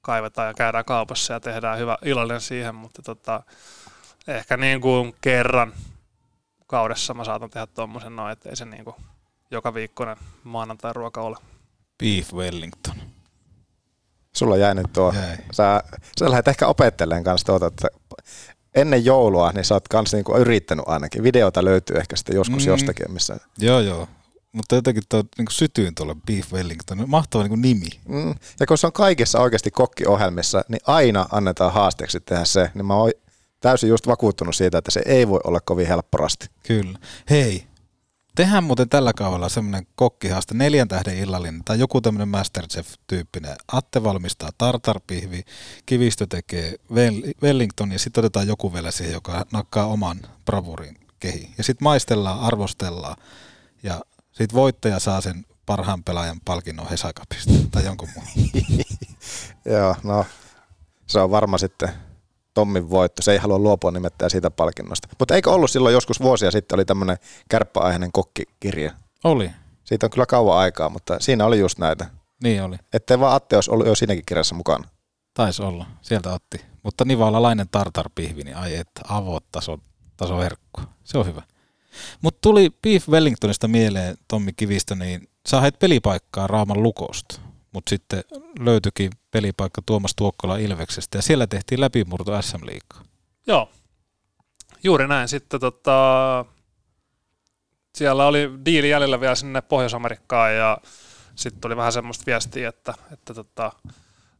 kaivetaan 0.02 0.48
ja 0.48 0.54
käydään 0.54 0.86
kaupassa 0.86 1.34
ja 1.34 1.40
tehdään 1.40 1.80
hyvä 1.80 1.98
illallinen 2.06 2.42
siihen, 2.42 2.76
mutta 2.76 3.02
tota, 3.02 3.44
ehkä 4.28 4.58
niin 4.58 4.82
kuin 4.82 5.16
kerran 5.22 5.74
kaudessa 6.68 7.14
mä 7.14 7.24
saatan 7.24 7.50
tehdä 7.50 7.68
tuommoisen 7.68 8.16
noin, 8.16 8.32
että 8.32 8.50
ei 8.50 8.56
se 8.56 8.66
niin 8.66 8.84
kuin 8.84 8.96
joka 9.52 9.74
viikkoinen 9.74 10.18
maanantai 10.44 10.94
ruoka 10.94 11.22
ole. 11.22 11.38
Beef 12.00 12.34
Wellington. 12.34 12.96
sulla 14.36 14.58
jäi 14.58 14.76
nyt 14.76 14.94
tuo. 14.94 15.14
Jäi. 15.14 15.38
Sä, 15.52 15.84
sä 16.20 16.30
lähdet 16.30 16.48
ehkä 16.48 16.68
opettelemaan 16.68 17.24
kanssa 17.24 17.46
tuota, 17.46 17.68
että 17.68 17.88
ennen 18.76 19.06
joulua, 19.06 19.52
niin 19.52 19.66
sä 19.66 19.74
oot 19.74 19.88
kanssa 19.88 20.18
niinku 20.18 20.38
yrittänyt 20.38 20.86
ainakin. 20.88 21.24
Videota 21.24 21.66
löytyy 21.66 21.98
ehkä 21.98 22.16
sitten 22.16 22.36
joskus 22.36 22.66
mm. 22.66 22.72
jostakin, 22.72 23.12
missä... 23.12 23.38
Joo, 23.58 23.80
joo. 23.80 24.08
Mutta 24.56 24.76
jotenkin 24.76 25.04
tuo 25.10 25.24
niin 25.38 25.48
sytyin 25.52 25.96
tuolle 25.96 26.16
Beef 26.28 26.54
Wellington. 26.54 27.04
Mahtava 27.08 27.48
niin 27.48 27.62
nimi. 27.62 27.88
Mm. 28.08 28.36
Ja 28.60 28.66
kun 28.66 28.78
se 28.78 28.88
on 28.88 28.94
kaikissa 28.94 29.40
oikeasti 29.40 29.72
kokkiohjelmissa, 29.72 30.64
niin 30.70 30.82
aina 30.88 31.26
annetaan 31.32 31.74
haasteeksi 31.74 32.20
tehdä 32.20 32.46
se, 32.46 32.72
niin 32.74 32.86
mä 32.86 32.96
oon 32.96 33.12
täysin 33.60 33.90
just 33.90 34.08
vakuuttunut 34.08 34.56
siitä, 34.56 34.78
että 34.78 34.92
se 34.92 35.02
ei 35.06 35.28
voi 35.28 35.40
olla 35.44 35.60
kovin 35.60 35.88
helppo 35.88 36.18
rasti. 36.18 36.48
Kyllä. 36.68 37.00
Hei, 37.30 37.68
Tehdään 38.36 38.64
muuten 38.64 38.90
tällä 38.90 39.14
kaudella 39.14 39.50
semmoinen 39.50 39.88
kokkihaaste, 39.96 40.54
neljän 40.54 40.88
tähden 40.88 41.18
illallinen 41.18 41.64
tai 41.66 41.80
joku 41.80 42.02
tämmöinen 42.02 42.28
Masterchef-tyyppinen. 42.28 43.56
Atte 43.72 44.04
valmistaa 44.04 44.50
tartarpihvi, 44.58 45.44
Kivistö 45.86 46.28
tekee 46.30 46.74
Well- 46.92 47.34
Wellington 47.44 47.92
ja 47.92 48.00
sitten 48.00 48.22
otetaan 48.22 48.48
joku 48.48 48.74
vielä 48.74 48.92
siihen, 48.92 49.14
joka 49.14 49.46
nakkaa 49.52 49.86
oman 49.86 50.20
bravurin 50.46 50.98
kehi. 51.20 51.54
Ja 51.58 51.64
sitten 51.64 51.84
maistellaan, 51.84 52.40
arvostellaan 52.40 53.16
ja 53.84 54.02
sitten 54.38 54.56
voittaja 54.56 55.00
saa 55.00 55.22
sen 55.22 55.46
parhaan 55.66 56.04
pelaajan 56.04 56.40
palkinnon 56.46 56.90
Hesakapista 56.90 57.54
tai 57.72 57.86
jonkun 57.86 58.10
muun. 58.16 58.28
Joo, 59.76 59.96
no 60.04 60.26
se 61.08 61.20
on 61.20 61.32
varma 61.32 61.58
sitten 61.58 61.90
Tommin 62.54 62.90
voitto. 62.90 63.22
Se 63.22 63.32
ei 63.32 63.38
halua 63.38 63.60
luopua 63.60 63.92
nimittäin 63.92 64.32
siitä 64.32 64.52
palkinnosta. 64.52 65.08
Mutta 65.20 65.36
eikö 65.36 65.52
ollut 65.52 65.72
silloin 65.72 65.94
joskus 65.94 66.20
vuosia 66.20 66.52
sitten 66.52 66.76
oli 66.76 66.86
tämmöinen 66.86 67.18
kärppäaiheinen 67.50 68.12
kokkikirja? 68.12 68.92
Oli. 69.24 69.52
Siitä 69.84 70.06
on 70.06 70.10
kyllä 70.10 70.26
kauan 70.26 70.58
aikaa, 70.58 70.90
mutta 70.90 71.20
siinä 71.20 71.46
oli 71.46 71.60
just 71.60 71.80
näitä. 71.80 72.06
Niin 72.44 72.64
oli. 72.64 72.76
Ettei 72.94 73.20
vaan 73.20 73.36
Atte 73.36 73.58
olisi 73.58 73.72
ollut 73.72 73.88
jo 73.88 73.96
siinäkin 73.96 74.24
kirjassa 74.26 74.56
mukana. 74.56 74.90
Taisi 75.34 75.62
olla, 75.62 75.86
sieltä 76.02 76.34
otti. 76.34 76.66
Mutta 76.84 77.06
nivalalainen 77.06 77.68
tartarpihvi, 77.72 78.44
niin 78.44 78.58
ai 78.58 78.76
että 78.76 79.02
avot 79.08 79.46
taso, 79.52 79.80
taso 80.18 80.40
herkku. 80.40 80.82
Se 81.04 81.18
on 81.18 81.26
hyvä. 81.26 81.42
Mutta 82.22 82.40
tuli 82.42 82.70
Beef 82.82 83.10
Wellingtonista 83.10 83.68
mieleen, 83.68 84.18
Tommi 84.28 84.54
Kivistö, 84.54 84.96
niin 84.96 85.30
sä 85.48 85.62
hait 85.62 85.80
pelipaikkaa 85.80 86.48
Raaman 86.48 86.84
lukosta. 86.84 87.40
Mutta 87.72 87.90
sitten 87.90 88.24
löytyikin 88.60 89.12
pelipaikka 89.32 89.82
Tuomas 89.86 90.16
Tuokkola 90.16 90.58
Ilveksestä 90.58 91.18
ja 91.18 91.22
siellä 91.22 91.48
tehtiin 91.48 91.82
läpimurto 91.82 92.42
SM 92.42 92.66
Liigaa. 92.66 93.04
Joo, 93.48 93.70
juuri 94.84 95.08
näin. 95.08 95.28
Sitten 95.28 95.60
tota, 95.60 96.46
siellä 97.96 98.28
oli 98.28 98.52
diili 98.66 98.90
jäljellä 98.90 99.20
vielä 99.20 99.36
sinne 99.36 99.62
Pohjois-Amerikkaan 99.62 100.56
ja 100.56 100.78
sitten 101.36 101.62
tuli 101.62 101.78
vähän 101.78 101.92
semmoista 101.92 102.24
viestiä, 102.26 102.70
että, 102.70 102.94
että 103.12 103.34
tota, 103.34 103.72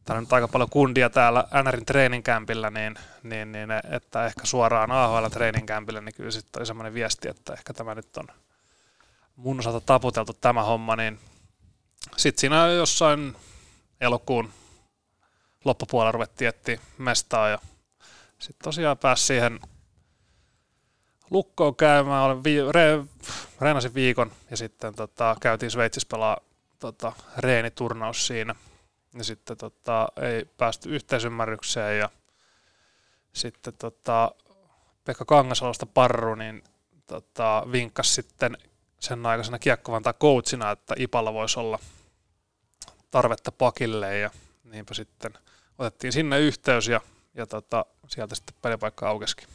täällä 0.06 0.20
nyt 0.20 0.32
aika 0.32 0.48
paljon 0.48 0.70
kundia 0.70 1.10
täällä 1.10 1.44
NRin 1.64 1.86
treeninkämpillä, 1.86 2.70
niin, 2.70 2.94
niin, 3.22 3.52
niin, 3.52 3.68
että 3.90 4.26
ehkä 4.26 4.46
suoraan 4.46 4.90
AHL 4.90 5.26
treeninkämpillä, 5.26 6.00
niin 6.00 6.14
kyllä 6.14 6.30
sitten 6.30 6.60
oli 6.60 6.66
semmoinen 6.66 6.94
viesti, 6.94 7.28
että 7.28 7.52
ehkä 7.52 7.74
tämä 7.74 7.94
nyt 7.94 8.16
on 8.16 8.26
mun 9.36 9.58
osalta 9.58 9.80
taputeltu 9.80 10.32
tämä 10.32 10.62
homma, 10.62 10.96
niin 10.96 11.18
sitten 12.16 12.40
siinä 12.40 12.66
jossain 12.66 13.36
elokuun 14.00 14.52
loppupuolella 15.64 16.12
ruvettiin 16.12 16.48
etsiä 16.48 16.80
mestaa 16.98 17.48
ja 17.48 17.58
sitten 18.38 18.64
tosiaan 18.64 18.98
pääsi 18.98 19.26
siihen 19.26 19.60
lukkoon 21.30 21.76
käymään, 21.76 22.24
olen 22.24 22.44
vi- 22.44 22.60
re- 22.60 23.24
reenasin 23.60 23.94
viikon 23.94 24.32
ja 24.50 24.56
sitten 24.56 24.94
tota, 24.94 25.36
käytiin 25.40 25.70
Sveitsissä 25.70 26.08
pelaa 26.10 26.40
tota, 26.78 27.12
reeniturnaus 27.38 28.26
siinä. 28.26 28.54
Ja 29.16 29.24
sitten 29.24 29.56
tota, 29.56 30.08
ei 30.22 30.44
päästy 30.44 30.94
yhteisymmärrykseen 30.94 31.98
ja 31.98 32.10
sitten 33.32 33.74
tota, 33.78 34.30
Pekka 35.04 35.24
Kangasalosta 35.24 35.86
parru, 35.86 36.34
niin 36.34 36.64
tota, 37.06 37.66
vinkkasi 37.72 38.14
sitten 38.14 38.58
sen 39.00 39.26
aikaisena 39.26 39.58
kiekkovantaa 39.58 40.12
coachina, 40.12 40.70
että 40.70 40.94
Ipalla 40.98 41.32
voisi 41.32 41.60
olla 41.60 41.78
tarvetta 43.10 43.52
pakille 43.52 44.18
ja 44.18 44.30
niinpä 44.64 44.94
sitten 44.94 45.32
otettiin 45.78 46.12
sinne 46.12 46.40
yhteys 46.40 46.88
ja, 46.88 47.00
ja 47.34 47.46
tota, 47.46 47.84
sieltä 48.08 48.34
sitten 48.34 48.56
pelipaikka 48.62 49.08
aukesikin. 49.08 49.48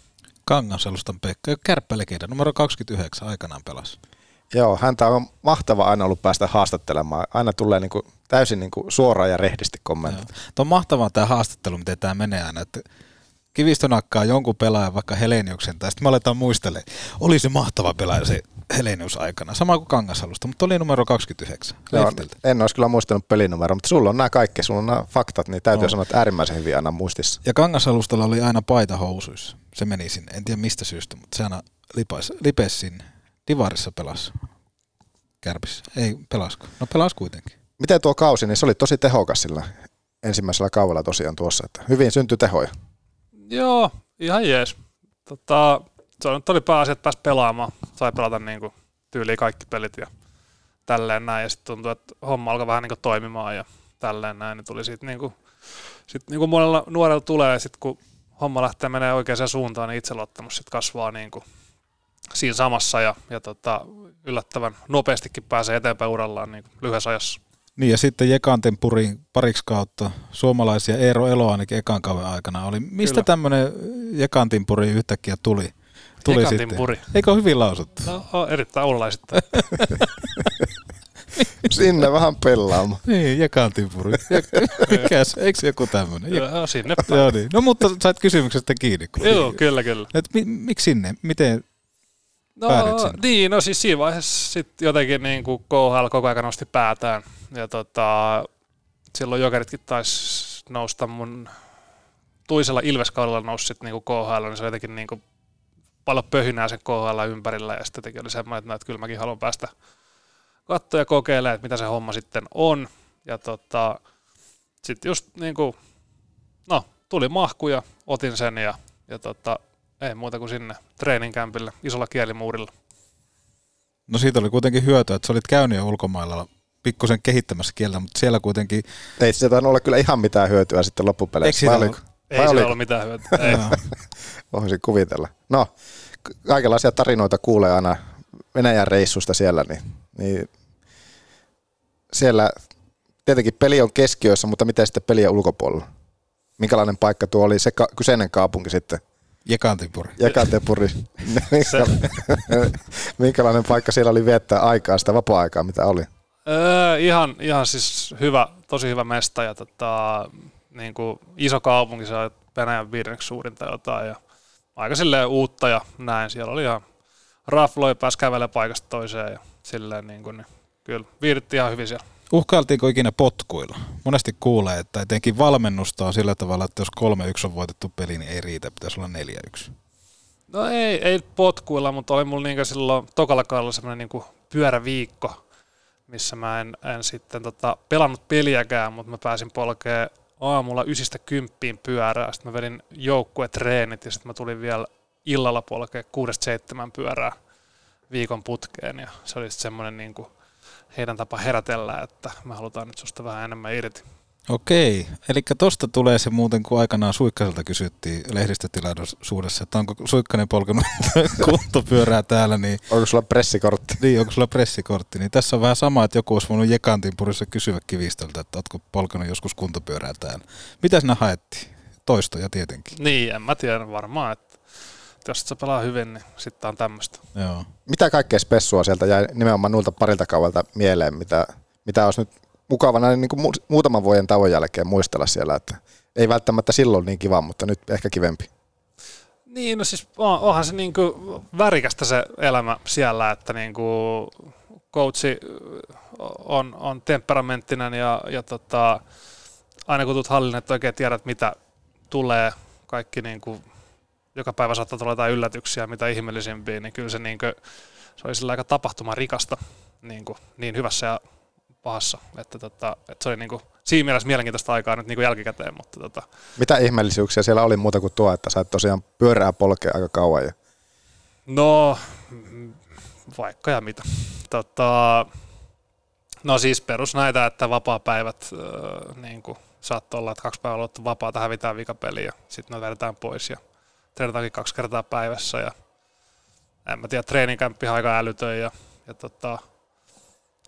Kangasalustan 0.46 1.20
Pekka, 1.20 1.56
kärppälegenda, 1.66 2.28
numero 2.28 2.54
29 2.54 3.28
aikanaan 3.28 3.62
pelasi. 3.66 4.00
Joo, 4.54 4.78
häntä 4.82 5.08
on 5.08 5.26
mahtava 5.42 5.84
aina 5.84 6.06
ollut 6.06 6.22
päästä 6.22 6.48
haastattelemaan. 6.48 7.28
Aina 7.34 7.54
tulee 7.54 7.80
niin 7.80 7.90
kuin 7.90 8.04
täysin 8.28 8.60
niin 8.60 8.72
kuin 8.72 8.92
suoraan 8.92 9.30
ja 9.30 9.38
rehdisti 9.38 9.78
kommentit. 9.84 10.28
Tämä 10.28 10.64
on 10.64 10.68
mahtavaa 10.68 11.10
tämä 11.10 11.26
haastattelu, 11.26 11.78
miten 11.78 11.98
tämä 12.00 12.14
menee 12.14 12.44
aina, 12.44 12.62
että 12.62 12.80
Kivistö 13.54 13.88
nakkaa 13.88 14.26
jonkun 14.26 14.56
pelaajan, 14.56 14.94
vaikka 14.94 15.16
Heleniuksen, 15.16 15.80
tai 15.80 15.92
sitten 15.92 16.06
me 16.06 16.10
aletaan 16.10 16.38
muistelemaan, 16.38 16.86
oli 17.20 17.40
se 17.40 17.50
mahtava 17.50 17.94
pelaaja 17.94 18.26
se 18.26 18.42
Helenius 18.78 19.18
aikana, 19.18 19.54
sama 19.54 19.78
kuin 19.78 19.88
Kangasalusta, 19.88 20.48
mutta 20.48 20.66
oli 20.66 20.80
numero 20.80 21.06
29. 21.06 21.78
Joo, 21.92 22.12
en 22.44 22.62
olisi 22.62 22.76
kyllä 22.76 22.88
muistanut 22.88 23.28
pelinumeroa, 23.28 23.76
mutta 23.76 23.90
sulla 23.90 24.10
on 24.10 24.18
nämä 24.18 24.30
kaikki, 24.30 24.64
sulla 24.64 24.80
on 24.80 24.86
nämä 24.86 25.06
faktat, 25.10 25.48
niin 25.48 25.62
täytyy 25.62 25.86
On. 25.86 25.90
sanoa, 25.90 26.04
että 26.04 26.18
äärimmäisen 26.18 26.56
hyvin 26.56 26.76
aina 26.76 26.92
muistissa. 26.92 27.42
Ja 27.46 27.54
Kangasalustalla 27.54 28.26
oli 28.26 28.42
aina 28.42 28.62
paita 28.62 28.98
housuissa. 28.98 29.58
Se 29.76 29.86
meni 29.86 30.10
sinne, 30.10 30.32
en 30.32 30.46
tiedä 30.46 30.62
mistä 30.62 30.86
syystä, 30.86 31.16
mutta 31.16 31.38
se 31.38 31.44
aina 31.44 31.62
lipesi, 31.96 32.34
lipesi 32.44 32.78
sinne. 32.78 33.04
Divarissa 33.48 33.92
pelasi. 33.92 34.32
Kärpissä. 35.42 35.84
Ei, 35.98 36.18
pelasko? 36.30 36.68
No 36.80 36.88
pelas 36.94 37.14
kuitenkin. 37.14 37.58
Miten 37.80 38.02
tuo 38.02 38.16
kausi, 38.16 38.48
niin 38.48 38.58
se 38.58 38.66
oli 38.66 38.76
tosi 38.76 38.98
tehokas 38.98 39.42
sillä 39.42 39.64
ensimmäisellä 40.24 40.70
kaudella 40.70 41.04
tosiaan 41.04 41.36
tuossa, 41.36 41.64
että 41.66 41.84
hyvin 41.90 42.12
syntyi 42.12 42.38
tehoja. 42.38 42.70
Joo, 43.50 43.92
ihan 44.20 44.50
jees. 44.50 44.76
Tota, 45.30 45.82
se 46.22 46.30
on- 46.30 46.44
oli 46.50 46.62
pääasia, 46.62 46.92
että 46.92 47.04
pääsi 47.04 47.20
pelaamaan. 47.24 47.72
Sai 47.96 48.12
pelata 48.12 48.40
niin 48.40 48.60
kuin 48.60 48.74
tyyliin 49.12 49.38
kaikki 49.38 49.66
pelit 49.70 49.98
ja 49.98 50.08
tälleen 50.86 51.26
näin. 51.26 51.44
Ja 51.44 51.50
sitten 51.50 51.66
tuntui, 51.76 51.92
että 51.92 52.16
homma 52.28 52.52
alkoi 52.52 52.68
vähän 52.68 52.84
niin 52.84 52.90
kuin 52.90 53.00
toimimaan 53.02 53.56
ja 53.56 53.66
tälleen 54.00 54.40
näin. 54.40 54.58
Niin 54.58 54.66
tuli 54.66 54.86
siitä 54.86 55.06
niin 55.06 55.20
kuin, 55.20 55.34
sit 56.08 56.24
niin 56.30 56.40
kuin 56.40 56.50
monella 56.50 56.84
nuorella 56.88 57.22
tulee, 57.22 57.60
sit 57.60 57.78
kun 57.78 57.98
homma 58.42 58.62
lähtee 58.62 58.90
menee 58.90 59.14
oikeaan 59.14 59.48
suuntaan, 59.48 59.90
niin 59.90 59.98
itseluottamus 59.98 60.56
sit 60.58 60.70
kasvaa 60.70 61.12
niin 61.12 61.32
kuin 61.32 61.44
siinä 62.34 62.54
samassa 62.54 63.02
ja, 63.02 63.16
ja 63.30 63.40
tota, 63.40 63.86
yllättävän 64.26 64.76
nopeastikin 64.88 65.44
pääsee 65.44 65.76
eteenpäin 65.76 66.12
urallaan 66.12 66.52
niin 66.52 66.64
kuin 66.64 66.74
lyhyessä 66.82 67.10
ajassa. 67.10 67.42
Niin 67.76 67.92
ja 67.92 67.98
sitten 67.98 68.30
Jekanten 68.30 68.78
puri 68.78 69.16
pariksi 69.34 69.64
kautta 69.66 70.12
suomalaisia 70.32 70.98
Eero 70.98 71.28
Elo 71.28 71.52
ainakin 71.52 71.78
ekan 71.78 72.02
kauden 72.02 72.26
aikana 72.26 72.66
oli. 72.66 72.80
Mistä 72.80 73.24
tämmöinen 73.24 73.74
Jekantin 74.12 74.66
puri 74.66 74.90
yhtäkkiä 74.90 75.36
tuli? 75.44 75.70
tuli 76.26 76.38
Jekantin 76.38 76.60
sitten? 76.60 76.78
puri. 76.78 77.00
Eikö 77.16 77.36
hyvin 77.36 77.60
lausuttu? 77.60 78.04
No, 78.06 78.26
on 78.34 78.50
erittäin 78.50 78.86
oululaisittain. 78.86 79.42
Sinne 81.72 82.12
vähän 82.12 82.36
pelaamaan. 82.36 83.02
Niin, 83.08 83.40
Jekantin 83.40 83.90
puri. 83.90 84.12
Mikäs, 85.02 85.34
eikö 85.38 85.60
se 85.60 85.68
joku 85.68 85.88
tämmöinen? 85.88 86.34
Joo, 86.36 86.68
sinne 86.68 86.96
päin. 87.08 87.20
Joo 87.20 87.32
niin. 87.32 87.50
No 87.54 87.62
mutta 87.62 87.90
sait 88.02 88.20
kysymyksestä 88.20 88.74
kiinni. 88.82 89.08
kun- 89.08 89.26
Joo, 89.28 89.54
kyllä, 89.54 89.84
kyllä. 89.84 90.08
Et 90.14 90.26
mi, 90.34 90.46
miksi 90.46 90.84
sinne? 90.84 91.14
Miten 91.22 91.64
No 92.56 92.70
niin, 93.22 93.52
no 93.52 93.62
siis 93.62 93.82
siinä 93.82 93.98
vaiheessa 93.98 94.52
sit 94.52 94.82
jotenkin 94.82 95.24
niin 95.24 95.44
kuin 95.44 95.64
KHL 95.64 96.08
koko 96.12 96.28
ajan 96.28 96.46
nosti 96.46 96.66
päätään. 96.66 97.24
Ja 97.56 97.68
tota, 97.68 98.44
silloin 99.18 99.42
jokeritkin 99.42 99.80
taisi 99.86 100.64
nousta 100.70 101.08
mun 101.08 101.50
toisella 102.48 102.82
Ilveskaudella 102.84 103.42
nousi 103.42 103.68
sit 103.68 103.84
niin 103.84 103.92
kuin 103.92 104.04
KHL, 104.04 104.44
niin 104.44 104.58
se 104.58 104.64
oli 104.64 104.68
jotenkin 104.68 104.96
niin 104.96 105.08
kuin 105.08 105.24
paljon 106.06 106.26
pöhinää 106.32 106.68
sen 106.68 106.80
KHL 106.80 107.30
ympärillä 107.30 107.74
ja 107.74 107.86
sitten 107.86 108.22
oli 108.22 108.30
semmoinen, 108.30 108.58
että, 108.58 108.68
no, 108.68 108.76
että 108.76 108.86
kyllä 108.86 109.00
mäkin 109.00 109.20
haluan 109.20 109.40
päästä 109.40 109.68
katsoa 110.66 111.00
ja 111.00 111.06
kokeilemaan, 111.06 111.56
että 111.56 111.66
mitä 111.66 111.78
se 111.78 111.86
homma 111.86 112.14
sitten 112.14 112.44
on. 112.54 112.88
Ja 113.26 113.38
tota, 113.38 114.00
sitten 114.84 115.10
just 115.10 115.36
niin 115.36 115.56
kuin, 115.56 115.76
no, 116.70 116.86
tuli 117.10 117.30
mahku 117.30 117.68
ja 117.68 117.84
otin 118.08 118.38
sen 118.38 118.58
ja, 118.58 118.74
ja 119.08 119.20
tota, 119.20 119.60
ei 120.02 120.16
muuta 120.16 120.40
kuin 120.40 120.50
sinne 120.50 120.76
treeninkämpille 121.00 121.74
isolla 121.84 122.08
kielimuurilla. 122.08 122.72
No 124.08 124.20
siitä 124.20 124.40
oli 124.40 124.50
kuitenkin 124.50 124.86
hyötyä, 124.86 125.16
että 125.16 125.28
sä 125.28 125.34
olit 125.34 125.48
käynyt 125.48 125.78
jo 125.78 125.88
ulkomailla 125.88 126.48
pikkusen 126.84 127.22
kehittämässä 127.22 127.74
kieltä, 127.76 128.00
mutta 128.00 128.20
siellä 128.20 128.40
kuitenkin... 128.40 128.84
Ei 129.20 129.34
tainnut 129.50 129.70
olla 129.70 129.80
kyllä 129.80 129.98
ihan 129.98 130.20
mitään 130.20 130.50
hyötyä 130.50 130.84
sitten 130.84 131.06
loppupeleissä. 131.06 131.68
Vai 131.68 131.76
ollut? 131.76 131.88
oliko? 131.88 132.00
Ei 132.30 132.40
Vai 132.40 132.48
oliko? 132.48 132.66
ollut 132.66 132.78
mitään 132.78 133.08
hyötyä. 133.08 133.38
Ei. 133.40 133.58
Voisin 134.54 134.80
kuvitella. 134.82 135.28
No, 135.50 135.68
kaikenlaisia 136.48 136.92
tarinoita 136.92 137.38
kuulee 137.38 137.72
aina 137.72 137.96
Venäjän 138.56 138.88
reissusta 138.88 139.34
siellä, 139.34 139.66
niin, 139.70 139.82
niin 140.18 140.50
siellä 142.14 142.50
tietenkin 143.26 143.54
peli 143.54 143.82
on 143.82 143.94
keskiössä, 143.94 144.48
mutta 144.48 144.66
miten 144.66 144.88
sitten 144.88 145.04
peliä 145.04 145.32
ulkopuolella? 145.32 145.88
Minkälainen 146.58 146.98
paikka 146.98 147.28
tuo 147.28 147.46
oli 147.46 147.60
se 147.60 147.72
ka- 147.72 147.88
kyseinen 147.98 148.32
kaupunki 148.32 148.70
sitten? 148.70 149.00
Jekantipuri. 149.50 150.10
Jekantepuri. 150.20 150.88
Minkälainen 153.18 153.64
paikka 153.64 153.92
siellä 153.92 154.12
oli 154.12 154.26
viettää 154.26 154.60
aikaa, 154.60 154.98
sitä 154.98 155.14
vapaa-aikaa, 155.14 155.64
mitä 155.64 155.86
oli? 155.86 156.02
Öö, 156.48 156.98
ihan, 156.98 157.36
ihan 157.40 157.66
siis 157.66 158.16
hyvä, 158.20 158.48
tosi 158.68 158.88
hyvä 158.88 159.04
mesta 159.04 159.44
ja 159.44 159.56
tota, 159.56 160.26
niin 160.72 160.94
kuin 160.94 161.20
iso 161.38 161.60
kaupunki, 161.60 162.06
se 162.06 162.16
on 162.16 162.32
Venäjän 162.58 162.92
viidenneksi 162.92 163.28
suurinta 163.28 163.66
jotain 163.66 164.08
ja 164.08 164.16
aika 164.76 164.96
silleen 164.96 165.28
uutta 165.28 165.70
ja 165.70 165.82
näin. 165.98 166.30
Siellä 166.30 166.52
oli 166.52 166.64
ihan 166.64 166.82
rafloi, 167.48 167.96
pääsi 167.96 168.18
kävelemään 168.18 168.50
paikasta 168.50 168.90
toiseen 168.90 169.34
ja 169.34 169.40
silleen 169.64 170.08
niin 170.08 170.24
kuin, 170.24 170.38
niin 170.38 170.48
kyllä 170.84 171.06
viihdyttiin 171.22 171.58
ihan 171.58 171.72
hyvin 171.72 171.88
siellä. 171.88 172.06
Uhkailtiinko 172.32 172.88
ikinä 172.88 173.12
potkuilla? 173.12 173.80
Monesti 174.06 174.36
kuulee, 174.40 174.80
että 174.80 175.02
etenkin 175.02 175.38
valmennusta 175.38 176.06
on 176.06 176.14
sillä 176.14 176.36
tavalla, 176.36 176.66
että 176.66 176.82
jos 176.82 176.88
3-1 177.44 177.46
on 177.46 177.56
voitettu 177.56 177.92
peli, 177.96 178.18
niin 178.18 178.32
ei 178.32 178.42
riitä, 178.42 178.72
pitäisi 178.72 179.00
olla 179.00 179.10
4-1. 179.68 179.72
No 180.48 180.66
ei, 180.66 181.08
ei 181.08 181.20
potkuilla, 181.36 181.92
mutta 181.92 182.14
oli 182.14 182.24
mulla 182.24 182.48
niinku 182.48 182.66
silloin 182.66 183.08
tokalla 183.16 183.44
kaudella 183.44 183.72
semmoinen 183.72 183.98
niinku 183.98 184.26
pyöräviikko, 184.50 185.48
missä 186.08 186.36
mä 186.36 186.62
en, 186.62 186.78
en 186.96 187.04
sitten 187.04 187.44
tota, 187.44 187.78
pelannut 187.90 188.28
peliäkään, 188.28 188.94
mutta 188.94 189.10
mä 189.10 189.18
pääsin 189.18 189.52
polkee 189.52 190.10
aamulla 190.40 190.84
ysistä 190.84 191.20
kymppiin 191.20 191.78
pyörää, 191.78 192.32
sitten 192.32 192.52
mä 192.52 192.58
vedin 192.58 192.84
joukkuetreenit 192.92 194.06
ja 194.06 194.12
sitten 194.12 194.30
mä 194.30 194.34
tulin 194.34 194.62
vielä 194.62 194.86
illalla 195.26 195.62
polkee 195.62 196.04
kuudesta 196.04 196.46
seitsemän 196.46 196.92
pyörää 196.92 197.32
viikon 198.12 198.44
putkeen 198.44 199.00
ja 199.00 199.08
se 199.24 199.40
oli 199.40 199.52
sitten 199.52 199.62
semmoinen 199.62 199.98
niinku 199.98 200.32
heidän 200.98 201.18
tapa 201.18 201.38
herätellä, 201.38 202.02
että 202.02 202.32
me 202.44 202.56
halutaan 202.56 202.88
nyt 202.88 202.98
susta 202.98 203.24
vähän 203.24 203.46
enemmän 203.46 203.74
irti. 203.74 204.04
Okei, 204.50 205.08
eli 205.30 205.42
tosta 205.58 205.88
tulee 205.88 206.20
se 206.20 206.30
muuten, 206.30 206.64
kun 206.64 206.80
aikanaan 206.80 207.14
Suikkaselta 207.14 207.64
kysyttiin 207.64 208.24
lehdistötilaisuudessa, 208.34 209.64
että 209.64 209.80
onko 209.80 209.96
Suikkanen 210.06 210.48
polkenut 210.48 210.84
kuntopyörää 211.46 212.24
täällä, 212.24 212.58
niin... 212.58 212.80
Onko 212.92 213.06
sulla 213.06 213.22
pressikortti? 213.22 213.98
Niin, 214.02 214.20
onko 214.20 214.32
sulla 214.32 214.48
pressikortti, 214.48 215.20
niin 215.20 215.32
tässä 215.32 215.56
on 215.56 215.62
vähän 215.62 215.76
sama, 215.76 216.04
että 216.04 216.18
joku 216.18 216.34
olisi 216.34 216.50
voinut 216.50 216.68
Jekantinpurissa 216.68 217.46
kysyä 217.46 217.80
kivistöltä, 217.88 218.42
että 218.42 218.58
ootko 218.58 218.80
polkenut 218.92 219.28
joskus 219.28 219.56
kuntopyörää 219.56 220.12
täällä. 220.20 220.46
Mitä 220.84 221.00
sinä 221.00 221.16
haettiin? 221.20 221.68
Toistoja 222.06 222.50
tietenkin. 222.50 222.98
Niin, 223.00 223.36
en 223.36 223.42
mä 223.42 223.56
tiedä 223.56 223.92
varmaan, 223.92 224.32
että 224.32 224.51
jos 225.28 225.42
et 225.42 225.48
sä 225.48 225.56
pelaa 225.56 225.82
hyvin, 225.82 226.14
niin 226.14 226.24
sitten 226.38 226.68
on 226.68 226.78
tämmöistä. 226.78 227.20
Joo. 227.36 227.64
Mitä 227.90 228.10
kaikkea 228.10 228.40
spessua 228.40 228.84
sieltä 228.84 229.06
jäi 229.06 229.26
nimenomaan 229.34 229.72
noilta 229.72 229.92
parilta 229.92 230.26
kaualta 230.26 230.64
mieleen, 230.76 231.14
mitä, 231.14 231.48
mitä 231.86 232.06
olisi 232.06 232.22
nyt 232.22 232.30
mukavana 232.68 233.16
niin 233.16 233.30
kuin 233.30 233.40
mu- 233.40 233.64
muutaman 233.68 234.04
vuoden 234.04 234.28
tauon 234.28 234.52
jälkeen 234.52 234.88
muistella 234.88 235.28
siellä, 235.28 235.56
että 235.56 235.76
ei 236.16 236.30
välttämättä 236.30 236.72
silloin 236.72 237.06
niin 237.06 237.20
kiva, 237.20 237.42
mutta 237.42 237.66
nyt 237.66 237.90
ehkä 237.90 238.10
kivempi. 238.10 238.50
Niin, 239.46 239.78
no 239.78 239.84
siis 239.84 240.08
on, 240.18 240.40
onhan 240.40 240.66
se 240.66 240.76
niinku 240.76 241.44
värikästä 241.58 242.06
se 242.06 242.26
elämä 242.38 242.78
siellä, 242.88 243.32
että 243.32 243.54
niinku 243.54 243.84
coachi 244.94 245.38
on, 246.46 246.76
on 246.76 247.02
temperamenttinen 247.02 247.94
ja, 247.94 248.22
ja 248.30 248.44
tota, 248.44 249.00
aina 249.88 250.06
kun 250.06 250.14
tulet 250.14 250.28
hallin, 250.28 250.56
että 250.56 250.74
oikein 250.74 250.96
tiedät 250.96 251.26
mitä 251.26 251.56
tulee, 252.10 252.52
kaikki 252.88 253.22
niinku, 253.22 253.62
joka 254.36 254.54
päivä 254.54 254.76
saattaa 254.76 255.00
tulla 255.00 255.12
jotain 255.12 255.34
yllätyksiä, 255.34 255.88
mitä 255.88 256.08
ihmeellisimpiä, 256.08 256.80
niin 256.80 256.94
kyllä 256.94 257.10
se, 257.10 257.20
niinku, 257.20 257.46
se 258.16 258.28
oli 258.28 258.36
sillä 258.36 258.52
aika 258.52 258.64
tapahtumarikasta 258.64 259.58
niinku, 260.02 260.38
niin 260.58 260.76
hyvässä 260.76 261.08
ja 261.08 261.20
pahassa, 261.82 262.18
että, 262.38 262.60
tota, 262.60 262.98
että 263.10 263.24
se 263.24 263.30
oli 263.30 263.38
niinku, 263.38 263.62
siinä 263.84 264.06
mielessä 264.06 264.28
mielenkiintoista 264.28 264.74
aikaa 264.74 264.96
nyt 264.96 265.08
niinku 265.08 265.22
jälkikäteen, 265.22 265.74
mutta 265.78 266.00
tota, 266.00 266.22
Mitä 266.58 266.78
ihmeellisyyksiä 266.78 267.44
siellä 267.44 267.64
oli 267.64 267.78
muuta 267.78 268.00
kuin 268.00 268.14
tuo, 268.14 268.34
että 268.34 268.50
sä 268.50 268.60
et 268.60 268.70
tosiaan 268.70 269.04
pyörää 269.18 269.54
polkea 269.54 269.92
aika 269.94 270.10
kauan? 270.10 270.44
Ja... 270.44 270.52
No, 271.46 271.98
mm, 272.30 272.74
vaikka 273.38 273.72
ja 273.72 273.82
mitä. 273.82 274.04
Tota, 274.50 275.26
no 276.44 276.58
siis 276.58 276.82
perus 276.82 277.16
näitä, 277.16 277.46
että 277.46 277.70
vapaa-päivät 277.70 278.50
äh, 278.54 279.16
niin 279.16 279.42
kuin, 279.42 279.58
saattoi 279.82 280.20
olla, 280.20 280.32
että 280.32 280.42
kaksi 280.42 280.62
päivää 280.62 280.76
ollut 280.76 281.04
vapaata, 281.04 281.40
hävitään 281.40 281.78
vikapeli 281.78 282.26
ja 282.26 282.32
sitten 282.48 282.76
ne 282.76 282.82
vedetään 282.82 283.16
pois 283.16 283.50
ja 283.50 283.58
treenataankin 284.16 284.52
kaksi 284.52 284.76
kertaa 284.76 285.04
päivässä 285.04 285.58
ja 285.58 285.72
en 286.94 287.00
mä 287.00 287.08
tiedä, 287.08 287.24
treeninkämppi 287.24 287.88
on 287.88 287.96
aika 287.96 288.18
älytön 288.18 288.60
ja, 288.60 288.72
ja 289.08 289.14
tota, 289.14 289.60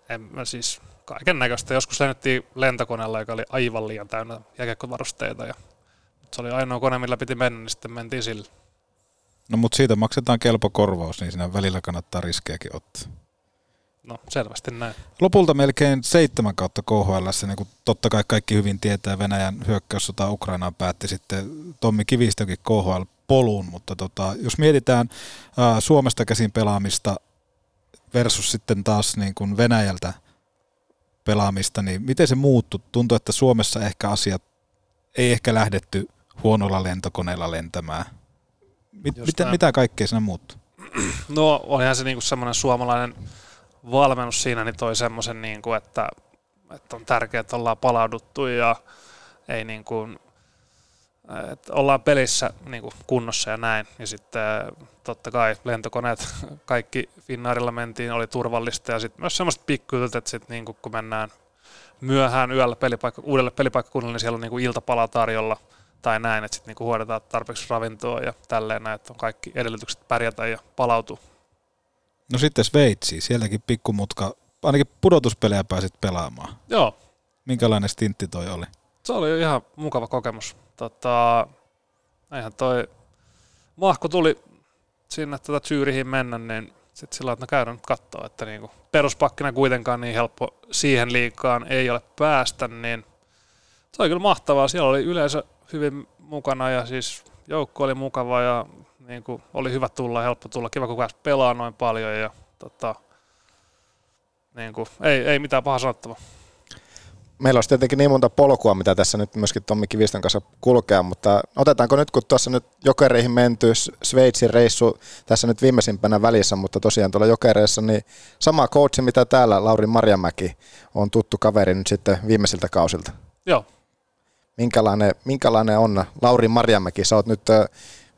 en 0.08 0.20
mä 0.20 0.44
siis 0.44 0.80
kaiken 1.04 1.38
näköistä. 1.38 1.74
Joskus 1.74 2.00
lennettiin 2.00 2.46
lentokoneella, 2.54 3.20
joka 3.20 3.32
oli 3.32 3.44
aivan 3.48 3.88
liian 3.88 4.08
täynnä 4.08 4.40
jääkiekkovarusteita 4.58 5.46
ja 5.46 5.54
se 6.32 6.40
oli 6.40 6.50
ainoa 6.50 6.80
kone, 6.80 6.98
millä 6.98 7.16
piti 7.16 7.34
mennä, 7.34 7.58
niin 7.58 7.70
sitten 7.70 7.92
mentiin 7.92 8.22
sillä. 8.22 8.46
No 9.48 9.56
mutta 9.56 9.76
siitä 9.76 9.96
maksetaan 9.96 10.38
kelpo 10.38 10.70
korvaus, 10.70 11.20
niin 11.20 11.32
siinä 11.32 11.52
välillä 11.52 11.80
kannattaa 11.80 12.20
riskejäkin 12.20 12.76
ottaa. 12.76 13.02
No 14.02 14.16
selvästi 14.28 14.70
näin. 14.70 14.94
Lopulta 15.20 15.54
melkein 15.54 16.04
seitsemän 16.04 16.54
kautta 16.54 16.82
KHL, 16.82 17.46
niin 17.46 17.56
kuin 17.56 17.68
totta 17.84 18.08
kai 18.08 18.24
kaikki 18.26 18.54
hyvin 18.54 18.80
tietää, 18.80 19.18
Venäjän 19.18 19.66
hyökkäyssota 19.66 20.30
Ukrainaan 20.30 20.74
päätti 20.74 21.08
sitten 21.08 21.74
Tommi 21.80 22.04
Kivistökin 22.04 22.58
KHL-poluun, 23.28 23.66
mutta 23.66 23.96
tota, 23.96 24.34
jos 24.42 24.58
mietitään 24.58 25.08
ää, 25.58 25.80
Suomesta 25.80 26.24
käsin 26.24 26.52
pelaamista 26.52 27.16
versus 28.14 28.50
sitten 28.50 28.84
taas 28.84 29.16
niin 29.16 29.34
kuin 29.34 29.56
Venäjältä 29.56 30.12
pelaamista, 31.24 31.82
niin 31.82 32.02
miten 32.02 32.28
se 32.28 32.34
muuttui? 32.34 32.80
Tuntuu, 32.92 33.16
että 33.16 33.32
Suomessa 33.32 33.80
ehkä 33.80 34.08
asiat 34.10 34.42
ei 35.18 35.32
ehkä 35.32 35.54
lähdetty 35.54 36.08
huonolla 36.42 36.82
lentokoneella 36.82 37.50
lentämään. 37.50 38.04
Mit, 38.92 39.16
mitä, 39.16 39.44
näin. 39.44 39.54
mitä 39.54 39.72
kaikkea 39.72 40.06
siinä 40.06 40.20
muuttui? 40.20 40.58
No 41.28 41.60
olihan 41.66 41.96
se 41.96 42.04
niinku 42.04 42.20
semmoinen 42.20 42.54
suomalainen 42.54 43.14
valmennus 43.90 44.42
siinä, 44.42 44.64
niin 44.64 44.76
toi 44.76 44.96
semmoisen, 44.96 45.42
niinku, 45.42 45.72
että, 45.72 46.08
että 46.74 46.96
on 46.96 47.04
tärkeää, 47.04 47.40
että 47.40 47.56
ollaan 47.56 47.76
palauduttu 47.76 48.46
ja 48.46 48.76
ei 49.48 49.64
niinku, 49.64 50.08
että 51.52 51.72
ollaan 51.72 52.02
pelissä 52.02 52.50
niinku 52.66 52.92
kunnossa 53.06 53.50
ja 53.50 53.56
näin. 53.56 53.86
Ja 53.98 54.06
sitten 54.06 54.42
totta 55.04 55.30
kai 55.30 55.56
lentokoneet, 55.64 56.34
kaikki 56.66 57.08
Finnairilla 57.20 57.72
mentiin, 57.72 58.12
oli 58.12 58.26
turvallista 58.26 58.92
ja 58.92 58.98
sitten 58.98 59.22
myös 59.22 59.36
semmoista 59.36 59.64
pikkujutut, 59.66 60.14
että 60.14 60.30
sit 60.30 60.48
niinku, 60.48 60.76
kun 60.82 60.92
mennään 60.92 61.28
myöhään 62.00 62.52
yöllä 62.52 62.76
pelipaikka, 62.76 63.22
uudelle 63.24 63.50
pelipaikkakunnalle, 63.50 64.12
niin 64.12 64.20
siellä 64.20 64.36
on 64.36 64.40
niinku 64.40 64.58
iltapala 64.58 65.08
tarjolla 65.08 65.56
tai 66.02 66.20
näin, 66.20 66.44
että 66.44 66.54
sitten 66.54 66.70
niinku 66.70 66.84
huodetaan 66.84 67.20
tarpeeksi 67.28 67.66
ravintoa 67.70 68.20
ja 68.20 68.34
tälleen 68.48 68.82
näin, 68.82 68.94
että 68.94 69.12
on 69.12 69.16
kaikki 69.16 69.52
edellytykset 69.54 70.08
pärjätä 70.08 70.46
ja 70.46 70.58
palautua. 70.76 71.18
No 72.32 72.38
sitten 72.38 72.64
Sveitsi, 72.64 73.20
sielläkin 73.20 73.62
pikkumutka, 73.66 74.34
ainakin 74.62 74.86
pudotuspelejä 75.00 75.64
pääsit 75.64 76.00
pelaamaan. 76.00 76.54
Joo, 76.68 76.96
Minkälainen 77.44 77.88
stintti 77.88 78.28
toi 78.28 78.50
oli? 78.50 78.66
se 79.02 79.12
oli 79.12 79.40
ihan 79.40 79.62
mukava 79.76 80.06
kokemus. 80.06 80.56
Tota, 80.76 81.46
eihän 82.32 82.54
toi 82.54 82.88
Mahko 83.76 84.08
tuli 84.08 84.38
sinne 85.08 85.38
tätä 85.38 85.60
Zyrihin 85.60 86.06
mennä, 86.06 86.38
niin 86.38 86.72
sitten 86.94 87.16
sillä 87.16 87.32
että 87.32 87.42
no 87.42 87.46
käydään 87.46 87.76
nyt 87.76 87.86
katsoa, 87.86 88.26
että 88.26 88.44
niinku 88.44 88.70
peruspakkina 88.92 89.52
kuitenkaan 89.52 90.00
niin 90.00 90.14
helppo 90.14 90.54
siihen 90.70 91.12
liikaan 91.12 91.66
ei 91.68 91.90
ole 91.90 92.00
päästä, 92.18 92.68
niin 92.68 93.04
se 93.92 94.02
oli 94.02 94.08
kyllä 94.08 94.22
mahtavaa. 94.22 94.68
Siellä 94.68 94.88
oli 94.88 95.04
yleensä 95.04 95.42
hyvin 95.72 96.08
mukana 96.18 96.70
ja 96.70 96.86
siis 96.86 97.24
joukko 97.46 97.84
oli 97.84 97.94
mukava 97.94 98.40
ja 98.40 98.66
niinku 98.98 99.40
oli 99.54 99.72
hyvä 99.72 99.88
tulla, 99.88 100.22
helppo 100.22 100.48
tulla, 100.48 100.70
kiva 100.70 100.86
kun 100.86 100.96
pääsi 100.96 101.16
pelaa 101.22 101.54
noin 101.54 101.74
paljon 101.74 102.18
ja 102.18 102.30
tota, 102.58 102.94
niinku, 104.54 104.88
ei, 105.02 105.26
ei 105.26 105.38
mitään 105.38 105.62
paha 105.62 105.78
sanottavaa. 105.78 106.16
Meillä 107.38 107.58
olisi 107.58 107.68
tietenkin 107.68 107.98
niin 107.98 108.10
monta 108.10 108.30
polkua, 108.30 108.74
mitä 108.74 108.94
tässä 108.94 109.18
nyt 109.18 109.34
myöskin 109.34 109.64
Tommi 109.64 109.86
Kivistön 109.86 110.22
kanssa 110.22 110.40
kulkea, 110.60 111.02
mutta 111.02 111.40
otetaanko 111.56 111.96
nyt, 111.96 112.10
kun 112.10 112.22
tuossa 112.28 112.50
nyt 112.50 112.64
jokereihin 112.84 113.30
menty, 113.30 113.72
Sveitsin 114.02 114.50
reissu 114.50 114.98
tässä 115.26 115.46
nyt 115.46 115.62
viimeisimpänä 115.62 116.22
välissä, 116.22 116.56
mutta 116.56 116.80
tosiaan 116.80 117.10
tuolla 117.10 117.26
jokereissa, 117.26 117.82
niin 117.82 118.02
sama 118.38 118.68
coachi, 118.68 119.02
mitä 119.02 119.24
täällä, 119.24 119.64
Lauri 119.64 119.86
Marjamäki, 119.86 120.56
on 120.94 121.10
tuttu 121.10 121.36
kaveri 121.38 121.74
nyt 121.74 121.86
sitten 121.86 122.18
viimeisiltä 122.26 122.68
kausilta. 122.68 123.12
Joo. 123.46 123.64
Minkälainen, 124.56 125.14
minkälainen 125.24 125.78
on 125.78 126.04
Lauri 126.22 126.48
Marjamäki? 126.48 127.04
Sä 127.04 127.16
oot 127.16 127.26
nyt 127.26 127.42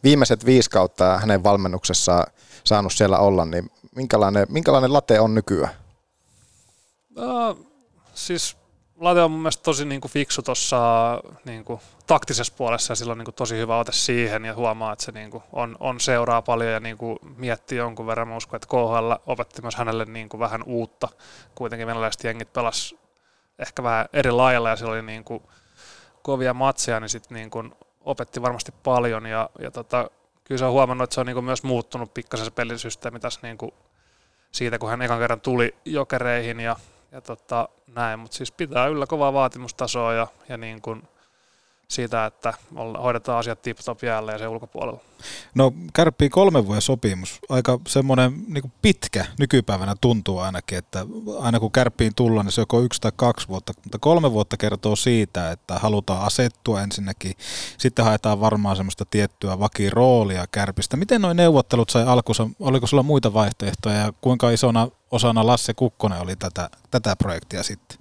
viimeiset 0.04 0.46
viisi 0.46 0.70
kautta 0.70 1.18
hänen 1.18 1.42
valmennuksessaan 1.42 2.26
saanut 2.64 2.92
siellä 2.92 3.18
olla, 3.18 3.44
niin 3.44 3.70
minkälainen, 3.94 4.46
minkälainen 4.50 4.92
late 4.92 5.20
on 5.20 5.34
nykyään? 5.34 5.74
No, 7.16 7.58
siis 8.14 8.56
Late 9.00 9.22
on 9.22 9.30
mun 9.30 9.40
mielestä 9.40 9.62
tosi 9.62 9.84
niin 9.84 10.00
kuin 10.00 10.12
fiksu 10.12 10.42
tuossa 10.42 10.78
niin 11.44 11.64
kuin 11.64 11.80
taktisessa 12.06 12.54
puolessa 12.56 12.92
ja 12.92 12.96
sillä 12.96 13.12
on 13.12 13.18
niin 13.18 13.24
kuin 13.24 13.34
tosi 13.34 13.56
hyvä 13.56 13.78
ote 13.78 13.92
siihen 13.92 14.44
ja 14.44 14.54
huomaa, 14.54 14.92
että 14.92 15.04
se 15.04 15.12
niin 15.12 15.30
kuin 15.30 15.42
on, 15.52 15.76
on 15.80 16.00
seuraa 16.00 16.42
paljon 16.42 16.72
ja 16.72 16.80
niin 16.80 16.96
kuin 16.96 17.18
miettii 17.36 17.78
jonkun 17.78 18.06
verran. 18.06 18.28
Mä 18.28 18.36
uskon, 18.36 18.56
että 18.56 18.68
KHL 18.68 19.12
opetti 19.26 19.62
myös 19.62 19.76
hänelle 19.76 20.04
niin 20.04 20.28
kuin 20.28 20.40
vähän 20.40 20.62
uutta. 20.62 21.08
Kuitenkin 21.54 21.86
venäläiset 21.86 22.24
jengit 22.24 22.52
pelas 22.52 22.94
ehkä 23.58 23.82
vähän 23.82 24.06
eri 24.12 24.30
lailla 24.30 24.70
ja 24.70 24.76
siellä 24.76 24.92
oli 24.92 25.02
niin 25.02 25.24
kuin 25.24 25.42
kovia 26.22 26.54
matseja, 26.54 27.00
niin 27.00 27.08
sitten 27.08 27.34
niin 27.34 27.50
kuin 27.50 27.74
opetti 28.04 28.42
varmasti 28.42 28.72
paljon 28.82 29.26
ja, 29.26 29.50
ja 29.58 29.70
tota, 29.70 30.10
kyllä 30.44 30.58
se 30.58 30.64
on 30.64 30.72
huomannut, 30.72 31.04
että 31.04 31.14
se 31.14 31.20
on 31.20 31.26
niin 31.26 31.34
kuin 31.34 31.44
myös 31.44 31.62
muuttunut 31.62 32.14
pikkasen 32.14 32.44
se 32.44 32.50
pelisysteemi 32.50 33.20
tässä 33.20 33.40
niin 33.42 33.58
kuin 33.58 33.70
siitä, 34.52 34.78
kun 34.78 34.90
hän 34.90 35.02
ekan 35.02 35.18
kerran 35.18 35.40
tuli 35.40 35.74
jokereihin 35.84 36.60
ja, 36.60 36.76
ja 37.12 37.20
tota, 37.20 37.68
näin, 37.94 38.18
mutta 38.18 38.36
siis 38.36 38.52
pitää 38.52 38.86
yllä 38.86 39.06
kovaa 39.06 39.32
vaatimustasoa 39.32 40.12
ja, 40.12 40.26
ja 40.48 40.56
niin 40.56 40.82
kuin 40.82 41.02
siitä, 41.88 42.26
että 42.26 42.54
hoidetaan 43.02 43.38
asiat 43.38 43.62
tip-top 43.62 44.02
jäällä 44.02 44.32
ja 44.32 44.38
sen 44.38 44.48
ulkopuolella. 44.48 45.00
No 45.54 45.72
kärppii 45.92 46.28
kolmen 46.28 46.66
vuoden 46.66 46.82
sopimus, 46.82 47.38
aika 47.48 47.78
semmoinen 47.86 48.44
niin 48.48 48.72
pitkä 48.82 49.24
nykypäivänä 49.38 49.94
tuntuu 50.00 50.38
ainakin, 50.38 50.78
että 50.78 51.06
aina 51.40 51.60
kun 51.60 51.72
kärppiin 51.72 52.14
tullaan, 52.14 52.46
niin 52.46 52.52
se 52.52 52.60
joko 52.60 52.80
yksi 52.80 53.00
tai 53.00 53.12
kaksi 53.16 53.48
vuotta, 53.48 53.72
mutta 53.84 53.98
kolme 53.98 54.32
vuotta 54.32 54.56
kertoo 54.56 54.96
siitä, 54.96 55.50
että 55.50 55.78
halutaan 55.78 56.22
asettua 56.26 56.82
ensinnäkin, 56.82 57.32
sitten 57.78 58.04
haetaan 58.04 58.40
varmaan 58.40 58.76
semmoista 58.76 59.04
tiettyä 59.10 59.58
vakiroolia 59.58 60.46
kärpistä. 60.50 60.96
Miten 60.96 61.22
nuo 61.22 61.32
neuvottelut 61.32 61.90
sai 61.90 62.04
alkunsa, 62.06 62.48
oliko 62.60 62.86
sulla 62.86 63.02
muita 63.02 63.32
vaihtoehtoja 63.32 63.96
ja 63.96 64.12
kuinka 64.20 64.50
isona 64.50 64.88
osana 65.10 65.46
Lasse 65.46 65.74
Kukkonen 65.74 66.20
oli 66.20 66.36
tätä, 66.36 66.70
tätä 66.90 67.16
projektia 67.16 67.62
sitten? 67.62 67.98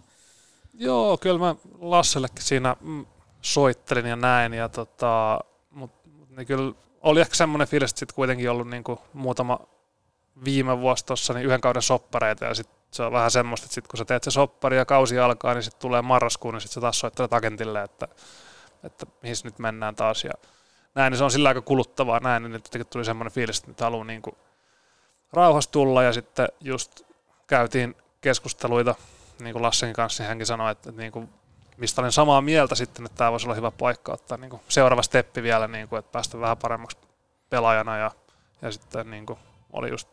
Joo, 0.73 1.17
kyllä 1.17 1.39
mä 1.39 1.55
Lassellekin 1.79 2.43
siinä 2.43 2.75
mm, 2.81 3.05
soittelin 3.45 4.05
ja 4.05 4.15
näin, 4.15 4.53
ja 4.53 4.69
tota, 4.69 5.39
mutta 5.69 6.09
mut, 6.09 6.29
niin 6.29 6.47
kyllä 6.47 6.73
oli 7.01 7.21
ehkä 7.21 7.35
semmoinen 7.35 7.67
fiilis, 7.67 7.91
että 7.91 7.99
sitten 7.99 8.15
kuitenkin 8.15 8.51
ollut 8.51 8.67
niinku 8.67 9.01
muutama 9.13 9.59
viime 10.45 10.79
vuosi 10.79 11.05
tuossa 11.05 11.33
niin 11.33 11.45
yhden 11.45 11.61
kauden 11.61 11.81
soppareita, 11.81 12.45
ja 12.45 12.53
sitten 12.53 12.77
se 12.91 13.03
on 13.03 13.11
vähän 13.11 13.31
semmoista, 13.31 13.65
että 13.65 13.75
sitten 13.75 13.89
kun 13.89 13.97
sä 13.97 14.05
teet 14.05 14.23
se 14.23 14.31
soppari 14.31 14.77
ja 14.77 14.85
kausi 14.85 15.19
alkaa, 15.19 15.53
niin 15.53 15.63
sitten 15.63 15.81
tulee 15.81 16.01
marraskuun, 16.01 16.53
niin 16.53 16.61
sitten 16.61 16.73
sä 16.73 16.81
taas 16.81 16.99
soittelet 16.99 17.33
agentille, 17.33 17.83
että, 17.83 18.07
että 18.83 19.05
mihin 19.21 19.35
nyt 19.43 19.59
mennään 19.59 19.95
taas, 19.95 20.23
ja 20.23 20.31
näin, 20.95 21.11
niin 21.11 21.17
se 21.17 21.23
on 21.23 21.31
sillä 21.31 21.49
aika 21.49 21.61
kuluttavaa 21.61 22.19
näin, 22.19 22.43
niin 22.43 22.53
jotenkin 22.53 22.87
tuli 22.87 23.05
semmoinen 23.05 23.33
fiilis, 23.33 23.57
että 23.57 23.71
nyt 23.71 23.81
haluaa 23.81 24.05
niinku 24.05 24.37
rauhassa 25.33 25.71
tulla, 25.71 26.03
ja 26.03 26.13
sitten 26.13 26.47
just 26.61 27.01
käytiin 27.47 27.95
keskusteluita 28.21 28.95
niin 29.39 29.53
kuin 29.53 29.63
Lassenkin 29.63 29.95
kanssa, 29.95 30.23
niin 30.23 30.27
hänkin 30.27 30.47
sanoi, 30.47 30.71
että, 30.71 30.89
että 30.89 31.01
niin 31.01 31.11
kuin, 31.11 31.29
mistä 31.77 32.01
olen 32.01 32.11
samaa 32.11 32.41
mieltä 32.41 32.75
sitten, 32.75 33.05
että 33.05 33.17
tämä 33.17 33.31
voisi 33.31 33.45
olla 33.45 33.55
hyvä 33.55 33.71
paikka 33.71 34.13
ottaa 34.13 34.37
niin 34.37 34.49
kuin 34.49 34.61
seuraava 34.69 35.01
steppi 35.01 35.43
vielä, 35.43 35.67
niin 35.67 35.87
kuin, 35.87 35.99
että 35.99 36.11
päästä 36.11 36.39
vähän 36.39 36.57
paremmaksi 36.57 36.97
pelaajana 37.49 37.97
ja, 37.97 38.11
ja 38.61 38.71
sitten 38.71 39.11
niin 39.11 39.25
kuin, 39.25 39.39
oli 39.73 39.89
just 39.89 40.07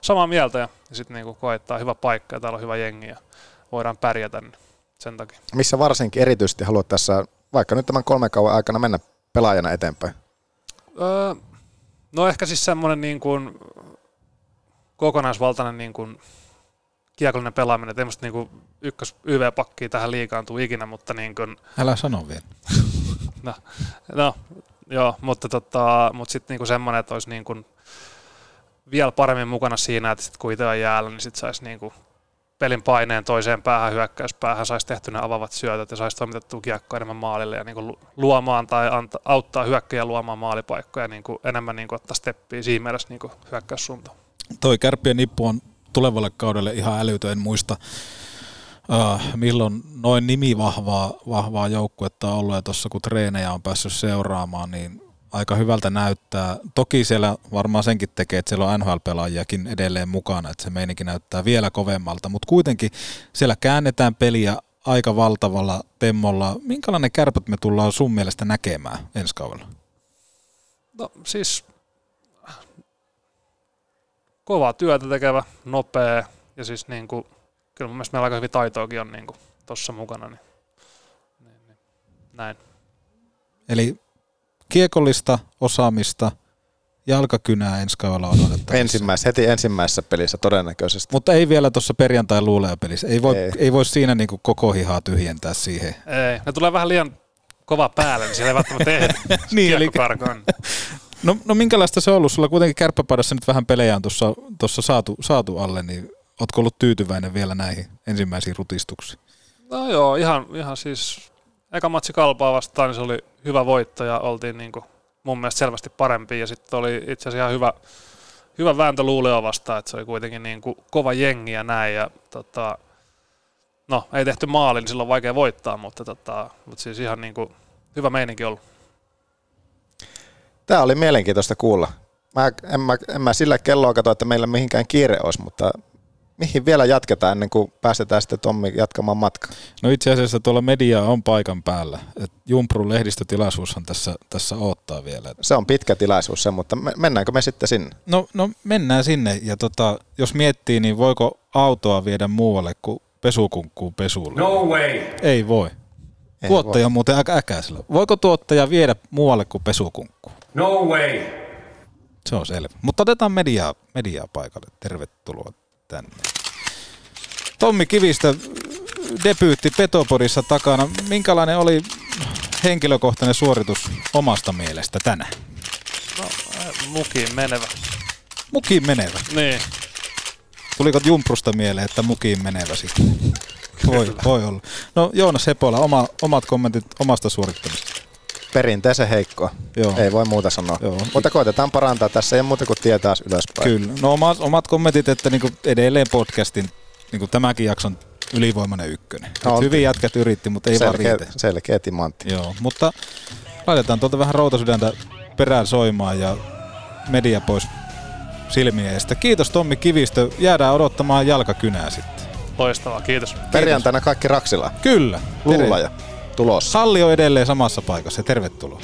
samaa 0.00 0.26
mieltä 0.26 0.58
ja, 0.58 0.68
ja 0.90 0.96
sitten 0.96 1.14
niin 1.14 1.24
kuin, 1.24 1.36
koettaa 1.36 1.78
hyvä 1.78 1.94
paikka 1.94 2.36
ja 2.36 2.40
täällä 2.40 2.56
on 2.56 2.62
hyvä 2.62 2.76
jengi 2.76 3.06
ja 3.06 3.16
voidaan 3.72 3.96
pärjätä 3.96 4.40
niin 4.40 4.52
sen 4.98 5.16
takia. 5.16 5.38
Missä 5.54 5.78
varsinkin 5.78 6.22
erityisesti 6.22 6.64
haluat 6.64 6.88
tässä, 6.88 7.24
vaikka 7.52 7.74
nyt 7.74 7.86
tämän 7.86 8.04
kolmen 8.04 8.30
kauan 8.30 8.54
aikana 8.54 8.78
mennä 8.78 8.98
pelaajana 9.32 9.70
eteenpäin? 9.70 10.14
Öö, 11.00 11.34
no 12.12 12.28
ehkä 12.28 12.46
siis 12.46 12.64
semmoinen 12.64 13.00
niin 13.00 13.20
kuin 13.20 13.58
kokonaisvaltainen 14.96 15.78
niin 15.78 15.92
kuin 15.92 16.20
kiekollinen 17.16 17.52
pelaaminen, 17.52 17.90
että 17.90 18.02
ei 18.02 18.08
niin 18.22 18.32
kuin 18.32 18.50
ykkös 18.82 19.16
YV-pakkia 19.24 19.88
tähän 19.88 20.10
liikaan 20.10 20.46
tule 20.46 20.64
ikinä, 20.64 20.86
mutta 20.86 21.14
niin 21.14 21.34
kuin, 21.34 21.56
Älä 21.78 21.96
sano 21.96 22.28
vielä. 22.28 22.44
no, 23.42 23.54
no 24.14 24.34
joo, 24.90 25.16
mutta, 25.20 25.48
tota, 25.48 26.10
mutta 26.14 26.32
sitten 26.32 26.54
niinku 26.54 26.66
semmoinen, 26.66 27.00
että 27.00 27.14
olisi 27.14 27.30
niinku 27.30 27.64
vielä 28.90 29.12
paremmin 29.12 29.48
mukana 29.48 29.76
siinä, 29.76 30.10
että 30.10 30.24
sit 30.24 30.36
kun 30.36 30.52
itse 30.52 30.66
on 30.66 30.80
jäällä, 30.80 31.10
niin 31.10 31.20
sitten 31.20 31.40
saisi 31.40 31.64
niinku 31.64 31.92
pelin 32.58 32.82
paineen 32.82 33.24
toiseen 33.24 33.62
päähän, 33.62 33.92
hyökkäyspäähän, 33.92 34.66
saisi 34.66 34.86
tehty 34.86 35.10
ne 35.10 35.18
avavat 35.22 35.52
syötöt 35.52 35.90
ja 35.90 35.96
saisi 35.96 36.16
toimitettua 36.16 36.60
kiekkoa 36.60 36.96
enemmän 36.96 37.16
maalille 37.16 37.56
ja 37.56 37.64
niinku 37.64 37.86
lu- 37.86 37.98
luomaan 38.16 38.66
tai 38.66 38.88
anta, 38.92 39.20
auttaa 39.24 39.64
hyökkäjä 39.64 40.04
luomaan 40.04 40.38
maalipaikkoja 40.38 41.08
niinku 41.08 41.40
enemmän 41.44 41.76
niinku 41.76 41.94
ottaa 41.94 42.14
steppiä 42.14 42.62
siinä 42.62 42.82
mielessä 42.82 43.08
niinku 43.08 43.32
hyökkäyssuuntaan. 43.52 44.16
Toi 44.60 44.78
kärppien 44.78 45.16
nippu 45.16 45.46
on 45.46 45.60
tulevalle 45.94 46.30
kaudelle 46.30 46.72
ihan 46.72 47.00
älytön, 47.00 47.32
en 47.32 47.38
muista 47.38 47.76
uh, 48.88 49.36
milloin 49.36 49.82
noin 50.02 50.26
nimi 50.26 50.58
vahvaa, 50.58 51.12
vahvaa 51.28 51.68
joukkuetta 51.68 52.28
on 52.28 52.38
ollut 52.38 52.54
ja 52.54 52.62
tuossa 52.62 52.88
kun 52.88 53.00
treenejä 53.00 53.52
on 53.52 53.62
päässyt 53.62 53.92
seuraamaan, 53.92 54.70
niin 54.70 55.02
aika 55.32 55.54
hyvältä 55.54 55.90
näyttää. 55.90 56.56
Toki 56.74 57.04
siellä 57.04 57.36
varmaan 57.52 57.84
senkin 57.84 58.08
tekee, 58.14 58.38
että 58.38 58.48
siellä 58.48 58.66
on 58.66 58.80
NHL-pelaajiakin 58.80 59.66
edelleen 59.66 60.08
mukana, 60.08 60.50
että 60.50 60.64
se 60.64 60.70
meininki 60.70 61.04
näyttää 61.04 61.44
vielä 61.44 61.70
kovemmalta, 61.70 62.28
mutta 62.28 62.46
kuitenkin 62.46 62.90
siellä 63.32 63.56
käännetään 63.56 64.14
peliä 64.14 64.56
aika 64.86 65.16
valtavalla 65.16 65.82
temmolla. 65.98 66.56
Minkälainen 66.62 67.12
kärpät 67.12 67.48
me 67.48 67.56
tullaan 67.60 67.92
sun 67.92 68.14
mielestä 68.14 68.44
näkemään 68.44 68.98
ensi 69.14 69.34
kaudella? 69.34 69.66
No 70.98 71.12
siis 71.26 71.64
kovaa 74.44 74.72
työtä 74.72 75.08
tekevä, 75.08 75.42
nopea 75.64 76.24
ja 76.56 76.64
siis 76.64 76.88
niin 76.88 77.08
kuin, 77.08 77.26
kyllä 77.74 77.88
mun 77.88 77.96
mielestä 77.96 78.14
meillä 78.14 78.24
aika 78.24 78.36
hyvin 78.36 78.50
taitoakin 78.50 79.00
on 79.00 79.12
niin 79.12 79.26
tuossa 79.66 79.92
mukana. 79.92 80.28
Niin, 80.28 80.40
niin, 81.40 81.52
niin, 81.66 81.76
näin. 82.32 82.56
Eli 83.68 84.00
kiekollista 84.68 85.38
osaamista, 85.60 86.32
jalkakynää 87.06 87.82
ensi 87.82 87.98
kaudella 87.98 88.28
odotettavissa. 88.28 88.74
Ensimmäis, 88.74 89.24
heti 89.24 89.46
ensimmäisessä 89.46 90.02
pelissä 90.02 90.38
todennäköisesti. 90.38 91.12
Mutta 91.12 91.32
ei 91.32 91.48
vielä 91.48 91.70
tuossa 91.70 91.94
perjantai 91.94 92.40
luulee 92.40 92.76
pelissä. 92.76 93.06
Ei 93.08 93.22
voi, 93.22 93.36
Ei. 93.36 93.50
ei. 93.58 93.72
voi 93.72 93.84
siinä 93.84 94.14
niinku 94.14 94.38
koko 94.42 94.72
hihaa 94.72 95.00
tyhjentää 95.00 95.54
siihen. 95.54 95.94
Ei, 96.06 96.40
ne 96.46 96.52
tulee 96.52 96.72
vähän 96.72 96.88
liian 96.88 97.16
kova 97.64 97.88
päälle, 97.88 98.26
niin 98.26 98.34
siellä 98.36 98.50
ei 98.50 98.54
välttämättä 98.54 98.84
tehdä. 98.84 99.14
Niin, 99.52 99.72
eli-. 99.74 99.90
No, 101.24 101.36
no 101.44 101.54
minkälaista 101.54 102.00
se 102.00 102.10
on 102.10 102.16
ollut? 102.16 102.32
Sulla 102.32 102.48
kuitenkin 102.48 102.74
kärppäpadassa 102.74 103.34
nyt 103.34 103.48
vähän 103.48 103.66
pelejä 103.66 103.96
on 103.96 104.02
tuossa, 104.58 104.82
saatu, 104.82 105.16
saatu 105.20 105.58
alle, 105.58 105.82
niin 105.82 106.10
ootko 106.40 106.60
ollut 106.60 106.78
tyytyväinen 106.78 107.34
vielä 107.34 107.54
näihin 107.54 107.86
ensimmäisiin 108.06 108.56
rutistuksiin? 108.56 109.20
No 109.70 109.90
joo, 109.90 110.16
ihan, 110.16 110.46
ihan 110.54 110.76
siis 110.76 111.32
eka 111.72 111.88
matsi 111.88 112.12
kalpaa 112.12 112.52
vastaan, 112.52 112.88
niin 112.88 112.94
se 112.94 113.00
oli 113.00 113.18
hyvä 113.44 113.66
voitto 113.66 114.04
ja 114.04 114.18
oltiin 114.18 114.58
niin 114.58 114.72
kuin 114.72 114.84
mun 115.22 115.38
mielestä 115.38 115.58
selvästi 115.58 115.90
parempi. 115.90 116.40
Ja 116.40 116.46
sitten 116.46 116.78
oli 116.78 116.96
itse 116.96 117.28
asiassa 117.28 117.38
ihan 117.38 117.52
hyvä, 117.52 117.72
hyvä 118.58 118.76
vääntö 118.76 119.02
Luuleo 119.02 119.42
vastaan, 119.42 119.78
että 119.78 119.90
se 119.90 119.96
oli 119.96 120.04
kuitenkin 120.04 120.42
niin 120.42 120.60
kuin 120.60 120.76
kova 120.90 121.12
jengi 121.12 121.52
ja 121.52 121.64
näin. 121.64 121.94
Ja 121.94 122.10
tota, 122.30 122.78
no, 123.88 124.08
ei 124.12 124.24
tehty 124.24 124.46
maali, 124.46 124.80
niin 124.80 124.88
silloin 124.88 125.04
on 125.04 125.08
vaikea 125.08 125.34
voittaa, 125.34 125.76
mutta, 125.76 126.04
tota, 126.04 126.50
mutta 126.66 126.82
siis 126.82 126.98
ihan 126.98 127.20
niin 127.20 127.34
kuin 127.34 127.54
hyvä 127.96 128.10
meininki 128.10 128.44
ollut. 128.44 128.73
Tämä 130.66 130.82
oli 130.82 130.94
mielenkiintoista 130.94 131.56
kuulla. 131.56 131.92
Mä, 132.34 132.50
en, 132.74 132.80
mä, 132.80 132.96
en 133.14 133.20
mä 133.22 133.32
sillä 133.32 133.58
kelloa 133.58 133.94
katso, 133.94 134.10
että 134.10 134.24
meillä 134.24 134.46
mihinkään 134.46 134.84
kiire 134.88 135.18
olisi, 135.22 135.42
mutta 135.42 135.70
mihin 136.36 136.64
vielä 136.64 136.84
jatketaan 136.84 137.32
ennen 137.32 137.50
kuin 137.50 137.72
päästetään 137.80 138.22
sitten 138.22 138.40
Tommi 138.40 138.72
jatkamaan 138.76 139.16
matkaa? 139.16 139.52
No 139.82 139.90
itse 139.90 140.12
asiassa 140.12 140.40
tuolla 140.40 140.62
media 140.62 141.02
on 141.02 141.22
paikan 141.22 141.62
päällä. 141.62 141.98
Et 142.16 142.32
Jumprun 142.46 142.88
lehdistötilaisuushan 142.88 143.84
tässä, 143.86 144.14
tässä 144.30 144.56
odottaa 144.56 145.04
vielä. 145.04 145.34
Se 145.40 145.54
on 145.54 145.66
pitkä 145.66 145.96
tilaisuus 145.96 146.42
se, 146.42 146.50
mutta 146.50 146.76
me, 146.76 146.92
mennäänkö 146.96 147.32
me 147.32 147.42
sitten 147.42 147.68
sinne? 147.68 147.90
No, 148.06 148.26
no 148.34 148.50
mennään 148.64 149.04
sinne 149.04 149.40
ja 149.42 149.56
tota, 149.56 149.98
jos 150.18 150.34
miettii, 150.34 150.80
niin 150.80 150.98
voiko 150.98 151.40
autoa 151.54 152.04
viedä 152.04 152.28
muualle 152.28 152.72
kuin 152.82 152.98
pesukunkkuun 153.20 153.94
pesulle? 153.94 154.40
No 154.40 154.64
way. 154.64 155.00
Ei 155.22 155.48
voi. 155.48 155.70
Ei 156.42 156.48
tuottaja 156.48 156.82
voi. 156.82 156.86
on 156.86 156.92
muuten 156.92 157.16
aika 157.16 157.36
äkäisellä. 157.36 157.80
Voiko 157.92 158.16
tuottaja 158.16 158.70
viedä 158.70 158.96
muualle 159.10 159.44
kuin 159.44 159.64
pesukunkkuun? 159.64 160.33
No 160.54 160.84
way. 160.84 161.20
Se 162.26 162.36
on 162.36 162.46
selvä. 162.46 162.68
Mutta 162.82 163.02
otetaan 163.02 163.32
mediaa, 163.32 163.74
mediaa 163.94 164.26
paikalle. 164.32 164.66
Tervetuloa 164.80 165.52
tänne. 165.88 166.10
Tommi 167.58 167.86
Kivistä, 167.86 168.34
debyytti 169.24 169.70
Petopodissa 169.76 170.42
takana. 170.42 170.88
Minkälainen 171.08 171.58
oli 171.58 171.82
henkilökohtainen 172.64 173.34
suoritus 173.34 173.90
omasta 174.14 174.52
mielestä 174.52 174.98
tänään? 175.04 175.32
No, 176.18 176.24
äh, 176.56 176.88
mukiin 176.88 177.34
menevä. 177.34 177.66
Mukiin 178.52 178.86
menevä. 178.86 179.20
Niin. 179.34 179.60
Tuliko 180.76 181.00
Jumprusta 181.04 181.52
mieleen, 181.52 181.84
että 181.84 182.02
mukiin 182.02 182.42
menevä 182.42 182.74
sitten? 182.74 183.18
Voi, 183.86 184.14
voi 184.24 184.44
olla. 184.44 184.60
No 184.94 185.10
Joonas 185.12 185.46
Hepola, 185.46 185.78
oma, 185.78 186.06
omat 186.22 186.46
kommentit 186.46 186.84
omasta 186.98 187.28
suorittamisesta. 187.28 188.03
Perinteisen 188.54 189.08
heikkoa. 189.08 189.50
Joo. 189.76 189.94
Ei 189.96 190.12
voi 190.12 190.24
muuta 190.24 190.50
sanoa. 190.50 190.78
Joo. 190.80 190.98
Mutta 191.14 191.30
koitetaan 191.30 191.70
parantaa 191.70 192.08
tässä, 192.08 192.36
ei 192.36 192.42
muuta 192.42 192.66
kuin 192.66 192.76
tie 192.82 192.98
taas 192.98 193.22
ylöspäin. 193.30 193.68
Kyllä. 193.68 193.92
No 194.02 194.12
omat, 194.12 194.40
omat 194.40 194.66
kommentit, 194.68 195.08
että 195.08 195.30
niinku 195.30 195.48
edelleen 195.64 196.06
podcastin, 196.10 196.70
niinku 197.12 197.26
tämäkin 197.26 197.66
jakson 197.66 197.98
ylivoimainen 198.34 198.90
ykkönen. 198.90 199.30
No, 199.44 199.60
hyvin 199.60 199.82
jätkät 199.82 200.16
yritti, 200.16 200.50
mutta 200.50 200.70
ei 200.70 200.78
selkeä, 200.78 201.10
vaan 201.10 201.20
riitä. 201.20 201.32
selkeä 201.36 201.78
timantti. 201.78 202.32
Joo, 202.32 202.54
mutta 202.60 202.92
laitetaan 203.66 204.00
tuolta 204.00 204.18
vähän 204.18 204.34
routasydäntä 204.34 204.92
perään 205.36 205.66
soimaan 205.66 206.20
ja 206.20 206.36
media 207.08 207.40
pois 207.40 207.66
silmiä. 208.48 208.90
Kiitos 209.20 209.50
Tommi 209.50 209.76
Kivistö. 209.76 210.28
Jäädään 210.38 210.74
odottamaan 210.74 211.26
jalkakynää 211.26 211.90
sitten. 211.90 212.26
Loistavaa, 212.58 213.00
kiitos. 213.00 213.36
Perjantaina 213.52 214.00
kaikki 214.00 214.28
Raksila. 214.28 214.70
Kyllä. 214.82 215.20
Luulaja. 215.44 215.90
Tulossa. 216.36 216.78
Halli 216.78 217.02
on 217.02 217.12
edelleen 217.12 217.46
samassa 217.46 217.82
paikassa. 217.82 218.22
Tervetuloa. 218.22 218.80